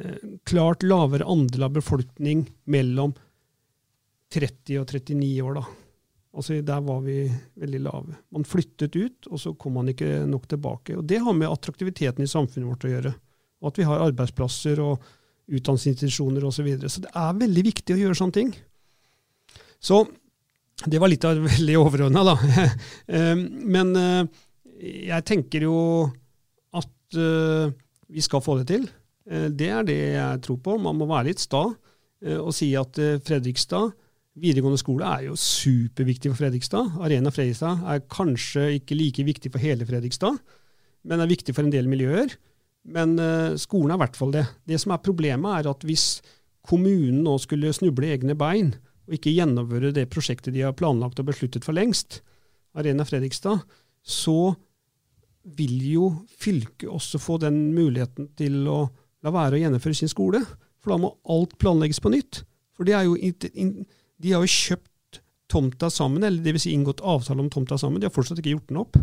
eh 0.00 0.18
klart 0.44 0.84
lavere 0.84 1.28
andel 1.28 1.64
av 1.64 1.72
befolkning 1.76 2.44
mellom 2.68 3.14
30 4.34 4.82
og 4.82 4.92
39 4.92 5.30
år, 5.46 5.56
da. 5.60 5.64
Altså 6.30 6.60
Der 6.62 6.82
var 6.86 7.00
vi 7.02 7.24
veldig 7.58 7.80
lave. 7.82 8.18
Man 8.30 8.46
flyttet 8.46 8.94
ut, 8.96 9.26
og 9.30 9.40
så 9.42 9.54
kom 9.58 9.74
man 9.80 9.90
ikke 9.90 10.26
nok 10.30 10.46
tilbake. 10.48 10.96
Og 10.96 11.06
Det 11.06 11.18
har 11.18 11.34
med 11.34 11.50
attraktiviteten 11.50 12.22
i 12.22 12.30
samfunnet 12.30 12.68
vårt 12.70 12.86
å 12.86 12.92
gjøre. 12.92 13.14
Og 13.60 13.72
at 13.72 13.80
vi 13.80 13.88
har 13.88 14.04
arbeidsplasser 14.06 14.80
og 14.80 15.02
utdanningsinstitusjoner 15.50 16.44
osv. 16.46 16.60
Så, 16.60 16.66
videre. 16.66 16.88
så 16.88 17.02
det 17.02 17.10
er 17.10 17.40
veldig 17.40 17.64
viktig 17.66 17.96
å 17.96 18.00
gjøre 18.04 18.18
sånne 18.20 18.36
ting. 18.36 18.54
Så 19.80 20.04
det 20.86 21.00
var 21.00 21.10
litt 21.10 21.26
av 21.28 21.40
veldig 21.50 21.76
overordna, 21.80 22.24
da. 22.32 22.36
Eh, 23.10 23.36
men 23.36 23.92
eh, 23.98 24.40
jeg 25.10 25.26
tenker 25.26 25.66
jo 25.66 25.76
at 26.76 27.18
eh, 27.18 27.72
vi 28.10 28.22
skal 28.22 28.44
få 28.44 28.60
det 28.60 28.70
til. 28.70 28.88
Det 29.30 29.66
er 29.70 29.84
det 29.86 29.98
jeg 30.16 30.38
tror 30.42 30.56
på. 30.64 30.74
Man 30.82 30.96
må 30.98 31.06
være 31.06 31.28
litt 31.28 31.42
sta 31.42 31.60
og 31.70 32.48
si 32.56 32.72
at 32.74 32.96
Fredrikstad 33.22 33.92
videregående 34.38 34.78
skole 34.80 35.06
er 35.06 35.26
jo 35.28 35.38
superviktig 35.38 36.30
for 36.30 36.44
Fredrikstad. 36.44 36.98
Arena 37.02 37.32
Fredrikstad 37.34 37.82
er 37.90 38.04
kanskje 38.12 38.66
ikke 38.78 38.98
like 38.98 39.24
viktig 39.26 39.52
for 39.52 39.62
hele 39.62 39.86
Fredrikstad, 39.88 40.38
men 41.08 41.22
er 41.22 41.30
viktig 41.30 41.54
for 41.56 41.66
en 41.66 41.72
del 41.74 41.90
miljøer. 41.90 42.36
Men 42.90 43.18
skolen 43.60 43.92
er 43.92 43.98
i 43.98 44.02
hvert 44.04 44.16
fall 44.16 44.32
det. 44.32 44.46
Det 44.68 44.78
som 44.80 44.94
er 44.94 45.02
problemet, 45.04 45.50
er 45.50 45.70
at 45.72 45.84
hvis 45.84 46.20
kommunen 46.66 47.22
nå 47.24 47.36
skulle 47.42 47.72
snuble 47.76 48.08
i 48.08 48.14
egne 48.14 48.36
bein 48.38 48.74
og 49.08 49.16
ikke 49.16 49.34
gjennomføre 49.34 49.92
det 49.96 50.08
prosjektet 50.12 50.54
de 50.54 50.62
har 50.64 50.76
planlagt 50.78 51.18
og 51.20 51.28
besluttet 51.32 51.66
for 51.66 51.76
lengst, 51.76 52.20
Arena 52.78 53.04
Fredrikstad, 53.04 53.64
så 54.00 54.54
vil 55.56 55.78
jo 55.88 56.10
fylket 56.38 56.88
også 56.88 57.18
få 57.18 57.38
den 57.42 57.72
muligheten 57.74 58.28
til 58.38 58.62
å 58.70 58.84
la 59.24 59.32
være 59.34 59.58
å 59.58 59.62
gjennomføre 59.64 59.96
sin 59.96 60.12
skole. 60.12 60.42
For 60.80 60.94
da 60.94 61.00
må 61.02 61.14
alt 61.32 61.56
planlegges 61.60 62.00
på 62.00 62.12
nytt. 62.12 62.42
For 62.76 62.88
det 62.88 62.94
er 62.96 63.08
jo, 63.08 63.16
de 64.20 64.34
har 64.34 64.44
jo 64.44 64.52
kjøpt 64.52 65.20
tomta 65.50 65.90
sammen, 65.90 66.24
eller 66.26 66.42
dvs. 66.44 66.66
Si 66.66 66.74
inngått 66.74 67.02
avtale 67.02 67.42
om 67.42 67.50
tomta 67.50 67.78
sammen. 67.80 68.00
De 68.00 68.06
har 68.06 68.14
fortsatt 68.14 68.38
ikke 68.38 68.54
gjort 68.54 68.68
den 68.70 68.80
opp. 68.82 68.98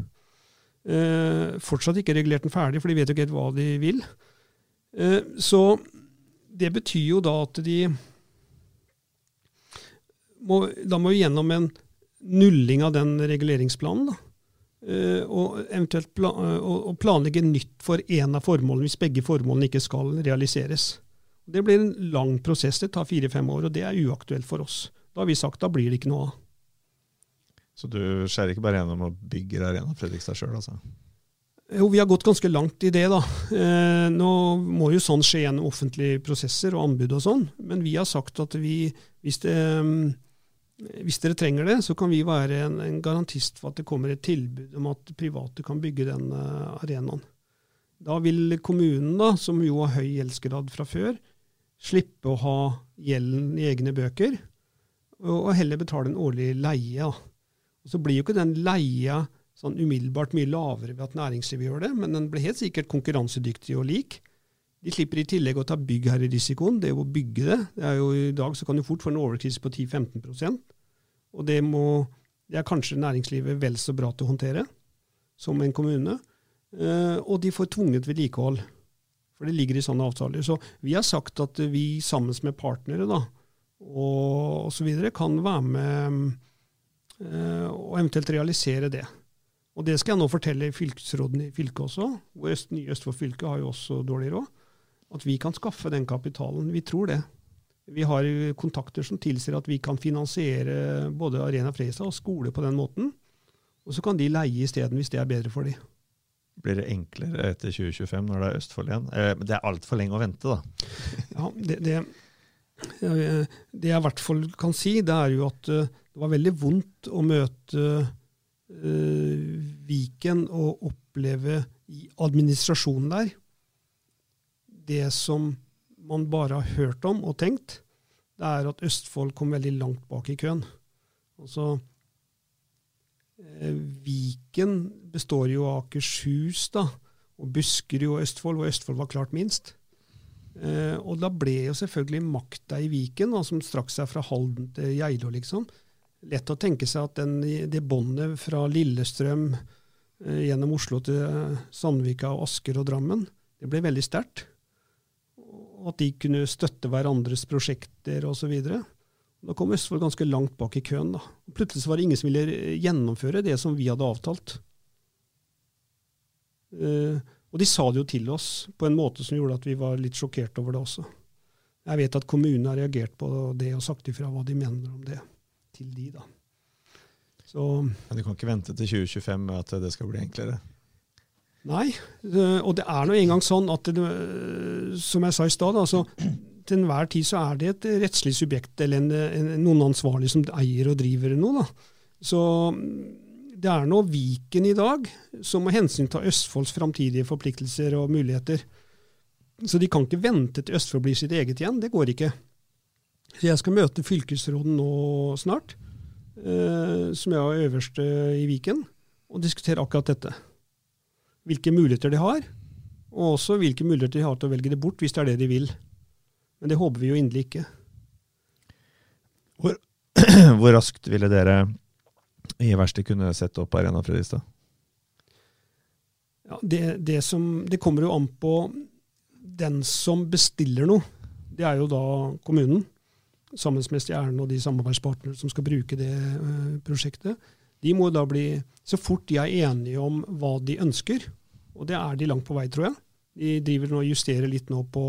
Eh, 0.88 1.58
fortsatt 1.64 2.00
ikke 2.00 2.16
regulert 2.16 2.46
den 2.46 2.54
ferdig, 2.54 2.82
for 2.82 2.92
de 2.92 2.98
vet 3.00 3.10
jo 3.10 3.16
ikke 3.16 3.26
helt 3.26 3.36
hva 3.36 3.48
de 3.56 3.66
vil. 3.82 4.04
Eh, 4.96 5.20
så 5.44 5.64
det 6.48 6.72
betyr 6.78 7.10
jo 7.18 7.24
da 7.24 7.34
at 7.44 7.60
de 7.66 7.82
må, 10.48 10.62
da 10.88 11.00
må 11.02 11.12
vi 11.12 11.22
gjennom 11.22 11.52
en 11.52 11.68
nulling 12.24 12.86
av 12.86 12.96
den 12.96 13.18
reguleringsplanen. 13.20 14.14
da. 14.14 14.22
Uh, 14.88 15.24
og 15.26 15.56
eventuelt 15.74 16.12
pla 16.16 16.30
uh, 16.30 16.92
planlegge 17.02 17.42
nytt 17.42 17.82
for 17.84 18.00
én 18.14 18.38
av 18.38 18.46
formålene, 18.46 18.86
hvis 18.86 19.00
begge 19.02 19.24
formålene 19.26 19.68
ikke 19.68 19.82
skal 19.84 20.14
realiseres. 20.22 21.00
Det 21.50 21.64
blir 21.66 21.82
en 21.82 22.12
lang 22.14 22.36
prosess, 22.46 22.80
det 22.80 22.92
tar 22.94 23.08
fire-fem 23.10 23.50
år, 23.52 23.68
og 23.68 23.74
det 23.74 23.84
er 23.84 23.98
uaktuelt 24.06 24.46
for 24.48 24.62
oss. 24.64 24.86
Da 25.18 25.24
har 25.24 25.32
vi 25.32 25.36
sagt 25.40 25.64
da 25.64 25.70
blir 25.74 25.90
det 25.90 25.98
ikke 25.98 26.12
noe 26.12 26.28
av. 26.28 26.34
Så 27.78 27.88
du 27.90 28.00
skjærer 28.30 28.54
ikke 28.54 28.62
bare 28.62 28.84
gjennom 28.84 29.02
og 29.08 29.16
bygger 29.32 29.64
Arena 29.66 29.96
Fredrikstad 29.98 30.38
sjøl, 30.38 30.54
altså? 30.60 30.76
Jo, 31.74 31.88
vi 31.90 31.98
har 31.98 32.06
gått 32.10 32.26
ganske 32.26 32.50
langt 32.52 32.86
i 32.86 32.92
det, 32.94 33.08
da. 33.10 33.18
Eh, 33.50 34.06
nå 34.14 34.30
må 34.62 34.92
jo 34.94 35.02
sånn 35.02 35.26
skje 35.26 35.42
gjennom 35.48 35.66
offentlige 35.68 36.22
prosesser 36.26 36.78
og 36.78 36.86
anbud 36.86 37.18
og 37.18 37.24
sånn, 37.26 37.44
men 37.66 37.82
vi 37.82 37.96
har 37.98 38.06
sagt 38.06 38.40
at 38.46 38.60
vi, 38.62 38.92
hvis 39.26 39.42
det 39.42 39.56
um, 39.82 39.98
hvis 40.78 41.18
dere 41.24 41.34
trenger 41.38 41.66
det, 41.66 41.80
så 41.82 41.96
kan 41.98 42.12
vi 42.14 42.20
være 42.26 42.60
en, 42.68 42.78
en, 42.86 43.00
garantist 43.02 43.58
for 43.58 43.72
at 43.72 43.80
det 43.80 43.88
kommer 43.90 44.14
et 44.14 44.22
tilbud 44.22 44.76
om 44.78 44.92
at 44.92 45.10
private 45.18 45.66
kan 45.66 45.82
bygge 45.82 46.06
den 46.12 46.30
uh, 46.30 46.78
arenaen. 46.84 47.24
Da 48.06 48.20
vil 48.22 48.60
kommunen, 48.62 49.16
da, 49.18 49.32
som 49.42 49.58
jo 49.66 49.82
har 49.82 49.98
høy 49.98 50.20
gjeldsgrad 50.20 50.70
fra 50.70 50.86
før, 50.86 51.18
slippe 51.82 52.30
å 52.30 52.38
ha 52.44 52.60
gjelden 53.02 53.58
i 53.58 53.66
egne 53.72 53.94
bøker, 53.98 54.38
og, 55.24 55.50
heller 55.58 55.80
betale 55.82 56.12
en 56.12 56.20
årlig 56.22 56.52
leie. 56.60 57.08
Og 57.08 57.18
Så 57.88 58.00
blir 58.04 58.20
jo 58.20 58.26
ikke 58.26 58.38
den 58.38 58.54
leia 58.66 59.24
sånn 59.58 59.80
umiddelbart 59.80 60.36
mye 60.38 60.50
lavere 60.50 60.94
ved 60.94 61.06
at 61.08 61.18
næringslivet 61.18 61.66
gjør 61.66 61.86
det, 61.88 61.92
men 61.98 62.14
den 62.14 62.28
blir 62.30 62.44
helt 62.44 62.60
sikkert 62.60 62.90
konkurransedyktig 62.92 63.74
og 63.80 63.88
lik. 63.90 64.20
De 64.86 64.94
slipper 64.94 65.24
i 65.24 65.26
tillegg 65.26 65.58
å 65.58 65.66
ta 65.66 65.74
byggherrerisikoen, 65.82 66.78
det 66.80 66.92
er 66.92 66.94
jo 66.94 67.02
å 67.02 67.10
bygge 67.10 67.48
det. 67.48 67.58
det 67.80 67.88
er 67.90 67.96
jo 67.98 68.12
I 68.14 68.36
dag 68.38 68.54
så 68.56 68.68
kan 68.68 68.78
du 68.78 68.86
fort 68.86 69.02
få 69.02 69.10
en 69.10 69.18
overkrise 69.24 69.64
på 69.64 69.72
10-15% 69.74 70.62
og 71.38 71.46
det, 71.48 71.60
må, 71.66 72.06
det 72.50 72.62
er 72.62 72.68
kanskje 72.68 73.00
næringslivet 73.02 73.60
vel 73.62 73.78
så 73.80 73.96
bra 73.98 74.12
til 74.14 74.28
å 74.28 74.32
håndtere 74.32 74.66
som 75.38 75.60
en 75.62 75.74
kommune. 75.76 76.18
Eh, 76.78 77.18
og 77.22 77.42
de 77.44 77.54
får 77.54 77.72
tvunget 77.76 78.08
vedlikehold, 78.10 78.60
for 79.38 79.50
det 79.50 79.56
ligger 79.56 79.78
i 79.78 79.86
sånne 79.86 80.08
avtaler. 80.08 80.46
Så 80.46 80.58
vi 80.86 80.96
har 80.98 81.06
sagt 81.06 81.44
at 81.44 81.62
vi 81.74 82.00
sammen 82.04 82.34
med 82.44 82.58
partnere 82.58 83.08
da, 83.10 83.22
og 83.84 84.68
osv. 84.70 84.90
kan 85.16 85.38
være 85.44 85.62
med 85.62 86.20
eh, 87.22 87.68
og 87.70 88.00
eventuelt 88.00 88.30
realisere 88.34 88.90
det. 88.94 89.06
Og 89.78 89.86
det 89.86 90.00
skal 90.02 90.16
jeg 90.16 90.24
nå 90.24 90.28
fortelle 90.32 90.74
fylkesråden 90.74 91.44
i 91.46 91.52
fylket 91.54 91.84
også, 91.86 92.08
hvor 92.34 92.54
Øst, 92.54 92.72
nye 92.74 92.90
Østfold 92.94 93.16
fylke 93.20 93.48
har 93.48 93.62
jo 93.62 93.70
også 93.70 94.02
dårlig 94.08 94.32
råd, 94.34 94.48
at 95.16 95.26
vi 95.26 95.38
kan 95.38 95.54
skaffe 95.54 95.92
den 95.94 96.08
kapitalen. 96.10 96.72
Vi 96.74 96.82
tror 96.82 97.12
det. 97.12 97.22
Vi 97.94 98.04
har 98.04 98.26
kontakter 98.60 99.06
som 99.06 99.20
tilsier 99.22 99.56
at 99.56 99.68
vi 99.70 99.78
kan 99.78 99.98
finansiere 99.98 101.12
både 101.14 101.44
Arena 101.46 101.72
Freisa 101.72 102.04
og 102.04 102.16
skole 102.16 102.52
på 102.52 102.66
den 102.66 102.76
måten. 102.76 103.14
Og 103.88 103.94
så 103.96 104.04
kan 104.04 104.18
de 104.20 104.28
leie 104.28 104.66
isteden, 104.66 104.98
hvis 105.00 105.14
det 105.14 105.22
er 105.22 105.30
bedre 105.30 105.54
for 105.54 105.64
dem. 105.64 105.78
Blir 106.64 106.82
det 106.82 106.90
enklere 106.90 107.52
etter 107.54 107.70
2025 107.70 108.26
når 108.28 108.42
det 108.42 108.48
er 108.48 108.60
Østfold 108.60 108.90
igjen? 108.90 109.10
Eh, 109.14 109.34
det 109.46 109.56
er 109.56 109.68
altfor 109.70 110.00
lenge 110.02 110.18
å 110.18 110.22
vente, 110.22 110.56
da. 110.56 110.88
ja, 111.38 111.52
det, 111.70 111.78
det, 111.86 112.00
det, 113.02 113.88
jeg 113.90 113.98
i 113.98 114.04
hvert 114.06 114.22
fall 114.22 114.44
kan 114.60 114.76
si, 114.76 115.00
det 115.06 115.14
er 115.14 115.34
jo 115.34 115.48
at 115.50 115.72
eh, 115.74 115.90
det 115.90 116.22
var 116.22 116.34
veldig 116.34 116.54
vondt 116.58 117.10
å 117.14 117.22
møte 117.22 117.82
uh, 118.02 119.58
Viken 119.88 120.48
og 120.50 120.88
oppleve 120.90 121.60
i 121.94 122.08
administrasjonen 122.26 123.12
der 123.14 123.30
det 124.88 125.12
som 125.14 125.52
man 126.08 126.26
bare 126.32 126.62
har 126.62 126.76
hørt 126.78 127.06
om 127.08 127.24
og 127.28 127.38
tenkt, 127.42 127.82
det 128.38 128.48
er 128.48 128.70
at 128.70 128.84
Østfold 128.86 129.34
kom 129.36 129.52
veldig 129.56 129.74
langt 129.80 130.04
bak 130.10 130.30
i 130.32 130.38
køen. 130.40 130.64
Altså, 131.42 131.80
eh, 133.42 133.74
Viken 134.06 134.78
består 135.12 135.50
jo 135.52 135.68
av 135.68 135.86
Akershus 135.86 136.70
da, 136.74 136.88
og 137.38 137.52
Buskerud 137.54 138.16
og 138.16 138.22
Østfold, 138.24 138.62
og 138.62 138.70
Østfold 138.70 138.98
var 139.02 139.12
klart 139.12 139.36
minst. 139.36 139.76
Eh, 140.58 140.96
og 140.98 141.20
da 141.22 141.30
ble 141.30 141.68
jo 141.68 141.76
selvfølgelig 141.78 142.24
makta 142.26 142.80
i 142.82 142.90
Viken, 142.92 143.36
da, 143.36 143.44
som 143.46 143.62
strakk 143.64 143.92
seg 143.94 144.10
fra 144.10 144.24
Halden 144.26 144.72
til 144.78 144.96
Geilo, 144.98 145.32
liksom. 145.34 145.68
Lett 146.28 146.50
å 146.50 146.58
tenke 146.60 146.88
seg 146.90 147.10
at 147.12 147.22
den, 147.22 147.40
det 147.70 147.84
båndet 147.86 148.40
fra 148.42 148.64
Lillestrøm 148.72 149.52
eh, 149.54 150.44
gjennom 150.48 150.76
Oslo 150.78 151.02
til 151.06 151.58
Sandvika 151.70 152.34
og 152.34 152.48
Asker 152.48 152.82
og 152.82 152.88
Drammen, 152.90 153.28
det 153.58 153.70
ble 153.72 153.84
veldig 153.86 154.06
sterkt 154.06 154.48
at 155.88 155.98
de 156.02 156.12
kunne 156.20 156.48
støtte 156.50 156.90
hverandres 156.92 157.46
prosjekter 157.50 158.26
osv. 158.28 158.54
Da 158.68 159.56
kom 159.56 159.74
Østfold 159.76 160.02
ganske 160.04 160.26
langt 160.28 160.56
bak 160.60 160.76
i 160.80 160.84
køen. 160.84 161.14
da. 161.16 161.22
Plutselig 161.56 161.88
var 161.88 162.00
det 162.00 162.08
ingen 162.08 162.20
som 162.20 162.30
ville 162.30 162.76
gjennomføre 162.82 163.44
det 163.46 163.58
som 163.62 163.78
vi 163.78 163.88
hadde 163.88 164.08
avtalt. 164.08 164.58
Uh, 166.76 167.22
og 167.52 167.62
de 167.62 167.68
sa 167.68 167.86
det 167.92 168.02
jo 168.02 168.08
til 168.12 168.30
oss 168.34 168.68
på 168.78 168.88
en 168.88 168.98
måte 168.98 169.24
som 169.24 169.38
gjorde 169.38 169.60
at 169.60 169.68
vi 169.68 169.78
var 169.80 170.00
litt 170.02 170.18
sjokkert 170.18 170.60
over 170.62 170.76
det 170.76 170.82
også. 170.84 171.06
Jeg 171.88 172.02
vet 172.02 172.18
at 172.20 172.28
kommunen 172.28 172.66
har 172.68 172.80
reagert 172.82 173.14
på 173.20 173.30
det 173.56 173.72
og 173.78 173.84
sagt 173.84 174.10
ifra 174.12 174.28
hva 174.32 174.44
de 174.44 174.58
mener 174.58 174.90
om 174.92 175.04
det, 175.08 175.20
til 175.76 175.88
de, 175.94 176.10
da. 176.18 176.26
Så, 177.48 177.64
Men 177.88 178.18
du 178.20 178.26
kan 178.26 178.36
ikke 178.36 178.50
vente 178.50 178.76
til 178.76 178.90
2025 179.08 179.46
med 179.48 179.62
at 179.62 179.78
det 179.80 179.94
skal 179.96 180.10
bli 180.12 180.20
enklere? 180.20 180.58
Nei, 181.68 181.88
og 182.64 182.74
det 182.78 182.84
er 182.88 183.08
nå 183.08 183.16
engang 183.16 183.44
sånn 183.44 183.72
at, 183.72 183.88
det, 183.96 184.04
som 185.04 185.24
jeg 185.28 185.36
sa 185.36 185.48
i 185.48 185.54
stad, 185.56 185.80
altså, 185.80 186.04
til 186.68 186.82
enhver 186.82 187.08
tid 187.12 187.28
så 187.28 187.42
er 187.46 187.60
det 187.60 187.72
et 187.72 187.88
rettslig 188.04 188.36
subjekt 188.36 188.84
eller 188.84 189.00
en, 189.00 189.12
en, 189.12 189.50
noen 189.64 189.88
ansvarlig 189.90 190.32
som 190.32 190.44
eier 190.60 190.92
og 190.92 191.00
driver 191.00 191.36
noe. 191.40 191.64
Da. 191.64 191.88
Så 192.28 192.42
det 193.58 193.70
er 193.72 193.88
nå 193.90 194.04
Viken 194.06 194.68
i 194.70 194.76
dag 194.78 195.08
som 195.46 195.66
må 195.66 195.74
hensynta 195.74 196.22
Østfolds 196.30 196.76
framtidige 196.76 197.26
forpliktelser 197.26 197.96
og 197.98 198.12
muligheter. 198.14 198.62
Så 199.66 199.80
de 199.82 199.90
kan 199.90 200.06
ikke 200.06 200.22
vente 200.22 200.62
til 200.62 200.78
Østfold 200.78 201.08
blir 201.08 201.18
sitt 201.18 201.34
eget 201.34 201.58
igjen. 201.58 201.80
Det 201.82 201.90
går 201.94 202.14
ikke. 202.14 202.30
Så 203.34 203.48
jeg 203.50 203.62
skal 203.62 203.76
møte 203.78 204.06
fylkesråden 204.06 204.78
nå 204.78 204.92
snart, 205.42 205.74
eh, 206.38 207.10
som 207.18 207.34
jeg 207.34 207.42
er 207.42 207.66
øverste 207.66 208.06
i 208.38 208.46
Viken, 208.50 208.84
og 209.28 209.42
diskutere 209.44 209.82
akkurat 209.82 210.14
dette 210.14 210.36
hvilke 211.48 211.72
muligheter 211.72 212.12
de 212.12 212.20
har, 212.20 212.46
og 213.16 213.38
også 213.38 213.58
hvilke 213.62 213.86
muligheter 213.88 214.20
de 214.20 214.26
har 214.28 214.36
til 214.36 214.50
å 214.50 214.54
velge 214.54 214.72
det 214.74 214.80
bort, 214.84 215.00
hvis 215.00 215.16
det 215.16 215.24
er 215.24 215.30
det 215.32 215.38
de 215.42 215.50
vil. 215.50 215.68
Men 216.60 216.72
det 216.72 216.78
håper 216.80 217.02
vi 217.02 217.12
jo 217.12 217.18
inderlig 217.18 217.46
ikke. 217.48 217.64
Hvor, 219.58 219.78
hvor 220.60 220.76
raskt 220.76 221.08
ville 221.10 221.30
dere 221.32 221.62
i 222.64 222.74
verste 222.78 223.04
kunne 223.06 223.34
sette 223.36 223.64
opp 223.64 223.76
Arena 223.78 224.04
Fredrikstad? 224.04 224.44
Ja, 226.48 226.60
det, 226.62 226.98
det, 227.04 227.22
som, 227.22 227.66
det 227.68 227.80
kommer 227.84 228.06
jo 228.06 228.14
an 228.16 228.28
på 228.40 228.54
den 229.58 229.82
som 229.84 230.26
bestiller 230.32 230.88
noe. 230.88 231.04
Det 231.58 231.66
er 231.66 231.82
jo 231.82 231.90
da 231.92 232.04
kommunen, 232.46 232.86
sammen 233.58 233.84
med 233.92 234.04
Stjernen 234.04 234.40
og 234.44 234.50
de 234.52 234.60
samarbeidspartnere 234.62 235.36
som 235.40 235.52
skal 235.52 235.66
bruke 235.66 235.98
det 236.00 236.12
uh, 236.14 236.78
prosjektet. 236.86 237.40
De 237.84 237.94
må 237.96 238.10
da 238.12 238.24
bli, 238.28 238.62
Så 238.84 238.98
fort 238.98 239.26
de 239.28 239.38
er 239.38 239.68
enige 239.68 240.00
om 240.00 240.22
hva 240.40 240.58
de 240.64 240.78
ønsker, 240.80 241.28
og 241.76 241.88
det 241.90 241.98
er 241.98 242.16
de 242.16 242.30
langt 242.30 242.46
på 242.48 242.56
vei, 242.56 242.68
tror 242.72 242.88
jeg. 242.88 242.96
De 243.38 243.50
driver 243.62 243.92
nå 243.92 244.00
og 244.02 244.08
justerer 244.08 244.48
litt 244.50 244.72
nå 244.72 244.82
på 244.92 245.04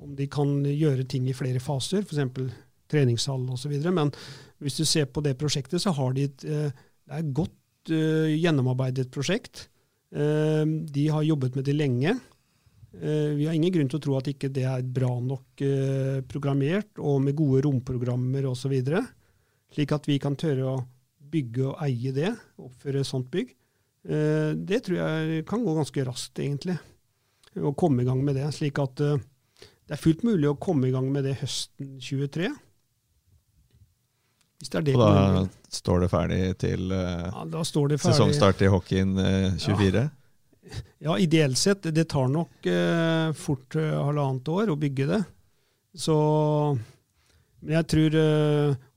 om 0.00 0.14
de 0.16 0.26
kan 0.30 0.60
gjøre 0.64 1.06
ting 1.08 1.26
i 1.28 1.34
flere 1.36 1.60
faser, 1.60 2.04
f.eks. 2.04 2.52
treningshall 2.90 3.42
osv. 3.52 3.74
Men 3.90 4.12
hvis 4.62 4.78
du 4.80 4.86
ser 4.88 5.08
på 5.10 5.22
det 5.24 5.36
prosjektet, 5.40 5.82
så 5.82 5.92
har 5.96 6.14
de 6.16 6.26
et, 6.28 6.44
eh, 6.44 6.70
det 7.06 7.18
er 7.18 7.34
godt 7.36 7.92
uh, 7.92 8.30
gjennomarbeidet 8.32 9.10
prosjekt. 9.14 9.68
Uh, 10.14 10.64
de 10.90 11.06
har 11.12 11.26
jobbet 11.26 11.58
med 11.58 11.66
det 11.68 11.76
lenge. 11.76 12.16
Uh, 12.96 13.36
vi 13.36 13.46
har 13.46 13.54
ingen 13.54 13.74
grunn 13.74 13.90
til 13.92 14.00
å 14.00 14.04
tro 14.06 14.16
at 14.18 14.30
ikke 14.32 14.50
det 14.50 14.64
er 14.66 14.82
bra 14.82 15.12
nok 15.20 15.62
programmert 16.30 16.98
og 16.98 17.20
med 17.26 17.36
gode 17.38 17.62
romprogrammer 17.66 18.48
osv. 18.48 18.74
Slik 19.74 19.94
at 19.94 20.08
vi 20.08 20.18
kan 20.22 20.38
tørre 20.38 20.72
å 20.72 20.82
bygge 21.26 21.68
og 21.68 21.78
eie 21.84 22.14
det, 22.16 22.32
oppføre 22.62 23.02
et 23.02 23.08
sånt 23.08 23.28
bygg. 23.32 23.50
Det 24.06 24.78
tror 24.86 24.98
jeg 25.00 25.46
kan 25.48 25.64
gå 25.66 25.72
ganske 25.74 26.04
raskt, 26.06 26.38
egentlig. 26.38 26.76
Å 27.58 27.72
komme 27.74 28.04
i 28.04 28.06
gang 28.06 28.20
med 28.24 28.38
det. 28.38 28.46
Slik 28.54 28.78
at 28.78 29.02
det 29.02 29.96
er 29.96 30.00
fullt 30.00 30.22
mulig 30.26 30.46
å 30.48 30.58
komme 30.58 30.86
i 30.86 30.94
gang 30.94 31.08
med 31.12 31.26
det 31.26 31.34
høsten 31.42 31.96
23. 31.98 32.52
Hvis 34.56 34.72
det 34.72 34.78
er 34.78 34.86
det 34.86 34.96
Og 34.96 35.04
da 35.04 35.44
står 35.76 36.04
det 36.04 36.10
ferdig 36.12 36.40
til 36.62 36.88
uh, 36.88 37.28
ja, 37.28 37.44
ferdig. 37.44 38.00
sesongstart 38.00 38.64
i 38.64 38.72
hockeyen 38.72 39.12
uh, 39.18 39.56
24? 39.60 40.04
Ja. 40.66 40.80
ja. 41.10 41.16
ideelt 41.20 41.60
sett. 41.60 41.88
Det 41.92 42.06
tar 42.08 42.30
nok 42.32 42.68
uh, 42.70 43.36
fort 43.36 43.76
halvannet 43.76 44.48
år 44.48 44.72
å 44.72 44.78
bygge 44.80 45.08
det. 45.12 45.22
Så 45.96 46.16
men 47.66 47.72
jeg 47.72 47.86
tror 47.88 48.14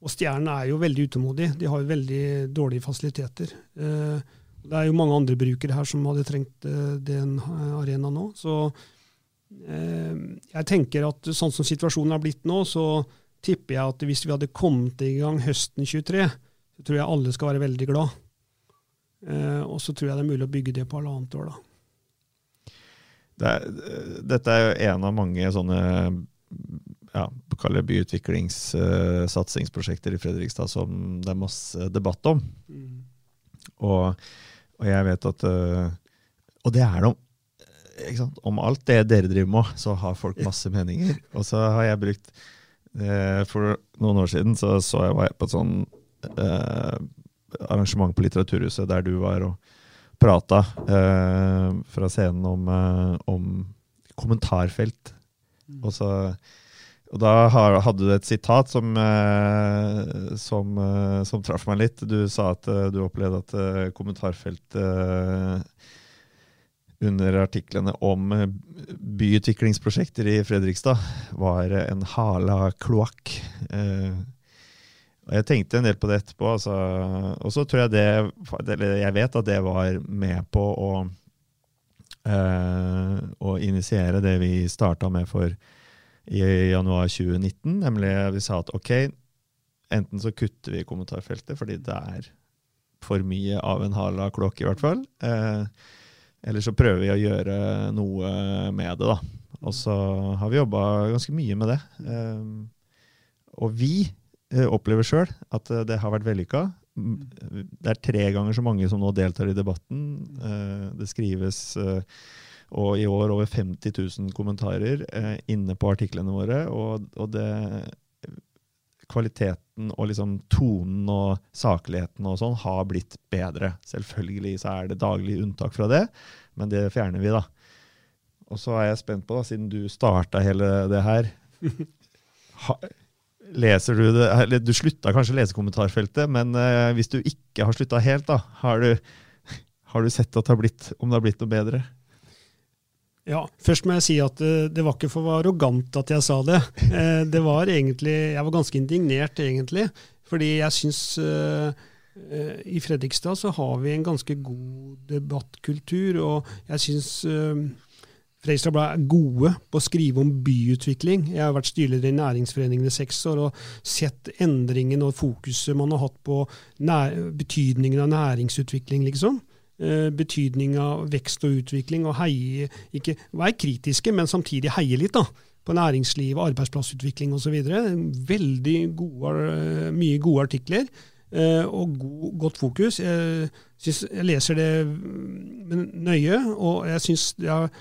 Og 0.03 0.11
Stjernen 0.11 0.49
er 0.51 0.65
jo 0.69 0.77
veldig 0.77 1.05
utålmodig. 1.07 1.45
De 1.57 1.67
har 1.71 1.79
jo 1.81 1.89
veldig 1.89 2.23
dårlige 2.53 2.83
fasiliteter. 2.83 3.53
Det 3.73 4.75
er 4.75 4.85
jo 4.85 4.97
mange 4.99 5.15
andre 5.15 5.37
brukere 5.39 5.73
her 5.73 5.87
som 5.87 6.03
hadde 6.05 6.25
trengt 6.27 6.67
den 7.07 7.37
arenaen 7.79 8.13
nå. 8.13 8.25
Så 8.37 8.57
jeg 9.49 10.67
tenker 10.69 11.07
at 11.07 11.31
sånn 11.33 11.55
som 11.55 11.65
situasjonen 11.65 12.13
er 12.13 12.21
blitt 12.21 12.43
nå, 12.45 12.59
så 12.67 12.83
tipper 13.45 13.75
jeg 13.75 13.85
at 13.93 14.03
hvis 14.07 14.25
vi 14.25 14.33
hadde 14.33 14.55
kommet 14.55 15.01
i 15.05 15.19
gang 15.19 15.37
høsten 15.43 15.83
23, 15.87 16.23
så 16.29 16.79
tror 16.85 16.97
jeg 16.99 17.11
alle 17.15 17.29
skal 17.35 17.49
være 17.51 17.65
veldig 17.65 17.87
glad. 17.89 18.09
Eh, 19.27 19.63
og 19.63 19.79
så 19.83 19.89
tror 19.93 20.07
jeg 20.09 20.17
det 20.17 20.23
er 20.25 20.33
mulig 20.33 20.47
å 20.47 20.55
bygge 20.55 20.77
det 20.79 20.85
på 20.89 20.97
halvannet 20.99 21.37
år, 21.39 21.45
da. 21.51 21.55
Det 23.39 23.47
er, 23.47 23.59
dette 24.27 24.47
er 24.51 24.61
jo 24.65 24.79
en 24.89 25.01
av 25.07 25.13
mange 25.15 25.45
sånne 25.55 25.79
ja, 27.13 27.25
byutviklingssatsingsprosjekter 27.63 30.11
i 30.11 30.19
Fredrikstad 30.19 30.67
som 30.67 31.23
det 31.23 31.31
er 31.31 31.39
masse 31.39 31.79
debatt 31.95 32.19
om. 32.33 32.39
Mm. 32.67 33.07
Og 33.87 34.03
og 34.79 34.87
jeg 34.87 35.07
vet 35.09 35.27
at 35.29 35.47
uh, 35.47 35.89
Og 36.65 36.75
det 36.75 36.85
er 36.85 37.03
det 37.03 37.11
om, 37.11 37.17
om 38.47 38.61
alt 38.63 38.85
det 38.87 39.01
dere 39.11 39.27
driver 39.27 39.51
med, 39.57 39.73
så 39.75 39.93
har 39.99 40.15
folk 40.15 40.39
masse 40.47 40.71
meninger. 40.71 41.17
Og 41.35 41.43
så 41.47 41.59
har 41.75 41.89
jeg 41.89 42.03
brukt 42.05 42.31
For 43.49 43.75
noen 44.01 44.17
år 44.23 44.31
siden 44.31 44.55
så, 44.57 44.79
så 44.81 45.03
jeg 45.05 45.17
var 45.17 45.35
på 45.37 45.45
et 45.45 45.53
sånn 45.53 45.73
eh, 46.33 46.95
arrangement 47.69 48.15
på 48.17 48.23
Litteraturhuset 48.25 48.89
der 48.89 49.05
du 49.05 49.11
var 49.21 49.45
og 49.45 49.75
prata 50.19 50.63
fra 50.67 52.09
scenen 52.11 52.43
om, 52.49 52.65
om 53.29 53.45
kommentarfelt. 54.19 55.13
Mm. 55.69 55.83
Og 55.85 55.93
så 55.95 56.09
Og 57.09 57.17
da 57.17 57.47
hadde 57.49 58.03
du 58.03 58.11
et 58.13 58.27
sitat 58.27 58.69
som, 58.69 58.91
eh, 58.93 60.35
som, 60.37 60.77
eh, 60.77 61.23
som 61.25 61.41
traff 61.41 61.65
meg 61.65 61.79
litt. 61.79 62.03
Du 62.05 62.27
sa 62.29 62.51
at 62.53 62.67
eh, 62.69 62.91
du 62.93 62.99
opplevde 63.01 63.39
at 63.41 63.93
kommentarfeltet 63.97 65.65
under 66.99 67.37
artiklene 67.43 67.93
om 68.03 68.33
byutviklingsprosjekter 68.99 70.27
i 70.27 70.43
Fredrikstad 70.43 70.99
var 71.39 71.71
en 71.71 72.03
hala 72.15 72.71
kloakk. 72.75 73.31
Og 75.29 75.35
jeg 75.37 75.45
tenkte 75.47 75.79
en 75.79 75.87
del 75.87 75.97
på 76.01 76.09
det 76.09 76.17
etterpå. 76.23 76.55
Altså, 76.57 76.75
og 77.39 77.53
så 77.53 77.63
tror 77.63 77.85
jeg 77.85 77.93
det 77.93 78.05
Eller 78.73 78.95
jeg 79.03 79.15
vet 79.15 79.37
at 79.39 79.47
det 79.47 79.59
var 79.63 79.99
med 80.03 80.49
på 80.51 80.63
å, 80.73 80.91
å 83.39 83.57
initiere 83.63 84.23
det 84.25 84.35
vi 84.41 84.53
starta 84.67 85.11
med 85.13 85.29
for 85.29 85.53
i 86.29 86.41
januar 86.71 87.07
2019. 87.07 87.79
Nemlig 87.85 88.11
vi 88.35 88.41
sa 88.43 88.59
at 88.63 88.73
ok, 88.75 88.91
enten 89.93 90.21
så 90.21 90.33
kutter 90.33 90.75
vi 90.75 90.85
kommentarfeltet 90.87 91.57
fordi 91.57 91.79
det 91.85 91.95
er 91.95 92.29
for 93.05 93.23
mye 93.25 93.61
av 93.63 93.85
en 93.85 93.95
hala 93.95 94.27
kloakk 94.33 94.61
i 94.61 94.67
hvert 94.67 94.81
fall. 94.81 95.05
Eh, 95.23 95.63
eller 96.47 96.63
så 96.63 96.75
prøver 96.77 97.03
vi 97.03 97.11
å 97.13 97.19
gjøre 97.19 97.57
noe 97.95 98.31
med 98.75 99.01
det, 99.01 99.09
da. 99.09 99.19
Og 99.59 99.75
så 99.75 99.93
har 100.39 100.51
vi 100.51 100.59
jobba 100.59 100.81
ganske 101.11 101.35
mye 101.35 101.57
med 101.59 101.73
det. 101.73 101.79
Eh, 102.07 102.43
og 103.59 103.73
vi 103.75 103.93
eh, 104.07 104.67
opplever 104.67 105.03
sjøl 105.03 105.31
at 105.55 105.71
det 105.87 105.99
har 105.99 106.13
vært 106.13 106.27
vellykka. 106.27 106.69
Det 106.95 107.91
er 107.91 107.99
tre 108.03 108.29
ganger 108.35 108.55
så 108.55 108.63
mange 108.63 108.87
som 108.91 109.01
nå 109.03 109.11
deltar 109.15 109.51
i 109.51 109.57
debatten. 109.57 110.05
Eh, 110.39 110.85
det 110.99 111.09
skrives 111.11 111.59
eh, 111.79 111.99
og 112.69 112.99
i 113.01 113.07
år 113.09 113.33
over 113.33 113.49
50 113.49 113.93
000 113.97 114.33
kommentarer 114.37 115.03
eh, 115.09 115.35
inne 115.49 115.75
på 115.79 115.91
artiklene 115.91 116.33
våre. 116.33 116.63
Og, 116.69 117.07
og 117.17 117.31
det, 117.33 117.47
kvaliteten 119.79 119.93
og 119.97 120.09
liksom 120.09 120.39
tonen 120.49 121.09
og 121.09 121.39
sakligheten 121.53 122.25
og 122.25 122.39
sånn 122.39 122.55
har 122.55 122.85
blitt 122.85 123.17
bedre. 123.31 123.77
Selvfølgelig 123.85 124.59
så 124.61 124.69
er 124.73 124.89
det 124.89 124.99
daglig 124.99 125.41
unntak 125.41 125.73
fra 125.73 125.87
det, 125.87 126.07
men 126.55 126.69
det 126.69 126.91
fjerner 126.91 127.19
vi, 127.19 127.29
da. 127.29 127.43
Og 128.49 128.59
så 128.59 128.79
er 128.79 128.89
jeg 128.89 129.03
spent 129.03 129.27
på, 129.27 129.35
da, 129.35 129.43
siden 129.43 129.69
du 129.69 129.87
starta 129.89 130.41
hele 130.41 130.87
det 130.89 131.03
her 131.05 131.29
ha, 132.65 132.75
Leser 133.49 133.95
du 133.97 134.11
det 134.13 134.27
eller 134.29 134.59
Du 134.61 134.71
slutta 134.73 135.11
kanskje 135.13 135.33
å 135.33 135.37
lese 135.39 135.55
kommentarfeltet, 135.57 136.29
men 136.29 136.53
uh, 136.53 136.93
hvis 136.93 137.09
du 137.09 137.19
ikke 137.19 137.65
har 137.65 137.73
slutta 137.73 138.01
helt, 138.01 138.27
da, 138.27 138.39
har 138.61 138.81
du, 138.81 138.93
har 139.93 140.03
du 140.03 140.09
sett 140.09 140.29
at 140.35 140.45
det 140.45 140.53
har 140.53 140.59
blitt, 140.59 140.91
om 140.99 141.09
det 141.09 141.17
har 141.17 141.23
blitt 141.25 141.41
noe 141.41 141.49
bedre? 141.49 141.81
Ja, 143.29 143.43
Først 143.61 143.85
må 143.85 143.93
jeg 143.97 144.05
si 144.07 144.15
at 144.23 144.39
det, 144.41 144.73
eh, 144.73 144.85
var 144.85 144.95
ikke 144.97 145.11
for 145.11 145.27
arrogant 145.37 145.95
at 145.99 146.09
jeg 146.09 146.25
sa 146.25 146.41
det. 146.45 146.61
Eh, 146.89 147.25
det 147.29 147.43
var 147.45 147.69
egentlig, 147.69 148.33
Jeg 148.33 148.45
var 148.45 148.51
ganske 148.51 148.77
indignert, 148.77 149.39
egentlig. 149.39 149.89
Fordi 150.25 150.57
jeg 150.57 150.71
syns 150.71 151.17
uh, 151.17 151.71
i 152.65 152.79
Fredrikstad 152.79 153.35
så 153.35 153.49
har 153.49 153.79
vi 153.81 153.93
en 153.93 154.03
ganske 154.03 154.35
god 154.35 154.97
debattkultur. 155.09 156.19
Og 156.21 156.45
jeg 156.69 156.79
syns 156.79 157.25
Fredrikstad 158.43 158.71
Blad 158.71 158.93
er 158.93 159.07
gode 159.09 159.55
på 159.71 159.77
å 159.77 159.81
skrive 159.81 160.21
om 160.21 160.43
byutvikling. 160.45 161.31
Jeg 161.33 161.41
har 161.41 161.53
vært 161.53 161.71
styreleder 161.71 162.09
i 162.09 162.17
Næringsforeningen 162.19 162.85
i 162.85 162.93
seks 162.93 163.25
år 163.25 163.41
og 163.47 163.57
sett 163.81 164.29
endringen 164.39 165.01
og 165.01 165.17
fokuset 165.17 165.77
man 165.77 165.91
har 165.95 166.05
hatt 166.05 166.17
på 166.23 166.43
betydningen 166.77 168.05
av 168.05 168.13
næringsutvikling, 168.13 169.05
liksom. 169.09 169.41
Eh, 169.79 170.09
betydning 170.11 170.73
av 170.75 171.05
vekst 171.07 171.45
og 171.47 171.53
utvikling, 171.61 172.03
og 172.03 172.17
heie, 172.19 172.65
ikke 172.91 173.13
være 173.31 173.55
kritiske, 173.55 174.11
men 174.11 174.27
samtidig 174.27 174.73
heie 174.75 174.97
litt 174.99 175.13
da, 175.15 175.21
på 175.63 175.75
næringsliv, 175.77 176.35
arbeidsplassutvikling 176.43 177.31
osv. 177.37 177.55
Veldig 178.27 178.75
gode, 178.99 179.31
eh, 179.53 179.85
mye 179.95 180.17
gode 180.19 180.43
artikler 180.49 180.83
eh, 181.31 181.63
og 181.63 181.95
god, 181.95 182.35
godt 182.43 182.59
fokus. 182.59 182.99
Jeg, 182.99 183.47
synes, 183.77 184.01
jeg 184.11 184.27
leser 184.27 184.59
det 184.59 184.67
nøye, 185.95 186.41
og 186.57 186.83
jeg 186.91 187.05
syns 187.07 187.29
det 187.39 187.47
har 187.47 187.71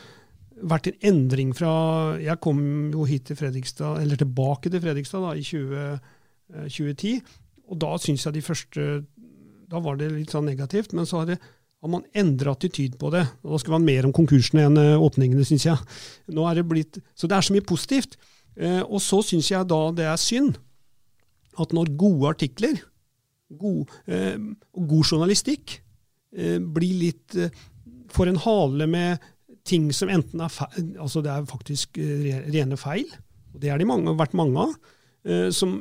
vært 0.63 0.93
en 0.93 1.03
endring 1.03 1.51
fra 1.55 2.15
Jeg 2.23 2.39
kom 2.39 2.93
jo 2.95 3.11
hit 3.11 3.27
til 3.27 3.43
Fredrikstad, 3.43 3.99
eller 4.05 4.23
tilbake 4.23 4.71
til 4.71 4.87
Fredrikstad 4.87 5.27
da, 5.27 5.35
i 5.35 5.43
20, 5.43 5.99
2010, 6.63 7.21
og 7.67 7.83
da 7.83 7.95
syns 7.99 8.27
jeg 8.27 8.39
de 8.39 8.43
første 8.43 8.91
Da 9.69 9.83
var 9.83 9.99
det 9.99 10.15
litt 10.15 10.31
sånn 10.31 10.47
negativt, 10.47 10.95
men 10.95 11.05
så 11.05 11.25
har 11.25 11.33
det 11.35 11.43
har 11.79 11.91
man 11.93 12.07
endra 12.17 12.55
attityd 12.57 12.97
på 12.99 13.11
det. 13.15 13.25
Og 13.45 13.55
da 13.55 13.61
skal 13.63 13.77
man 13.77 13.87
mer 13.87 14.09
om 14.09 14.15
konkursene 14.15 14.67
enn 14.67 14.81
eh, 14.81 14.99
åpningene, 14.99 15.47
syns 15.47 15.69
jeg. 15.69 15.79
Det 16.27 16.67
blitt, 16.67 16.99
så 17.15 17.31
det 17.31 17.39
er 17.39 17.47
så 17.47 17.55
mye 17.55 17.67
positivt. 17.67 18.19
Eh, 18.59 18.83
og 18.83 19.01
så 19.05 19.21
syns 19.27 19.53
jeg 19.53 19.69
da 19.71 19.81
det 19.95 20.09
er 20.11 20.19
synd 20.21 20.59
at 21.59 21.75
når 21.75 21.95
gode 21.99 22.33
artikler 22.35 22.81
god, 23.59 23.95
eh, 24.11 24.37
og 24.75 24.91
god 24.91 25.13
journalistikk 25.13 25.81
blir 26.29 26.99
litt 27.01 27.35
Får 28.13 28.29
en 28.29 28.41
hale 28.41 28.85
med 28.89 29.23
ting 29.69 29.87
som 29.97 30.11
enten 30.13 30.43
er 30.45 30.51
feil, 30.53 30.91
altså 31.01 31.23
det 31.25 31.31
er 31.33 31.47
faktisk 31.49 31.97
rene 32.01 32.77
feil, 32.81 33.09
og 33.53 33.63
det 33.63 33.71
har 33.73 33.81
det 33.81 33.89
vært 34.17 34.37
mange 34.37 34.65
av, 34.65 34.75
som 35.53 35.75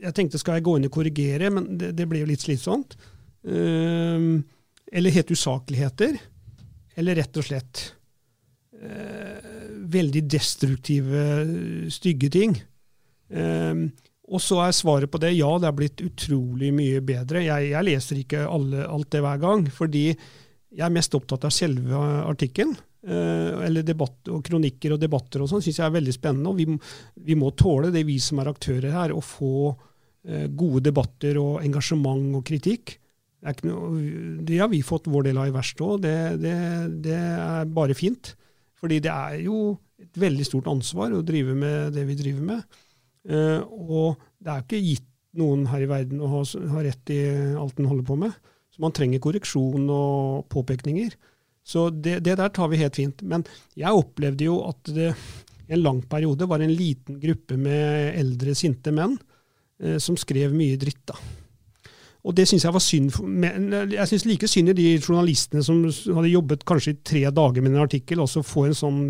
jeg 0.00 0.16
tenkte 0.16 0.40
skal 0.40 0.58
jeg 0.58 0.64
gå 0.64 0.76
inn 0.76 0.88
og 0.88 0.92
korrigere, 0.94 1.50
men 1.52 1.66
det, 1.80 1.90
det 1.96 2.06
ble 2.08 2.22
jo 2.22 2.28
litt 2.30 2.44
slitsomt. 2.44 2.96
Uh, 3.44 4.40
eller 4.92 5.14
helt 5.14 5.30
usakligheter. 5.30 6.18
Eller 6.98 7.20
rett 7.20 7.38
og 7.38 7.46
slett 7.46 7.82
eh, 8.82 9.50
veldig 9.90 10.24
destruktive, 10.28 11.24
stygge 11.92 12.30
ting. 12.34 12.56
Eh, 13.30 13.86
og 14.30 14.42
så 14.42 14.60
er 14.62 14.76
svaret 14.76 15.10
på 15.10 15.18
det 15.22 15.32
ja, 15.34 15.50
det 15.58 15.66
er 15.66 15.78
blitt 15.78 16.04
utrolig 16.04 16.70
mye 16.74 17.00
bedre. 17.02 17.42
Jeg, 17.46 17.72
jeg 17.72 17.86
leser 17.86 18.20
ikke 18.20 18.44
alle, 18.46 18.84
alt 18.86 19.10
det 19.10 19.24
hver 19.24 19.42
gang, 19.42 19.66
fordi 19.74 20.04
jeg 20.10 20.84
er 20.86 20.94
mest 20.94 21.16
opptatt 21.18 21.48
av 21.48 21.54
selve 21.54 21.98
artikkelen. 22.30 22.76
Eh, 23.00 23.64
eller 23.66 23.82
debatt, 23.86 24.28
og 24.28 24.42
kronikker 24.44 24.94
og 24.94 25.00
debatter 25.00 25.40
og 25.40 25.48
sånn 25.48 25.62
syns 25.64 25.78
jeg 25.80 25.86
er 25.86 25.94
veldig 25.94 26.12
spennende. 26.14 26.50
og 26.52 26.58
vi, 26.60 26.66
vi, 27.26 27.36
må 27.38 27.50
tåle 27.56 27.90
det, 27.94 28.04
vi 28.06 28.18
som 28.20 28.42
er 28.42 28.52
aktører 28.52 28.92
her, 28.92 29.14
å 29.16 29.22
få 29.24 29.70
eh, 30.28 30.46
gode 30.52 30.84
debatter 30.90 31.40
og 31.40 31.64
engasjement 31.64 32.36
og 32.36 32.44
kritikk. 32.46 32.98
Det, 33.40 34.58
har 34.58 34.68
vi 34.68 34.82
fått 34.84 35.08
vår 35.08 35.30
del 35.30 35.38
av 35.40 35.48
i 35.48 35.54
verkstedet 35.54 35.86
òg. 35.86 36.02
Det, 36.04 36.16
det, 36.42 36.56
det, 37.06 37.16
er 37.16 37.72
bare 37.72 37.96
fint. 37.96 38.34
Fordi 38.80 39.00
det 39.04 39.12
er 39.12 39.40
jo 39.46 39.78
et 40.00 40.20
veldig 40.20 40.46
stort 40.48 40.68
ansvar 40.72 41.12
å 41.12 41.24
drive 41.24 41.56
med 41.56 41.94
det 41.96 42.06
vi 42.08 42.18
driver 42.18 42.46
med. 42.52 42.78
Uh, 43.28 43.60
og 43.64 44.20
det 44.40 44.52
er 44.52 44.64
ikke 44.64 44.84
gitt 44.84 45.08
noen 45.40 45.66
her 45.70 45.84
i 45.84 45.90
verden 45.90 46.22
å 46.24 46.30
ha, 46.32 46.44
ha, 46.72 46.84
rett 46.84 47.12
i 47.12 47.20
alt 47.60 47.76
den 47.78 47.88
holder 47.90 48.06
på 48.08 48.16
med. 48.20 48.36
Så 48.72 48.82
man 48.84 48.94
trenger 48.96 49.22
korreksjon 49.22 49.88
og 49.92 50.48
påpekninger. 50.52 51.12
Så 51.64 51.88
det, 51.92 52.18
det 52.26 52.38
der 52.40 52.52
tar 52.52 52.70
vi 52.72 52.80
helt 52.80 52.96
fint. 52.96 53.20
Men 53.22 53.44
jeg 53.78 53.96
opplevde 53.96 54.48
jo 54.48 54.60
at 54.68 54.92
det 54.96 55.12
i 55.68 55.76
en 55.76 55.84
lang 55.84 56.00
periode 56.10 56.48
var 56.50 56.64
en 56.64 56.72
liten 56.74 57.20
gruppe 57.22 57.56
med 57.60 58.16
eldre, 58.18 58.56
sinte 58.58 58.92
menn 58.92 59.16
uh, 59.16 59.96
som 60.02 60.18
skrev 60.20 60.56
mye 60.56 60.80
dritt. 60.80 61.04
da. 61.08 61.20
Og 62.20 62.36
det 62.36 62.46
syns 62.48 62.66
jeg 62.66 62.74
var 62.74 62.84
synd. 62.84 63.12
Men 63.24 63.72
jeg 63.94 64.08
syns 64.10 64.26
like 64.28 64.48
synd 64.50 64.72
i 64.72 64.76
de 64.76 64.88
journalistene 64.98 65.62
som 65.64 65.82
hadde 66.18 66.32
jobbet 66.32 66.66
kanskje 66.68 66.94
i 66.94 67.02
tre 67.12 67.22
dager 67.32 67.64
med 67.64 67.72
en 67.72 67.84
artikkel, 67.86 68.20
og 68.20 68.28
så 68.28 68.44
få 68.44 68.66
en 68.68 68.76
sånn 68.76 69.02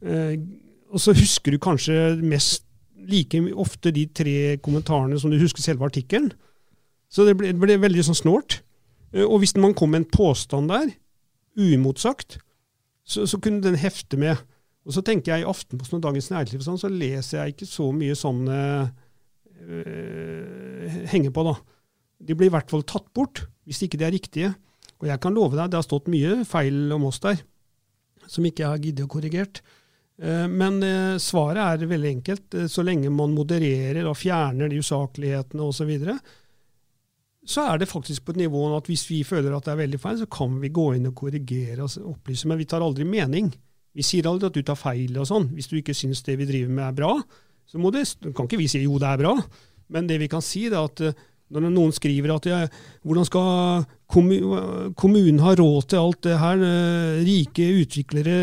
eh, 0.00 0.36
Og 0.92 1.00
så 1.00 1.14
husker 1.16 1.52
du 1.52 1.60
kanskje 1.62 2.16
mest 2.20 2.64
like 3.08 3.38
ofte 3.58 3.90
de 3.92 4.06
tre 4.14 4.56
kommentarene 4.62 5.18
som 5.18 5.32
du 5.32 5.38
husker 5.40 5.64
selve 5.64 5.84
artikkelen. 5.84 6.30
Så 7.12 7.26
det 7.26 7.34
ble, 7.36 7.50
det 7.52 7.60
ble 7.60 7.76
veldig 7.82 8.04
sånn 8.06 8.20
snålt. 8.22 8.62
Eh, 9.12 9.26
og 9.26 9.42
hvis 9.42 9.56
man 9.60 9.76
kom 9.76 9.92
med 9.92 10.04
en 10.04 10.12
påstand 10.12 10.72
der, 10.72 10.94
uimotsagt, 11.58 12.38
så, 13.04 13.26
så, 13.28 13.40
kunne 13.42 13.60
den 13.64 13.76
hefte 13.76 14.16
med. 14.16 14.40
Og 14.86 14.96
så 14.96 15.02
tenker 15.04 15.34
jeg 15.34 15.44
i 15.44 15.50
Aftenposten 15.50 15.98
og 15.98 16.06
Dagens 16.06 16.30
Næringsliv 16.32 16.64
sånn, 16.64 16.80
så 16.80 16.88
leser 16.88 17.42
jeg 17.42 17.52
ikke 17.52 17.68
så 17.68 17.90
mye 17.92 18.16
sånne 18.16 18.58
øh, 19.68 21.00
henge 21.12 21.32
på, 21.34 21.44
da 21.50 21.58
de 22.22 22.36
blir 22.38 22.50
i 22.50 22.54
hvert 22.54 22.70
fall 22.70 22.84
tatt 22.86 23.08
bort, 23.14 23.44
hvis 23.66 23.82
ikke 23.86 23.98
de 24.00 24.06
er 24.06 24.14
riktige. 24.14 24.52
Og 25.02 25.08
jeg 25.10 25.22
kan 25.22 25.34
love 25.34 25.58
deg, 25.58 25.70
det 25.70 25.80
har 25.80 25.86
stått 25.86 26.10
mye 26.12 26.42
feil 26.46 26.92
om 26.94 27.08
oss 27.08 27.18
der, 27.22 27.40
som 28.30 28.46
ikke 28.46 28.62
jeg 28.62 28.70
har 28.70 28.82
giddet 28.82 29.06
å 29.08 29.10
korrigert. 29.10 29.62
Eh, 30.22 30.46
men 30.46 30.78
eh, 30.86 31.16
svaret 31.22 31.82
er 31.82 31.90
veldig 31.90 32.12
enkelt. 32.18 32.46
Eh, 32.54 32.68
så 32.70 32.84
lenge 32.86 33.10
man 33.10 33.34
modererer 33.34 34.06
og 34.06 34.18
fjerner 34.18 34.70
de 34.70 34.78
usaklighetene 34.78 35.66
osv., 35.66 35.82
så, 35.82 35.88
videre, 35.88 36.16
så 37.42 37.66
er 37.72 37.82
det 37.82 37.90
faktisk 37.90 38.22
på 38.22 38.36
et 38.36 38.44
nivå 38.44 38.68
at 38.76 38.86
hvis 38.86 39.02
vi 39.08 39.24
føler 39.26 39.56
at 39.56 39.66
det 39.66 39.74
er 39.74 39.82
veldig 39.82 39.98
feil, 39.98 40.20
så 40.20 40.30
kan 40.30 40.60
vi 40.62 40.70
gå 40.70 40.92
inn 40.94 41.10
og 41.10 41.16
korrigere 41.18 41.82
og 41.82 42.12
opplyse. 42.14 42.46
Men 42.46 42.60
vi 42.60 42.68
tar 42.70 42.84
aldri 42.86 43.06
mening. 43.08 43.50
Vi 43.92 44.06
sier 44.06 44.28
aldri 44.30 44.46
at 44.48 44.54
du 44.54 44.62
tar 44.62 44.78
feil 44.78 45.18
og 45.18 45.26
sånn. 45.28 45.50
Hvis 45.56 45.66
du 45.72 45.80
ikke 45.80 45.96
syns 45.96 46.22
det 46.28 46.38
vi 46.38 46.46
driver 46.48 46.70
med 46.78 46.86
er 46.86 46.96
bra, 47.02 47.16
så 47.66 47.90
det, 47.90 48.06
kan 48.36 48.46
ikke 48.46 48.60
vi 48.60 48.70
si 48.70 48.84
jo, 48.84 48.94
det 49.02 49.10
er 49.10 49.20
bra. 49.24 49.34
Men 49.92 50.06
det 50.06 50.20
vi 50.22 50.30
kan 50.30 50.44
si, 50.44 50.68
er 50.70 50.78
at 50.78 51.02
når 51.52 51.74
noen 51.74 51.92
skriver 51.94 52.32
at 52.34 52.48
jeg, 52.48 52.70
hvordan 53.04 53.26
skal 53.28 53.84
kommunen 54.12 55.40
ha 55.42 55.54
råd 55.56 55.88
til 55.88 56.00
alt 56.00 56.20
det 56.26 56.38
her. 56.40 56.62
Eh, 56.66 57.22
rike 57.26 57.68
utviklere 57.82 58.36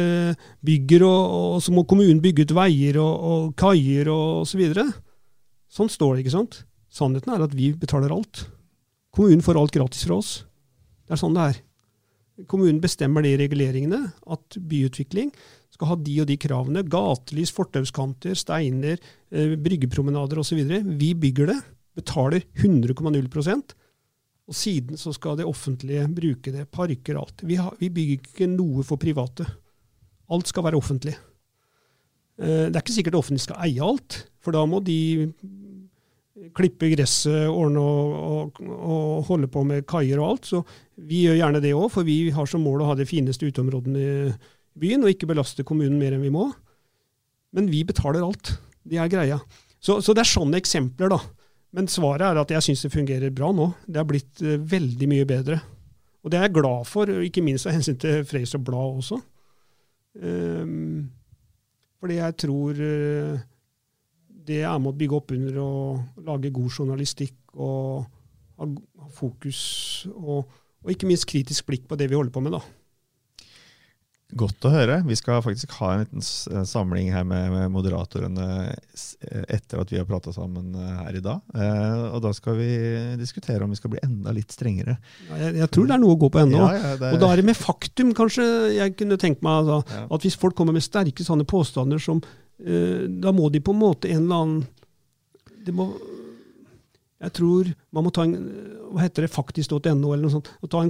bygger, 0.65 1.05
og, 1.05 1.35
og 1.55 1.63
så 1.63 1.73
må 1.75 1.85
kommunen 1.89 2.21
bygge 2.23 2.47
ut 2.47 2.55
veier 2.57 2.99
og, 3.01 3.13
og 3.31 3.55
kaier 3.59 4.09
og 4.13 4.43
osv. 4.43 4.53
Så 4.53 4.61
videre. 4.61 4.85
sånn 5.69 5.91
står 5.91 6.15
det, 6.15 6.25
ikke 6.25 6.37
sant? 6.37 6.63
Sannheten 6.89 7.33
er 7.35 7.45
at 7.45 7.53
vi 7.55 7.71
betaler 7.77 8.13
alt. 8.13 8.47
Kommunen 9.13 9.43
får 9.45 9.59
alt 9.59 9.75
gratis 9.75 10.05
fra 10.07 10.17
oss. 10.19 10.31
Det 11.05 11.15
er 11.15 11.21
sånn 11.21 11.37
det 11.37 11.45
er. 11.51 11.61
Kommunen 12.49 12.79
bestemmer 12.81 13.23
de 13.25 13.35
reguleringene, 13.39 13.99
at 14.31 14.57
byutvikling 14.57 15.31
skal 15.75 15.91
ha 15.91 15.97
de 15.99 16.15
og 16.23 16.29
de 16.29 16.37
kravene. 16.39 16.85
Gatelys, 16.87 17.51
fortauskanter, 17.55 18.35
steiner, 18.37 18.97
eh, 19.31 19.55
bryggepromenader 19.59 20.41
osv. 20.41 20.59
Vi 20.99 21.13
bygger 21.13 21.53
det, 21.53 21.59
betaler 21.97 22.45
100,0% 22.59 23.75
og 24.49 24.57
siden 24.57 24.97
så 24.97 25.13
skal 25.13 25.37
det 25.37 25.45
offentlige 25.45 26.07
bruke 26.09 26.51
det. 26.53 26.65
Parker, 26.73 27.19
og 27.19 27.27
alt. 27.27 27.43
Vi, 27.45 27.57
har, 27.61 27.75
vi 27.77 27.91
bygger 27.93 28.17
ikke 28.17 28.47
noe 28.49 28.85
for 28.85 28.97
private. 29.01 29.45
Alt 30.33 30.49
skal 30.49 30.65
være 30.65 30.79
offentlig. 30.79 31.13
Eh, 32.41 32.65
det 32.65 32.73
er 32.73 32.81
ikke 32.81 32.95
sikkert 32.95 33.13
det 33.13 33.21
offentlige 33.21 33.45
skal 33.45 33.61
eie 33.67 33.85
alt, 33.85 34.23
for 34.41 34.55
da 34.55 34.63
må 34.65 34.81
de 34.81 34.97
klippe 36.55 36.89
gresset, 36.95 37.45
ordne 37.51 37.83
og, 37.83 38.59
og, 38.63 38.73
og, 38.79 39.25
holde 39.27 39.49
på 39.51 39.61
med 39.69 39.85
kaier 39.89 40.21
og 40.21 40.31
alt. 40.31 40.49
Så 40.49 40.63
vi 40.97 41.27
gjør 41.27 41.43
gjerne 41.43 41.61
det 41.61 41.75
òg, 41.77 41.89
for 41.93 42.07
vi 42.07 42.17
har 42.33 42.49
som 42.49 42.65
mål 42.65 42.81
å 42.81 42.89
ha 42.89 42.97
de 42.97 43.05
fineste 43.09 43.45
uteområdene 43.45 44.01
i 44.01 44.13
byen, 44.79 45.05
og 45.05 45.13
ikke 45.13 45.29
belaste 45.29 45.65
kommunen 45.67 45.99
mer 46.01 46.15
enn 46.17 46.25
vi 46.25 46.33
må. 46.33 46.47
Men 47.53 47.69
vi 47.69 47.83
betaler 47.85 48.25
alt. 48.25 48.55
Det 48.81 48.97
er 48.97 49.11
greia. 49.11 49.37
Så, 49.77 49.99
så 50.01 50.15
det 50.15 50.25
er 50.25 50.31
sånne 50.31 50.57
eksempler, 50.57 51.13
da. 51.13 51.21
Men 51.75 51.89
svaret 51.91 52.25
er 52.25 52.39
at 52.41 52.51
jeg 52.55 52.65
syns 52.65 52.85
det 52.85 52.93
fungerer 52.93 53.33
bra 53.35 53.51
nå. 53.53 53.67
Det 53.85 54.01
har 54.01 54.07
blitt 54.09 54.41
uh, 54.45 54.57
veldig 54.57 55.09
mye 55.11 55.27
bedre. 55.29 55.59
Og 56.23 56.31
det 56.31 56.39
er 56.39 56.47
jeg 56.47 56.57
glad 56.57 56.87
for, 56.89 57.11
ikke 57.23 57.43
minst 57.45 57.69
av 57.69 57.77
hensyn 57.77 57.99
til 57.99 58.25
Freys 58.27 58.55
Blad 58.57 58.99
også. 59.03 59.19
Um, 60.19 61.11
fordi 61.99 62.17
jeg 62.17 62.37
tror 62.41 62.81
uh, 62.81 63.39
det 64.49 64.63
er 64.65 64.79
med 64.81 64.91
å 64.91 64.97
bygge 64.97 65.19
opp 65.19 65.35
under 65.35 65.59
å 65.61 65.69
lage 66.25 66.51
god 66.55 66.73
journalistikk 66.73 67.53
og 67.59 68.07
ha, 68.59 68.67
fokus 69.15 69.61
og, 70.09 70.49
og, 70.81 70.91
ikke 70.91 71.09
minst 71.09 71.27
kritisk 71.29 71.69
blikk 71.69 71.85
på 71.89 71.97
det 71.99 72.09
vi 72.09 72.17
holder 72.17 72.33
på 72.33 72.43
med. 72.43 72.57
da. 72.57 72.63
Godt 74.37 74.65
å 74.67 74.69
høre. 74.69 74.99
Vi 75.09 75.15
skal 75.17 75.39
faktisk 75.41 75.71
ha 75.79 75.87
en 75.95 76.03
liten 76.03 76.21
eh, 76.21 76.65
samling 76.69 77.07
her 77.09 77.23
med, 77.25 77.47
med 77.49 77.71
moderatorene 77.73 78.45
eh, 78.69 79.39
etter 79.55 79.81
at 79.81 79.89
vi 79.89 79.97
har 79.97 80.05
prata 80.05 80.29
sammen 80.35 80.75
eh, 80.77 80.91
her 80.99 81.17
i 81.17 81.23
dag. 81.25 81.39
Eh, 81.55 82.03
og 82.13 82.21
da 82.21 82.29
skal 82.37 82.59
vi 82.59 82.69
diskutere 83.17 83.65
om 83.65 83.73
vi 83.73 83.79
skal 83.79 83.95
bli 83.95 84.03
enda 84.05 84.33
litt 84.35 84.53
strengere. 84.53 84.99
Ja, 85.31 85.39
jeg, 85.47 85.55
jeg, 85.63 85.69
tror 85.73 85.89
det 85.89 85.95
er 85.97 86.03
noe 86.03 86.13
å 86.13 86.21
gå 86.21 86.29
på 86.35 86.43
ennå. 86.43 86.61
Ja, 86.61 86.77
ja, 86.77 86.91
er... 86.99 87.15
Og 87.15 87.23
da 87.23 87.31
er 87.31 87.41
det 87.41 87.47
med 87.49 87.57
faktum, 87.57 88.13
kanskje. 88.17 88.45
Jeg 88.75 88.93
kunne 88.99 89.17
tenkt 89.21 89.41
meg 89.45 89.63
altså, 89.63 90.05
At 90.13 90.27
hvis 90.27 90.37
folk 90.37 90.57
kommer 90.59 90.77
med 90.77 90.85
sterke 90.85 91.25
sånne 91.25 91.47
påstander 91.49 92.01
som 92.01 92.21
eh, 92.21 93.07
Da 93.09 93.33
må 93.33 93.49
de 93.49 93.63
på 93.65 93.73
en 93.73 93.81
måte 93.81 94.13
en 94.13 94.27
eller 94.27 94.43
annen 94.43 94.67
det 95.65 95.73
må, 95.75 95.89
jeg 97.19 97.33
tror 97.35 97.69
man 97.95 98.05
må 98.05 98.11
ta 98.15 98.23
en 98.23 98.35
hva 98.89 99.03
heter 99.03 99.25
det, 99.25 99.29
faktisk.no 99.29 100.13
eller 100.13 100.23
noe 100.23 100.33
sånt. 100.33 100.49
En, 100.65 100.89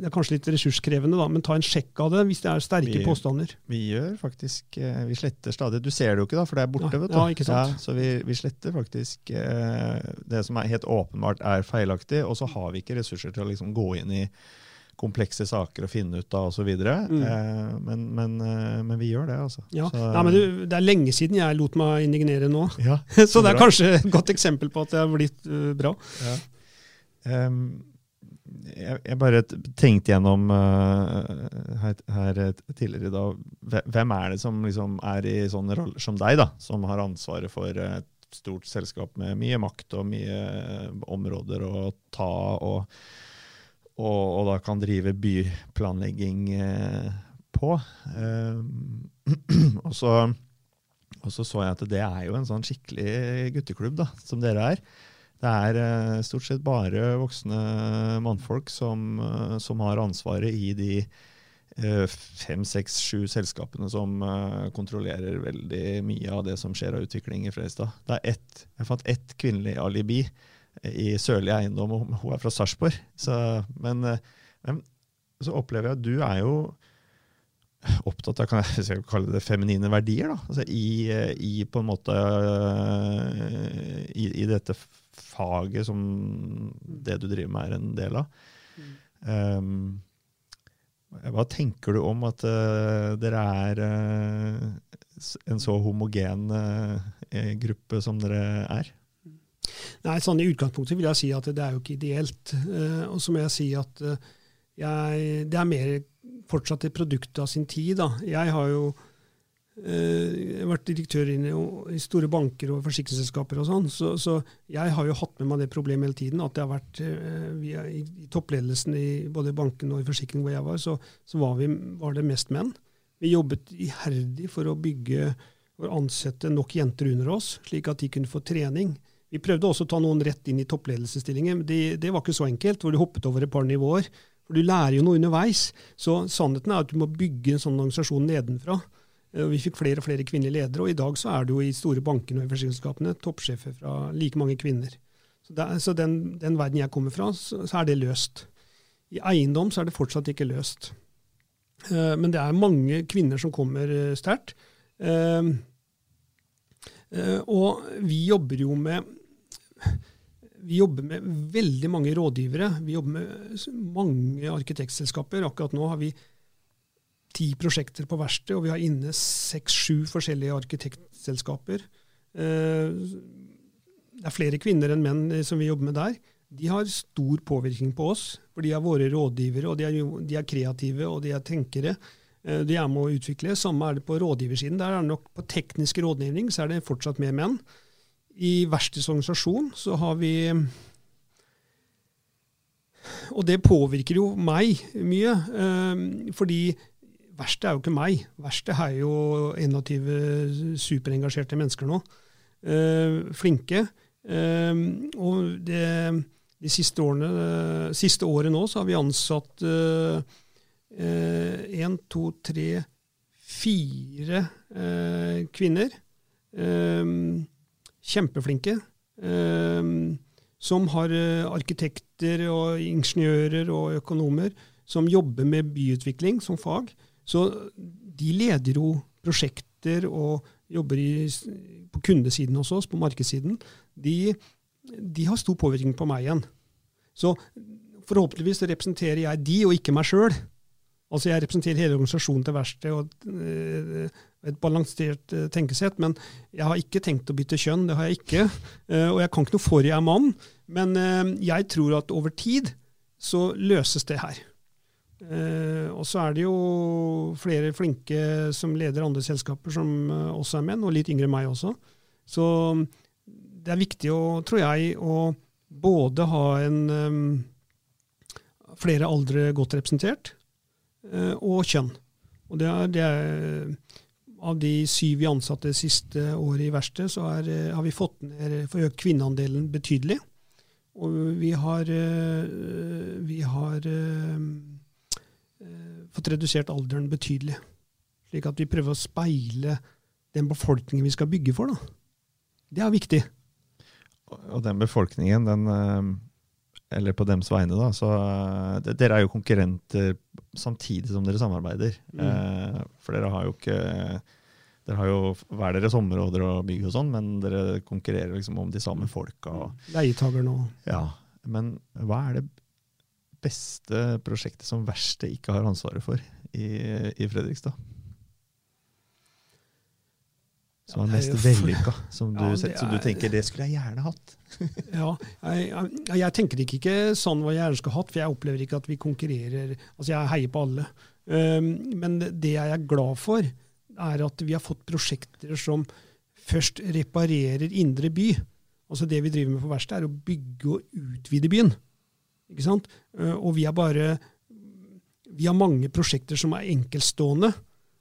det 0.00 0.08
er 0.08 0.12
kanskje 0.14 0.36
litt 0.36 0.48
ressurskrevende, 0.54 1.18
da, 1.20 1.26
men 1.32 1.44
ta 1.44 1.56
en 1.58 1.64
sjekk 1.64 2.00
av 2.04 2.14
det 2.14 2.22
hvis 2.30 2.42
det 2.44 2.52
er 2.52 2.64
sterke 2.64 2.94
vi, 2.94 3.02
påstander. 3.04 3.52
Vi 3.70 3.80
gjør 3.90 4.14
faktisk 4.20 4.78
eh, 4.80 5.02
Vi 5.10 5.18
sletter 5.18 5.54
stadig. 5.54 5.82
Du 5.84 5.90
ser 5.92 6.14
det 6.14 6.24
jo 6.24 6.28
ikke, 6.28 6.38
da, 6.38 6.46
for 6.48 6.60
det 6.60 6.64
er 6.64 6.72
borte. 6.72 6.92
Ja, 6.94 7.02
vet 7.02 7.12
du. 7.12 7.18
Ja, 7.18 7.26
ikke 7.34 7.48
sant? 7.48 7.74
Ja, 7.74 7.82
så 7.82 7.96
vi, 7.96 8.08
vi, 8.26 8.38
sletter 8.38 8.74
faktisk 8.76 9.34
eh, 9.36 9.98
det 10.32 10.44
som 10.48 10.60
er 10.60 10.70
helt 10.70 10.88
åpenbart 10.88 11.44
er 11.44 11.66
feilaktig, 11.66 12.22
og 12.24 12.38
så 12.40 12.48
har 12.54 12.72
vi 12.74 12.84
ikke 12.84 12.96
ressurser 13.00 13.34
til 13.34 13.44
å 13.44 13.50
liksom 13.50 13.74
gå 13.76 13.90
inn 14.00 14.16
i 14.22 14.24
komplekse 15.00 15.46
saker 15.48 15.86
å 15.86 15.90
finne 15.90 16.20
ut 16.20 16.36
av 16.36 16.50
osv. 16.50 16.68
Mm. 16.68 17.22
Eh, 17.24 17.74
men, 17.86 18.06
men, 18.16 18.38
eh, 18.44 18.78
men, 18.84 18.96
vi 19.00 19.12
gjør 19.12 19.28
det, 19.30 19.38
altså. 19.46 19.64
Ja. 19.74 19.88
Nei, 19.94 20.24
men 20.26 20.34
du, 20.36 20.64
det 20.70 20.76
er 20.76 20.84
lenge 20.86 21.14
siden 21.16 21.38
jeg 21.40 21.58
lot 21.58 21.78
meg 21.80 22.06
indignere 22.06 22.50
nå. 22.52 22.66
Ja, 22.90 23.00
så, 23.14 23.26
så 23.28 23.44
det 23.44 23.54
er 23.54 23.60
kanskje 23.60 23.92
et 23.98 24.10
godt 24.12 24.32
eksempel 24.32 24.72
på 24.72 24.84
at 24.84 24.92
det 24.94 25.00
har 25.02 25.12
blitt 25.12 25.46
uh, 25.48 25.70
bra. 25.78 25.94
Ja. 26.24 26.34
Um, 27.30 27.62
jeg, 28.74 28.98
jeg, 29.04 29.16
bare 29.20 29.42
tenkte 29.78 30.12
gjennom 30.12 30.48
uh, 30.52 31.20
her, 31.82 31.98
her, 32.10 32.40
tidligere 32.74 33.10
i 33.10 33.12
dag 33.14 33.84
Hvem 33.92 34.14
er 34.16 34.32
det 34.32 34.40
som 34.42 34.58
liksom 34.66 34.96
er 35.06 35.28
i 35.28 35.36
sånne 35.52 35.76
roller 35.78 36.02
som 36.02 36.18
deg, 36.18 36.40
da, 36.40 36.48
som 36.60 36.84
har 36.88 37.02
ansvaret 37.04 37.52
for 37.52 37.76
et 37.76 38.08
stort 38.34 38.66
selskap 38.68 39.14
med 39.20 39.38
mye 39.38 39.58
makt 39.62 39.98
og 40.00 40.08
mye 40.10 40.40
områder 41.12 41.66
å 41.66 41.90
ta? 42.14 42.32
og 42.58 42.88
og, 44.00 44.22
og, 44.38 44.46
da 44.48 44.56
kan 44.64 44.80
drive 44.80 45.12
byplanlegging 45.20 46.44
eh, 46.56 47.10
på. 47.56 47.74
Eh, 48.16 48.60
og, 49.86 49.94
så, 49.96 50.14
og, 51.20 51.30
så, 51.30 51.44
så 51.44 51.64
jeg 51.64 51.76
at 51.76 51.86
det 51.90 52.02
er 52.04 52.26
jo 52.28 52.36
en 52.38 52.48
sånn 52.48 52.66
skikkelig 52.66 53.54
gutteklubb, 53.58 53.98
da, 54.00 54.10
som 54.24 54.42
dere 54.42 54.74
er. 54.74 54.84
Det 55.40 55.56
er 55.66 55.80
eh, 55.80 56.20
stort 56.26 56.46
sett 56.48 56.64
bare 56.64 57.14
voksne 57.20 57.60
mannfolk 58.24 58.72
som, 58.72 59.20
eh, 59.24 59.58
som 59.62 59.84
har 59.86 60.02
ansvaret 60.02 60.54
i 60.54 60.72
de 60.78 60.94
fem, 62.10 62.64
seks, 62.66 62.96
sju 62.98 63.28
selskapene 63.30 63.86
som 63.88 64.18
kontrollerer 64.76 65.38
veldig 65.40 66.00
mye 66.04 66.32
av 66.34 66.42
det 66.44 66.56
som 66.60 66.74
skjer 66.76 66.98
av 66.98 67.06
utvikling 67.06 67.46
i 67.46 67.52
Fredrikstad. 67.54 67.94
Jeg 68.26 68.88
fant 68.88 69.04
ett 69.08 69.32
kvinnelig 69.40 69.76
alibi 69.80 70.18
i 70.88 71.14
Sørlig 71.20 71.52
Eiendom, 71.54 71.92
og 71.96 72.20
hun 72.22 72.34
er 72.34 72.40
fra 72.42 72.52
Sarpsborg. 72.54 72.96
Men, 73.82 74.04
eh, 74.04 74.22
men, 74.66 74.80
så 75.40 75.56
opplever 75.56 75.90
jeg 75.90 75.98
at 75.98 76.04
du 76.04 76.14
er 76.24 76.38
jo 76.42 76.54
opptatt 78.08 78.42
av 78.42 78.48
kan 78.50 78.60
jeg, 78.60 78.84
jeg 78.90 79.04
kalle 79.08 79.32
det 79.32 79.42
feminine 79.44 79.90
verdier. 79.92 80.32
da, 80.32 80.38
altså 80.48 80.66
i, 80.68 81.08
eh, 81.12 81.32
i, 81.36 81.64
på 81.64 81.80
en 81.80 81.88
måte 81.88 82.16
eh, 82.16 84.04
i, 84.14 84.28
i, 84.42 84.46
dette 84.48 84.76
faget 85.16 85.88
som 85.88 86.00
det 86.80 87.20
du 87.22 87.28
driver 87.30 87.52
med, 87.56 87.66
er 87.66 87.78
en 87.78 87.90
del 87.96 88.20
av. 88.20 88.46
Um, 89.20 90.00
hva 91.10 91.44
tenker 91.50 91.96
du 91.96 92.04
om 92.06 92.22
at 92.28 92.44
uh, 92.46 93.16
dere 93.20 93.40
er 93.66 93.80
uh, 93.82 94.62
en 95.50 95.60
så 95.60 95.74
homogen 95.82 96.46
uh, 96.54 97.10
gruppe 97.60 98.00
som 98.04 98.20
dere 98.22 98.40
er? 98.70 98.92
Nei, 100.06 100.16
sånn 100.24 100.40
I 100.40 100.48
utgangspunktet 100.50 100.98
vil 100.98 101.08
jeg 101.10 101.18
si 101.18 101.30
at 101.36 101.50
det 101.52 101.62
er 101.62 101.76
jo 101.76 101.82
ikke 101.82 101.98
ideelt. 101.98 102.54
Uh, 102.64 103.06
og 103.12 103.20
så 103.22 103.34
må 103.34 103.44
jeg 103.44 103.54
si 103.54 103.68
at 103.78 104.02
uh, 104.06 104.16
jeg, 104.80 105.46
det 105.50 105.60
er 105.60 105.68
mer 105.68 105.94
fortsatt 106.50 106.88
et 106.88 106.96
produkt 106.96 107.38
av 107.42 107.48
sin 107.50 107.66
tid. 107.70 107.98
Da. 108.00 108.08
Jeg 108.26 108.54
har 108.56 108.70
jo 108.72 108.82
uh, 108.90 110.64
vært 110.72 110.88
direktør 110.88 111.30
i, 111.34 111.36
i 111.94 112.00
store 112.02 112.30
banker 112.32 112.72
og 112.74 112.82
forsikringsselskaper 112.86 113.60
og 113.60 113.68
sånn, 113.68 113.90
så, 113.92 114.14
så, 114.20 114.38
jeg 114.72 114.96
har 114.96 115.08
jo 115.10 115.18
hatt 115.20 115.36
med 115.42 115.52
meg 115.52 115.64
det 115.64 115.70
problemet 115.74 116.08
hele 116.08 116.20
tiden. 116.22 116.44
At 116.44 116.56
det 116.56 116.64
har 116.64 116.72
vært 116.72 117.02
via, 117.60 117.84
i, 117.86 118.02
i, 118.24 118.28
toppledelsen 118.32 118.96
i 118.96 119.08
både 119.32 119.54
banken 119.56 119.92
og 119.94 120.02
i 120.02 120.08
forsikring 120.08 120.46
hvor 120.46 120.56
jeg 120.56 120.66
var, 120.66 120.80
så, 120.80 120.96
så 121.28 121.42
var, 121.42 121.58
vi, 121.60 121.68
var 122.00 122.16
det 122.16 122.26
mest 122.26 122.52
menn. 122.54 122.72
Vi 123.20 123.34
jobbet 123.34 123.68
iherdig 123.76 124.48
for 124.48 124.64
å 124.64 124.78
bygge 124.80 125.34
og 125.80 125.92
ansette 125.96 126.48
nok 126.52 126.74
jenter 126.76 127.08
under 127.12 127.30
oss, 127.36 127.54
slik 127.68 127.88
at 127.88 128.00
de 128.00 128.08
kunne 128.12 128.28
få 128.28 128.40
trening. 128.44 128.94
Vi 129.30 129.38
prøvde 129.38 129.68
også 129.68 129.86
å 129.86 129.90
ta 129.92 130.00
noen 130.02 130.22
rett 130.26 130.48
inn 130.50 130.58
i 130.58 130.66
toppledelsesstillinger, 130.68 131.60
men 131.60 131.66
det, 131.66 132.00
det, 132.02 132.10
var 132.10 132.24
ikke 132.24 132.34
så 132.34 132.48
enkelt, 132.48 132.82
hvor 132.82 132.94
du 132.94 132.98
hoppet 132.98 133.28
over 133.30 133.46
et 133.46 133.52
par 133.52 133.66
nivåer. 133.66 134.08
For 134.46 134.58
du 134.58 134.64
lærer 134.66 134.96
jo 134.96 135.04
noe 135.06 135.20
underveis. 135.20 135.68
Så 135.94 136.24
sannheten 136.32 136.74
er 136.74 136.82
at 136.82 136.90
du 136.90 136.96
må 136.98 137.06
bygge 137.06 137.54
en 137.54 137.62
sånn 137.62 137.78
organisasjon 137.78 138.26
nedenfra. 138.26 138.80
Eh, 139.30 139.46
vi 139.52 139.60
fikk 139.62 139.78
flere 139.78 140.02
og 140.02 140.08
flere 140.08 140.26
kvinnelige 140.26 140.56
ledere, 140.56 140.82
og 140.82 140.90
i 140.90 140.98
dag 140.98 141.18
så 141.20 141.36
er 141.36 141.46
det 141.46 141.54
jo 141.54 141.62
i 141.62 141.76
store 141.76 142.02
bankene 142.02 142.42
og 142.42 142.48
i 142.48 142.50
forsikringsselskapene 142.50 143.14
toppsjefer 143.22 143.76
fra 143.78 143.94
like 144.16 144.40
mange 144.40 144.58
kvinner. 144.58 144.96
Så, 145.46 145.54
det, 145.54 145.68
så 145.84 145.94
den, 145.94 146.16
den, 146.42 146.58
verden 146.58 146.82
jeg 146.82 146.90
kommer 146.90 147.14
fra, 147.14 147.30
så, 147.36 147.62
så, 147.70 147.80
er 147.80 147.86
det 147.86 148.00
løst. 148.00 148.48
I 149.14 149.22
eiendom 149.30 149.70
så 149.70 149.84
er 149.84 149.90
det 149.90 149.94
fortsatt 149.94 150.32
ikke 150.34 150.48
løst. 150.50 150.90
Uh, 151.86 152.18
men 152.18 152.34
det 152.34 152.42
er 152.42 152.58
mange 152.58 153.04
kvinner 153.08 153.38
som 153.40 153.54
kommer 153.54 153.88
uh, 153.88 154.18
sterkt. 154.18 154.56
Og 157.50 157.86
vi 158.04 158.18
jobber 158.28 158.60
jo 158.60 158.74
med 158.78 159.06
vi 160.66 160.80
jobber 160.80 161.06
med 161.06 161.28
veldig 161.54 161.90
mange 161.90 162.12
rådgivere. 162.16 162.72
Vi 162.84 162.96
jobber 162.96 163.16
med 163.16 163.68
mange 163.96 164.50
arkitektselskaper. 164.52 165.46
Akkurat 165.46 165.74
nå 165.76 165.88
har 165.90 166.00
vi 166.00 166.10
ti 167.36 167.52
prosjekter 167.58 168.08
på 168.10 168.18
verksted, 168.20 168.56
og 168.56 168.66
vi 168.66 168.72
har 168.72 168.82
inne 168.82 169.14
seks-sju 169.16 170.04
forskjellige 170.10 170.56
arkitektselskaper. 170.56 171.84
Eh, 172.34 173.00
det 174.20 174.28
er 174.28 174.34
flere 174.34 174.60
kvinner 174.60 174.92
enn 174.92 175.04
menn 175.04 175.24
eh, 175.32 175.44
som 175.46 175.60
vi 175.60 175.70
jobber 175.70 175.90
med 175.90 175.98
der. 175.98 176.16
De 176.50 176.70
har 176.70 176.88
stor 176.90 177.42
påvirkning 177.46 177.92
på 177.96 178.08
oss, 178.10 178.24
for 178.50 178.66
de 178.66 178.72
er 178.74 178.82
våre 178.82 179.06
rådgivere, 179.12 179.70
og 179.70 179.78
de 179.78 179.86
er, 179.86 180.00
de 180.26 180.38
er 180.40 180.48
kreative 180.48 181.06
og 181.06 181.22
de 181.24 181.34
er 181.36 181.44
tenkere. 181.46 181.94
Eh, 182.42 182.64
de 182.66 182.78
er 182.78 182.90
med 182.90 183.04
å 183.04 183.14
utvikle. 183.20 183.56
Samme 183.58 183.88
er 183.88 184.00
det 184.00 184.06
på 184.08 184.18
rådgiversiden. 184.20 184.80
Der 184.80 184.96
er 184.96 185.04
det 185.04 185.12
nok 185.12 185.30
På 185.36 185.46
teknisk 185.46 186.02
rådgivning 186.02 186.50
så 186.50 186.64
er 186.64 186.74
det 186.74 186.84
fortsatt 186.86 187.22
mer 187.22 187.32
menn. 187.36 187.60
I 188.36 188.66
verkstedets 188.70 189.08
organisasjon 189.08 189.72
så 189.76 189.96
har 190.00 190.14
vi 190.20 190.34
og 193.32 193.46
det 193.48 193.62
påvirker 193.64 194.18
jo 194.18 194.26
meg 194.36 194.80
mye. 194.94 195.32
Eh, 195.32 196.32
fordi 196.36 196.60
verste 197.40 197.68
er 197.68 197.76
jo 197.76 197.82
ikke 197.82 197.94
meg. 197.94 198.26
Verste 198.40 198.76
er 198.76 198.98
jo 199.00 199.12
21 199.56 200.76
superengasjerte 200.80 201.58
mennesker 201.58 201.88
nå. 201.88 202.00
Eh, 202.60 203.32
flinke. 203.36 203.86
Eh, 204.28 204.74
og 205.16 205.64
det, 205.66 206.24
de 206.60 206.72
siste 206.72 207.02
årene, 207.02 207.30
eh, 207.46 207.92
siste 207.96 208.28
året 208.28 208.52
nå 208.52 208.66
så 208.68 208.82
har 208.82 208.90
vi 208.90 208.98
ansatt 208.98 209.64
én, 210.90 211.96
to, 212.10 212.24
tre, 212.42 212.82
fire 213.50 214.40
kvinner. 215.54 215.94
Kjempeflinke. 218.02 218.78
som 220.60 220.86
har 220.88 221.12
arkitekter 221.52 222.46
og 222.48 222.80
ingeniører 222.80 223.68
og 223.68 223.96
økonomer 224.00 224.50
som 224.90 225.08
jobber 225.10 225.46
med 225.46 225.70
byutvikling 225.74 226.40
som 226.42 226.58
fag. 226.58 226.90
Så 227.24 227.46
de 228.20 228.32
leder 228.34 228.74
jo 228.74 228.96
prosjekter 229.24 230.06
og 230.08 230.46
jobber 230.70 230.98
i, 230.98 231.28
på 231.92 232.02
kundesiden 232.06 232.58
hos 232.58 232.72
oss, 232.74 232.88
på 232.90 232.98
markedssiden. 233.00 233.58
De, 233.94 234.32
de, 234.98 235.26
har 235.26 235.38
stor 235.38 235.58
påvirkning 235.58 235.94
på 235.98 236.08
meg 236.10 236.26
igjen. 236.26 236.42
Så 237.14 237.34
forhåpentligvis 238.08 238.64
representerer 238.70 239.24
jeg 239.26 239.44
de, 239.46 239.58
og 239.68 239.76
ikke 239.76 239.94
meg 239.94 240.08
sjøl. 240.08 240.34
Altså 241.10 241.30
Jeg 241.30 241.42
representerer 241.42 241.82
hele 241.82 241.96
organisasjonen 241.98 242.44
til 242.46 242.54
verkstedet 242.54 242.94
og 242.94 243.08
øh, 243.26 244.10
et 244.46 244.56
balansert 244.62 245.34
øh, 245.36 245.48
tenkesett. 245.52 245.98
Men 246.00 246.14
jeg 246.56 246.64
har 246.66 246.80
ikke 246.80 247.02
tenkt 247.04 247.30
å 247.30 247.36
bytte 247.36 247.58
kjønn, 247.60 247.88
det 247.90 247.98
har 247.98 248.08
jeg 248.08 248.20
ikke. 248.20 248.46
Uh, 248.88 249.08
og 249.14 249.18
jeg 249.22 249.32
kan 249.32 249.46
ikke 249.46 249.56
noe 249.58 249.66
for 249.66 249.88
jeg 249.88 249.96
er 249.96 250.04
mann. 250.04 250.30
Men 250.70 250.94
uh, 250.96 251.34
jeg 251.44 251.68
tror 251.72 251.98
at 252.00 252.14
over 252.14 252.32
tid 252.32 252.72
så 253.20 253.50
løses 253.58 254.08
det 254.08 254.20
her. 254.22 254.40
Eh, 255.20 255.88
og 255.92 256.06
så 256.08 256.22
er 256.22 256.36
det 256.36 256.46
jo 256.46 256.54
flere 257.36 257.74
flinke 257.76 258.48
som 258.56 258.72
leder 258.78 259.04
andre 259.04 259.22
selskaper, 259.24 259.72
som 259.74 259.90
eh, 260.08 260.32
også 260.32 260.60
er 260.60 260.66
menn, 260.70 260.84
og 260.86 260.94
litt 260.96 261.10
yngre 261.12 261.28
enn 261.28 261.34
meg 261.34 261.48
også. 261.50 261.74
Så 262.24 262.46
mm, 262.78 262.84
det 263.60 263.74
er 263.74 263.82
viktig, 263.82 264.12
å, 264.14 264.40
tror 264.46 264.62
jeg, 264.62 264.94
å 264.96 265.30
både 265.68 266.26
ha 266.30 266.44
en 266.64 266.78
flere 268.80 269.06
aldre 269.06 269.50
godt 269.54 269.76
representert, 269.76 270.32
og 271.40 271.62
kjønn. 271.68 271.90
Og 272.50 272.58
det 272.60 272.66
er, 272.68 272.88
det 272.92 273.02
er, 273.04 273.68
av 274.40 274.58
de 274.60 274.86
syv 274.88 275.20
vi 275.20 275.28
ansatte 275.28 275.72
siste 275.76 276.32
året 276.34 276.66
i 276.66 276.72
verkstedet, 276.72 277.12
så 277.12 277.26
er, 277.36 277.50
har 277.76 277.84
vi 277.84 277.92
fått 277.92 278.22
ned 278.24 278.64
for 278.72 278.86
økt 278.86 278.98
kvinneandelen 279.02 279.68
betydelig. 279.72 280.18
Og 281.00 281.14
vi 281.38 281.52
har, 281.56 281.88
uh, 281.88 283.20
vi 283.24 283.40
har 283.46 283.86
Eh, 285.60 286.06
fått 286.14 286.30
redusert 286.32 286.70
alderen 286.72 287.10
betydelig. 287.12 287.58
Slik 288.30 288.46
at 288.48 288.60
vi 288.60 288.68
prøver 288.70 288.94
å 288.94 288.98
speile 288.98 289.76
den 290.34 290.48
befolkningen 290.48 291.04
vi 291.04 291.12
skal 291.12 291.28
bygge 291.30 291.54
for. 291.56 291.72
Da. 291.72 291.92
Det 292.70 292.84
er 292.84 292.94
viktig. 292.94 293.20
Og 294.30 294.62
den 294.64 294.78
befolkningen, 294.78 295.44
den, 295.44 295.66
eh, 295.66 296.29
eller 296.90 297.14
på 297.14 297.26
dems 297.28 297.50
vegne, 297.52 297.76
da, 297.78 297.92
så 297.94 298.10
eh, 298.16 298.90
Dere 298.90 299.20
er 299.20 299.24
jo 299.24 299.32
konkurrenter 299.32 300.16
samtidig 300.58 301.12
som 301.12 301.26
dere 301.26 301.38
samarbeider. 301.38 301.94
Mm. 302.10 302.80
For 302.98 303.14
dere 303.14 303.30
har 303.30 303.46
jo 303.46 303.54
ikke 303.54 303.76
dere 304.88 304.98
har 304.98 305.10
jo 305.10 305.18
hver 305.54 305.76
deres 305.76 305.94
områder 305.94 306.42
og 306.42 306.64
bygge, 306.66 306.88
og 306.88 306.94
sånn, 306.96 307.12
men 307.12 307.28
dere 307.42 307.78
konkurrerer 307.86 308.32
liksom 308.34 308.58
om 308.58 308.72
de 308.74 308.82
samme 308.82 309.06
folka. 309.10 309.68
Leietakerne 309.94 310.50
òg. 310.56 310.64
Ja, 310.88 311.04
men 311.46 311.76
hva 311.94 312.24
er 312.30 312.40
det 312.40 312.46
beste 313.44 314.18
prosjektet 314.26 314.66
som 314.66 314.82
verste 314.88 315.30
ikke 315.30 315.54
har 315.54 315.68
ansvaret 315.68 316.02
for 316.04 316.18
i, 316.50 316.66
i 317.14 317.30
Fredrikstad? 317.30 317.76
Som 320.90 321.04
er 321.04 321.12
mest 321.12 321.36
vellykka, 321.38 321.92
som, 322.10 322.32
ja, 322.34 322.50
som, 322.58 322.90
du 322.90 322.98
tenker 323.02 323.30
det 323.30 323.44
skulle 323.46 323.68
jeg 323.68 323.78
gjerne 323.78 324.02
hatt? 324.02 324.32
ja, 325.00 325.10
jeg, 325.14 325.68
jeg, 325.70 326.16
jeg, 326.18 326.34
tenker 326.34 326.62
ikke, 326.64 326.78
ikke 326.80 326.96
sånn 327.18 327.44
hva 327.44 327.54
jeg 327.54 327.62
gjerne 327.62 327.78
skulle 327.78 327.96
hatt, 327.96 328.10
for 328.10 328.22
jeg 328.22 328.34
opplever 328.34 328.64
ikke 328.64 328.80
at 328.80 328.88
vi 328.90 328.98
konkurrerer. 329.00 329.74
Altså, 329.94 330.10
jeg 330.10 330.30
heier 330.34 330.52
på 330.52 330.64
alle. 330.66 330.86
Um, 331.30 331.68
men 332.00 332.18
det 332.18 332.56
jeg 332.56 332.74
er 332.74 332.88
glad 332.90 333.20
for, 333.22 333.46
er 334.00 334.24
at 334.24 334.42
vi 334.42 334.56
har 334.56 334.64
fått 334.64 334.82
prosjekter 334.88 335.54
som 335.60 335.84
først 336.50 336.82
reparerer 336.96 337.70
indre 337.70 338.10
by. 338.14 338.32
Altså 338.90 339.06
Det 339.06 339.20
vi 339.22 339.30
driver 339.30 339.54
med 339.54 339.62
på 339.62 339.70
verkstedet, 339.70 340.02
er 340.02 340.08
å 340.08 340.26
bygge 340.26 340.74
og 340.74 341.14
utvide 341.14 341.50
byen. 341.52 341.72
Ikke 342.50 342.66
sant? 342.66 342.88
Og 343.14 343.54
vi 343.54 343.66
har 343.68 343.74
bare 343.76 344.16
Vi 345.30 345.46
har 345.46 345.54
mange 345.54 345.86
prosjekter 345.94 346.34
som 346.34 346.56
er 346.56 346.66
enkeltstående, 346.72 347.52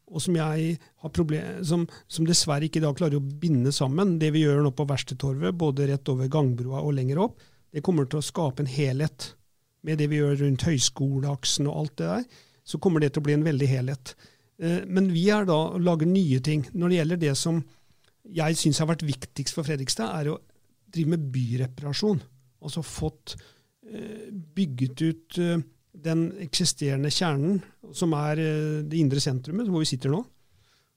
og 0.09 0.23
som, 0.23 0.35
jeg 0.37 0.77
har 1.03 1.13
problem, 1.13 1.59
som, 1.65 1.85
som 2.09 2.27
dessverre 2.27 2.67
ikke 2.67 2.81
i 2.81 2.93
klarer 2.97 3.19
å 3.19 3.37
binde 3.41 3.71
sammen. 3.75 4.17
Det 4.21 4.31
vi 4.35 4.43
gjør 4.43 4.63
nå 4.65 4.73
på 4.75 4.87
Verkstedtorvet, 4.89 5.57
både 5.57 5.89
rett 5.91 6.09
over 6.11 6.31
gangbroa 6.31 6.81
og 6.81 6.95
lenger 6.97 7.21
opp, 7.25 7.43
det 7.73 7.83
kommer 7.85 8.09
til 8.09 8.21
å 8.21 8.25
skape 8.25 8.65
en 8.65 8.71
helhet. 8.71 9.33
Med 9.85 10.01
det 10.01 10.09
vi 10.11 10.19
gjør 10.19 10.41
rundt 10.41 10.65
høyskoleaksen 10.65 11.69
og 11.69 11.83
alt 11.83 11.95
det 12.01 12.09
der, 12.09 12.25
så 12.65 12.81
kommer 12.81 13.03
det 13.03 13.13
til 13.13 13.23
å 13.23 13.27
bli 13.27 13.37
en 13.37 13.45
veldig 13.45 13.69
helhet. 13.69 14.15
Eh, 14.61 14.81
men 14.89 15.11
vi 15.13 15.27
er 15.33 15.45
da 15.49 15.59
å 15.69 15.81
lage 15.81 16.09
nye 16.09 16.41
ting. 16.45 16.65
Når 16.73 16.89
det 16.89 16.99
gjelder 16.99 17.23
det 17.27 17.35
som 17.39 17.61
jeg 18.29 18.57
syns 18.59 18.81
har 18.81 18.89
vært 18.89 19.05
viktigst 19.07 19.55
for 19.55 19.65
Fredrikstad, 19.65 20.11
er 20.19 20.33
å 20.33 20.41
drive 20.89 21.13
med 21.13 21.29
byreparasjon. 21.33 22.19
Altså 22.65 22.83
fått 22.85 23.37
Eh, 23.93 24.33
bygget 24.55 25.01
ut 25.01 25.37
eh, 25.37 25.57
den 26.03 26.25
eksisterende 26.43 27.11
kjernen, 27.13 27.59
som 27.95 28.13
er 28.17 28.41
eh, 28.43 28.81
det 28.87 28.99
indre 28.99 29.21
sentrumet, 29.23 29.69
hvor 29.69 29.83
vi 29.83 29.89
sitter 29.89 30.13
nå. 30.13 30.23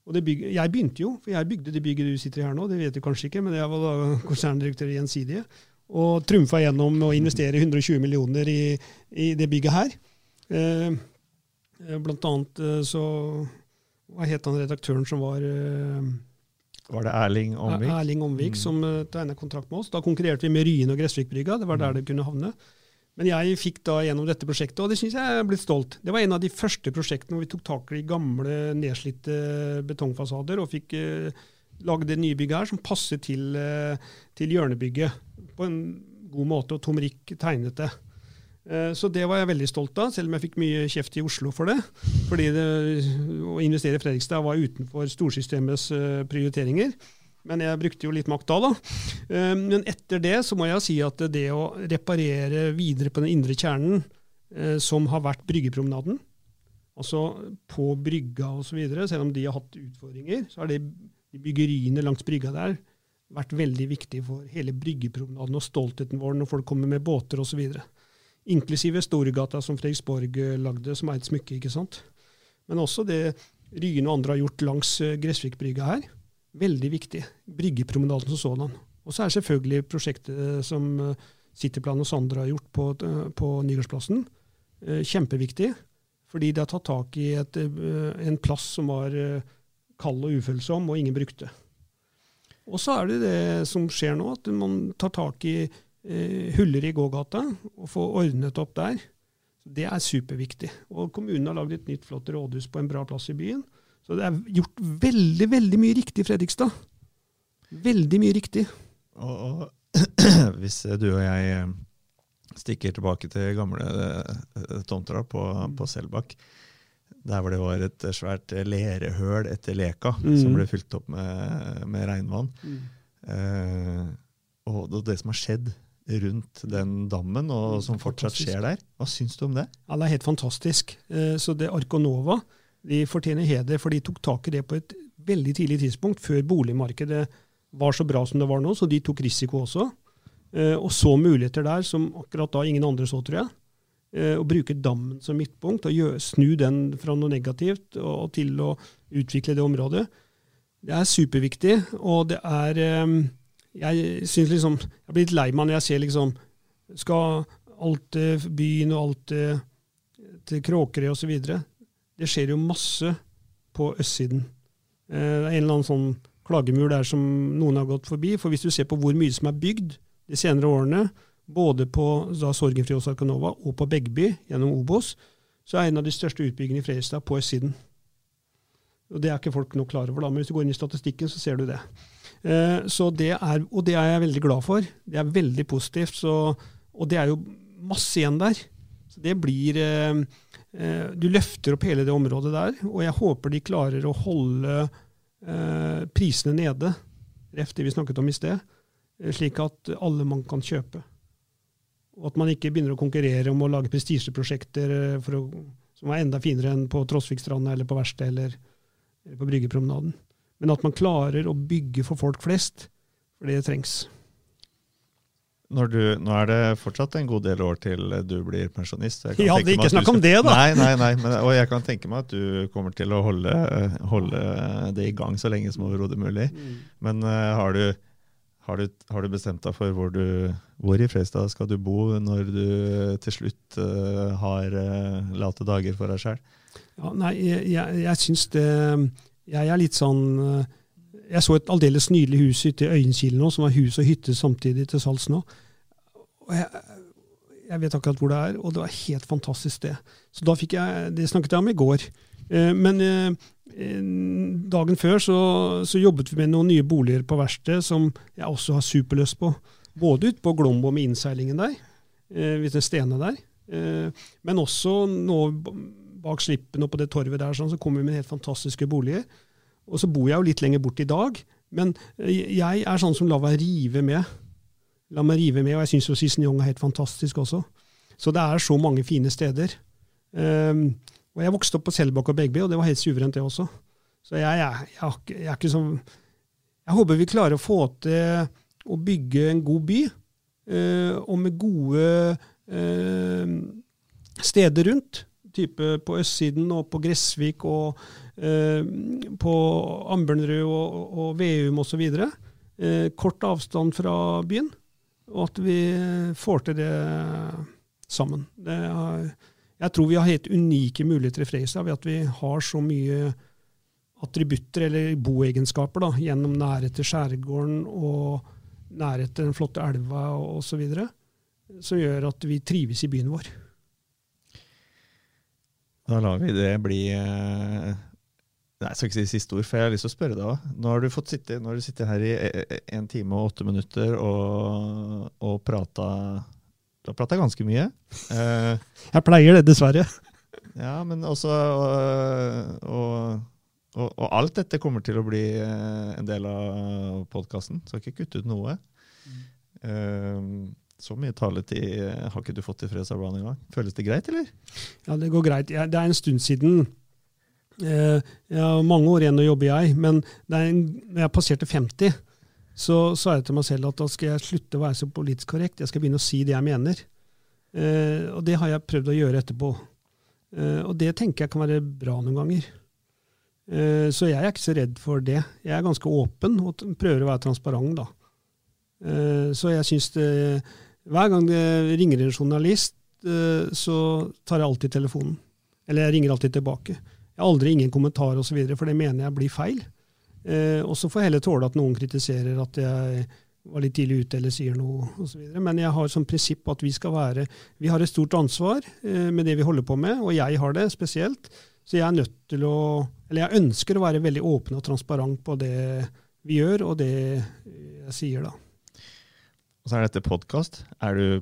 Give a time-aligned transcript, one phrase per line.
[0.03, 2.65] Og bygge, jeg begynte jo, for jeg bygde det bygget du sitter i her nå,
[2.67, 3.93] det vet du kanskje ikke, men jeg var da
[4.27, 5.45] konserndirektør i Gjensidige.
[5.93, 8.75] Og trumfa gjennom å investere 120 millioner i,
[9.15, 9.95] i det bygget her.
[10.53, 10.99] Eh,
[12.03, 13.01] blant annet så
[14.13, 16.11] Hva het han redaktøren som var eh,
[16.91, 17.89] var det Erling Omvik?
[17.89, 18.59] Erling Omvik mm.
[18.59, 19.89] som uh, tegna kontrakt med oss.
[19.93, 21.57] Da konkurrerte vi med Ryen og Gressvikbrygga.
[21.61, 21.99] Det var der mm.
[21.99, 22.51] det kunne havne.
[23.19, 25.99] Men jeg fikk da gjennom dette prosjektet, og det syns jeg er blitt stolt.
[26.01, 30.61] Det var en av de første prosjektene hvor vi tok tak i gamle, nedslitte betongfasader
[30.63, 31.43] og fikk eh,
[31.85, 34.01] lagd det nye bygget her som passer til, eh,
[34.37, 35.77] til, hjørnebygget på en
[36.33, 37.91] god måte, og Tom Rick tegnet det.
[38.65, 41.25] Eh, så det var jeg veldig stolt av, selv om jeg fikk mye kjeft i
[41.25, 41.77] Oslo for det.
[42.29, 42.67] Fordi det,
[43.45, 46.95] å investere i Fredrikstad var utenfor storsystemets eh, prioriteringer.
[47.49, 48.69] Men jeg brukte jo litt makt da, da.
[49.27, 53.33] Eh, men etter det så må jeg si at det å reparere videre på den
[53.33, 54.03] indre kjernen,
[54.55, 56.19] eh, som har vært Bryggepromenaden,
[56.99, 57.25] altså
[57.67, 58.79] på brygga osv.,
[59.09, 60.79] selv om de har hatt utfordringer, så har de
[61.33, 62.77] byggeriene langs brygga der
[63.33, 67.65] vært veldig viktig for hele Bryggepromenaden og stoltheten vår når folk kommer med båter osv.
[68.53, 71.59] Inklusive Storegata, som Fredriksborg eh, lagde, som er et smykke.
[71.59, 72.05] ikke sant?
[72.71, 73.35] Men også det
[73.73, 74.89] Ryen og andre har gjort langs
[75.19, 76.03] Gressvikbrygga her
[76.53, 77.23] Veldig viktig.
[77.49, 78.75] Bryggepromenaden som sådan.
[79.03, 83.49] Og så er selvfølgelig prosjektet som eh, Cityplan og Sander har gjort på, eh, på
[83.65, 84.23] Nygårdsplassen,
[84.85, 85.73] eh, kjempeviktig.
[86.33, 89.13] Fordi det har tatt tak i et, en plass som var
[90.01, 91.45] kald og ufølsom, og ingen brukte.
[92.65, 95.67] Og så er det det som skjer nå, at man tar tak i
[96.57, 97.43] huller i gågata
[97.77, 98.97] og får ordnet opp der.
[99.61, 100.71] Det er superviktig.
[100.89, 103.61] Og kommunen har lagd et nytt, flott rådhus på en bra plass i byen.
[104.03, 106.73] Så det er gjort veldig, veldig mye riktig Fredrikstad.
[107.83, 108.65] Veldig mye riktig.
[109.15, 109.99] Og, og
[110.61, 111.69] hvis du og jeg
[112.59, 115.41] stikker tilbake til gamle eh, tomter på,
[115.77, 116.35] på Selbakk.
[117.23, 120.35] Der hvor det var et svært lerehøl etter Leka, Mm.
[120.41, 122.49] som ble fylt opp med, med regnvann.
[122.67, 122.81] Mm.
[123.31, 124.03] Eh,
[124.67, 125.71] og det, det som har skjedd
[126.23, 128.81] rundt den dammen, og som fortsatt skjer der.
[128.99, 129.69] Hva syns du om det?
[129.87, 130.97] Ja, det er helt fantastisk.
[131.07, 132.41] Eh, Så det Arconova
[132.83, 136.41] de fortjener heder, for de tok tak i det på et veldig tidlig tidspunkt, før
[136.43, 137.25] boligmarkedet
[137.79, 139.87] var så bra som det var nå, så de tok risiko også.
[140.53, 143.49] Eh, Og så muligheter der som akkurat da ingen andre så, tror jeg.
[144.13, 148.75] Eh, Å bruke dammen som midtpunkt, og snu den fra noe negativt og til å
[149.11, 150.05] utvikle det området.
[150.83, 153.23] Det er superviktig, og det er eh,
[153.73, 156.35] Jeg syns liksom Jeg blir litt lei meg når jeg ser liksom
[156.95, 157.45] Skal
[157.79, 158.17] alt
[158.53, 159.33] byen og alt
[160.45, 161.31] til Kråkerøy osv.
[162.19, 163.15] Det skjer jo masse
[163.73, 164.45] på østsiden.
[165.09, 166.07] Eh, Det er en eller annen sånn
[166.45, 167.19] klagemur der som
[167.59, 168.35] noen har gått forbi.
[168.37, 169.97] For hvis du ser på hvor mye som er bygd
[170.29, 171.09] de senere årene,
[171.47, 172.07] både på
[172.39, 175.15] da Sorgenfri og Sarkanova og på Begby gjennom Obos,
[175.65, 177.73] så er en av de største utbyggingene i Fredrikstad på østsiden.
[179.13, 180.77] Og Det er ikke folk nok klar over, da, men hvis du går inn i
[180.77, 181.79] statistikken, så ser du det.
[182.43, 184.81] Eh, så det er, og det er jeg veldig glad for.
[184.81, 186.15] Det er veldig positivt.
[186.15, 186.55] Så,
[186.93, 187.37] og det er jo
[187.79, 188.57] masse igjen der.
[189.11, 190.23] Så det blir eh,
[190.73, 194.77] Du løfter opp hele det området der, og jeg håper de klarer å holde
[195.45, 196.93] eh, prisene nede,
[197.53, 198.59] ref det vi snakket om i sted,
[199.21, 201.03] eh, slik at alle man kan kjøpe.
[202.17, 205.31] Og at man ikke begynner å konkurrere om å lage prestisjeprosjekter eh,
[205.99, 208.57] som er enda finere enn på Trosvikstranda eller på Verkstedet eller,
[209.25, 210.13] eller på Bryggepromenaden.
[210.63, 212.87] Men at man klarer å bygge for folk flest,
[213.39, 214.03] for det trengs.
[215.71, 219.23] Du, nå er det fortsatt en god del år til du blir pensjonist.
[219.25, 220.53] jeg hadde meg ikke snakk om det, da.
[220.53, 223.53] Nei, nei, nei, men, og jeg kan tenke meg at du kommer til å holde,
[224.11, 224.41] holde
[224.93, 226.49] det i gang så lenge som overhodet mulig.
[227.03, 227.95] Men uh, har, du,
[228.67, 230.53] har, du, har du bestemt deg for hvor, du,
[230.83, 232.67] hvor i Freistad skal du bo når du
[233.23, 236.37] til slutt uh, har uh, late dager for deg sjøl?
[236.99, 238.69] Ja, nei, jeg, jeg, jeg syns det
[239.49, 240.21] Jeg er litt sånn
[241.31, 244.35] Jeg så et aldeles nydelig hus ute i Øyenkilen nå, som var hus og hytte
[244.35, 245.39] samtidig til salgs nå.
[246.43, 246.67] Og jeg,
[247.69, 249.95] jeg vet akkurat hvor det er, og det var et helt fantastisk sted.
[250.35, 252.03] Så da fikk jeg, Det snakket jeg om i går.
[252.49, 253.29] Eh, Men eh,
[253.77, 254.01] eh,
[254.73, 255.37] dagen før så,
[255.87, 259.53] så jobbet vi med noen nye boliger på verkstedet som jeg også har superlyst på.
[259.95, 261.73] Både ute på Glombo med innseilingen der,
[262.33, 263.39] eh, hvis det er stene der.
[263.71, 265.39] Eh, Men også nå
[266.23, 269.23] bak slippen og på det torvet der, sånn, så kommer vi med helt fantastiske boliger.
[269.87, 271.39] Og så bor jeg jo litt lenger bort i dag,
[271.73, 274.23] men eh, jeg er sånn som lar meg rive med.
[275.13, 277.61] La meg rive med, og jeg syns Cicignon er helt fantastisk også.
[278.17, 279.73] Så det er så mange fine steder.
[280.33, 280.87] Um,
[281.33, 283.65] og jeg vokste opp på Selbakk og Begby, og det var helt suverent, det også.
[284.23, 288.45] Så jeg, jeg, jeg, jeg er ikke sånn Jeg håper vi klarer å få til
[288.87, 289.99] å bygge en god by,
[290.71, 292.07] uh, og med gode
[292.71, 293.53] uh,
[294.39, 295.25] steder rundt.
[295.53, 297.99] Type på østsiden og på Gressvik og
[298.33, 299.53] på
[300.15, 302.01] Ambjørnrud og, og Veum osv.
[302.03, 304.15] Eh, kort avstand fra
[304.49, 304.71] byen,
[305.29, 305.77] og at vi
[306.37, 306.93] får til det
[308.09, 308.47] sammen.
[308.57, 309.27] Det er,
[309.83, 313.33] jeg tror vi har helt unike muligheter i Freistad ved at vi har så mye
[314.23, 318.45] attributter eller boegenskaper da, gjennom nærhet til skjærgården og
[318.93, 320.85] nærhet til den flotte elva osv.,
[321.81, 323.49] som gjør at vi trives i byen vår.
[326.07, 327.93] Da lar vi det bli eh,
[328.83, 330.47] Nei, jeg skal ikke si siste ord, for jeg har lyst til å spørre deg
[330.49, 330.63] òg.
[330.83, 332.33] Nå har du fått sitte, nå har du sittet her i
[332.97, 336.07] én time og åtte minutter og, og prata
[336.99, 337.85] Du har prata ganske mye.
[338.27, 338.75] Uh,
[339.13, 340.03] Jeg pleier det, dessverre.
[340.75, 346.47] ja, men også og, og, og, alt dette kommer til å bli eh, en del
[346.49, 347.79] av podkasten.
[347.87, 348.75] Skal ikke kutte ut noe.
[349.83, 350.67] Uh,
[350.99, 353.63] så mye taletid har ikke du fått i Fredrikstad Blad engang.
[353.75, 354.51] Føles det greit, eller?
[355.07, 355.71] Ja, det går greit.
[355.71, 356.83] Ja, det er en stund siden.
[357.81, 358.19] Eh,
[358.51, 359.95] jeg har mange år igjen å jobbe, jeg.
[359.97, 360.21] Men
[360.51, 362.13] når jeg passerte 50,
[362.73, 365.53] så sa jeg til meg selv at da skal jeg slutte å være så politisk
[365.55, 365.81] korrekt.
[365.81, 367.03] Jeg skal begynne å si det jeg mener.
[367.73, 369.73] Eh, og det har jeg prøvd å gjøre etterpå.
[370.57, 372.71] Eh, og det tenker jeg kan være bra noen ganger.
[373.63, 375.37] Så jeg er ikke så redd for det.
[375.63, 378.03] Jeg er ganske åpen og prøver å være transparent, da.
[379.55, 380.09] Så jeg syns
[381.07, 383.95] Hver gang det ringer en journalist, så
[384.43, 385.37] tar jeg alltid telefonen.
[385.87, 386.97] Eller jeg ringer alltid tilbake.
[387.33, 389.79] Jeg har aldri ingen kommentar osv., for det mener jeg blir feil.
[390.43, 393.25] Eh, og så får jeg heller tåle at noen kritiserer at jeg
[393.63, 395.41] var litt tidlig ute eller sier noe osv.
[395.55, 397.45] Men jeg har som prinsipp at vi skal være
[397.79, 400.75] Vi har et stort ansvar eh, med det vi holder på med, og jeg har
[400.75, 401.49] det spesielt.
[401.87, 402.75] Så jeg er nødt til å
[403.29, 406.05] Eller jeg ønsker å være veldig åpen og transparent på det
[406.43, 408.51] vi gjør, og det jeg sier, da.
[409.83, 410.83] Og så er dette podkast.
[411.01, 411.39] Er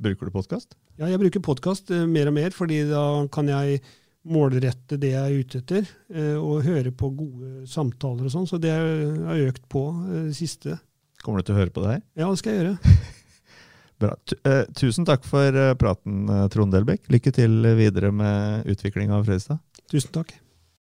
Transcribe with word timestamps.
Bruker 0.00 0.26
du 0.26 0.32
podkast? 0.34 0.74
Ja, 0.98 1.06
jeg 1.10 1.20
bruker 1.20 1.42
podkast 1.44 1.90
mer 2.08 2.30
og 2.30 2.34
mer, 2.36 2.54
fordi 2.56 2.80
da 2.88 3.04
kan 3.32 3.48
jeg 3.50 3.82
målrette 4.24 4.98
det 5.00 5.12
jeg 5.12 5.22
er 5.22 5.44
ute 5.44 5.60
etter, 5.60 5.90
eh, 6.14 6.36
og 6.38 6.64
høre 6.66 6.92
på 6.96 7.10
gode 7.16 7.66
samtaler 7.70 8.28
og 8.28 8.32
sånn. 8.34 8.48
Så 8.48 8.60
det 8.62 8.72
har 8.74 9.42
økt 9.48 9.66
på 9.72 9.86
eh, 10.04 10.28
det 10.30 10.38
siste. 10.38 10.78
Kommer 11.24 11.40
du 11.40 11.48
til 11.48 11.56
å 11.56 11.60
høre 11.62 11.74
på 11.74 11.84
det 11.84 11.96
her? 11.96 12.00
Ja, 12.20 12.30
det 12.30 12.40
skal 12.40 12.54
jeg 12.54 12.62
gjøre. 12.62 12.94
Bra. 14.04 14.14
Eh, 14.50 14.62
tusen 14.76 15.08
takk 15.08 15.26
for 15.28 15.60
praten, 15.80 16.24
Trond 16.52 16.74
Delbekk. 16.74 17.06
Lykke 17.12 17.34
til 17.36 17.60
videre 17.78 18.12
med 18.12 18.72
utviklinga 18.74 19.20
av 19.20 19.28
Fredrikstad. 19.28 19.62
Tusen 19.92 20.16
takk. 20.16 20.34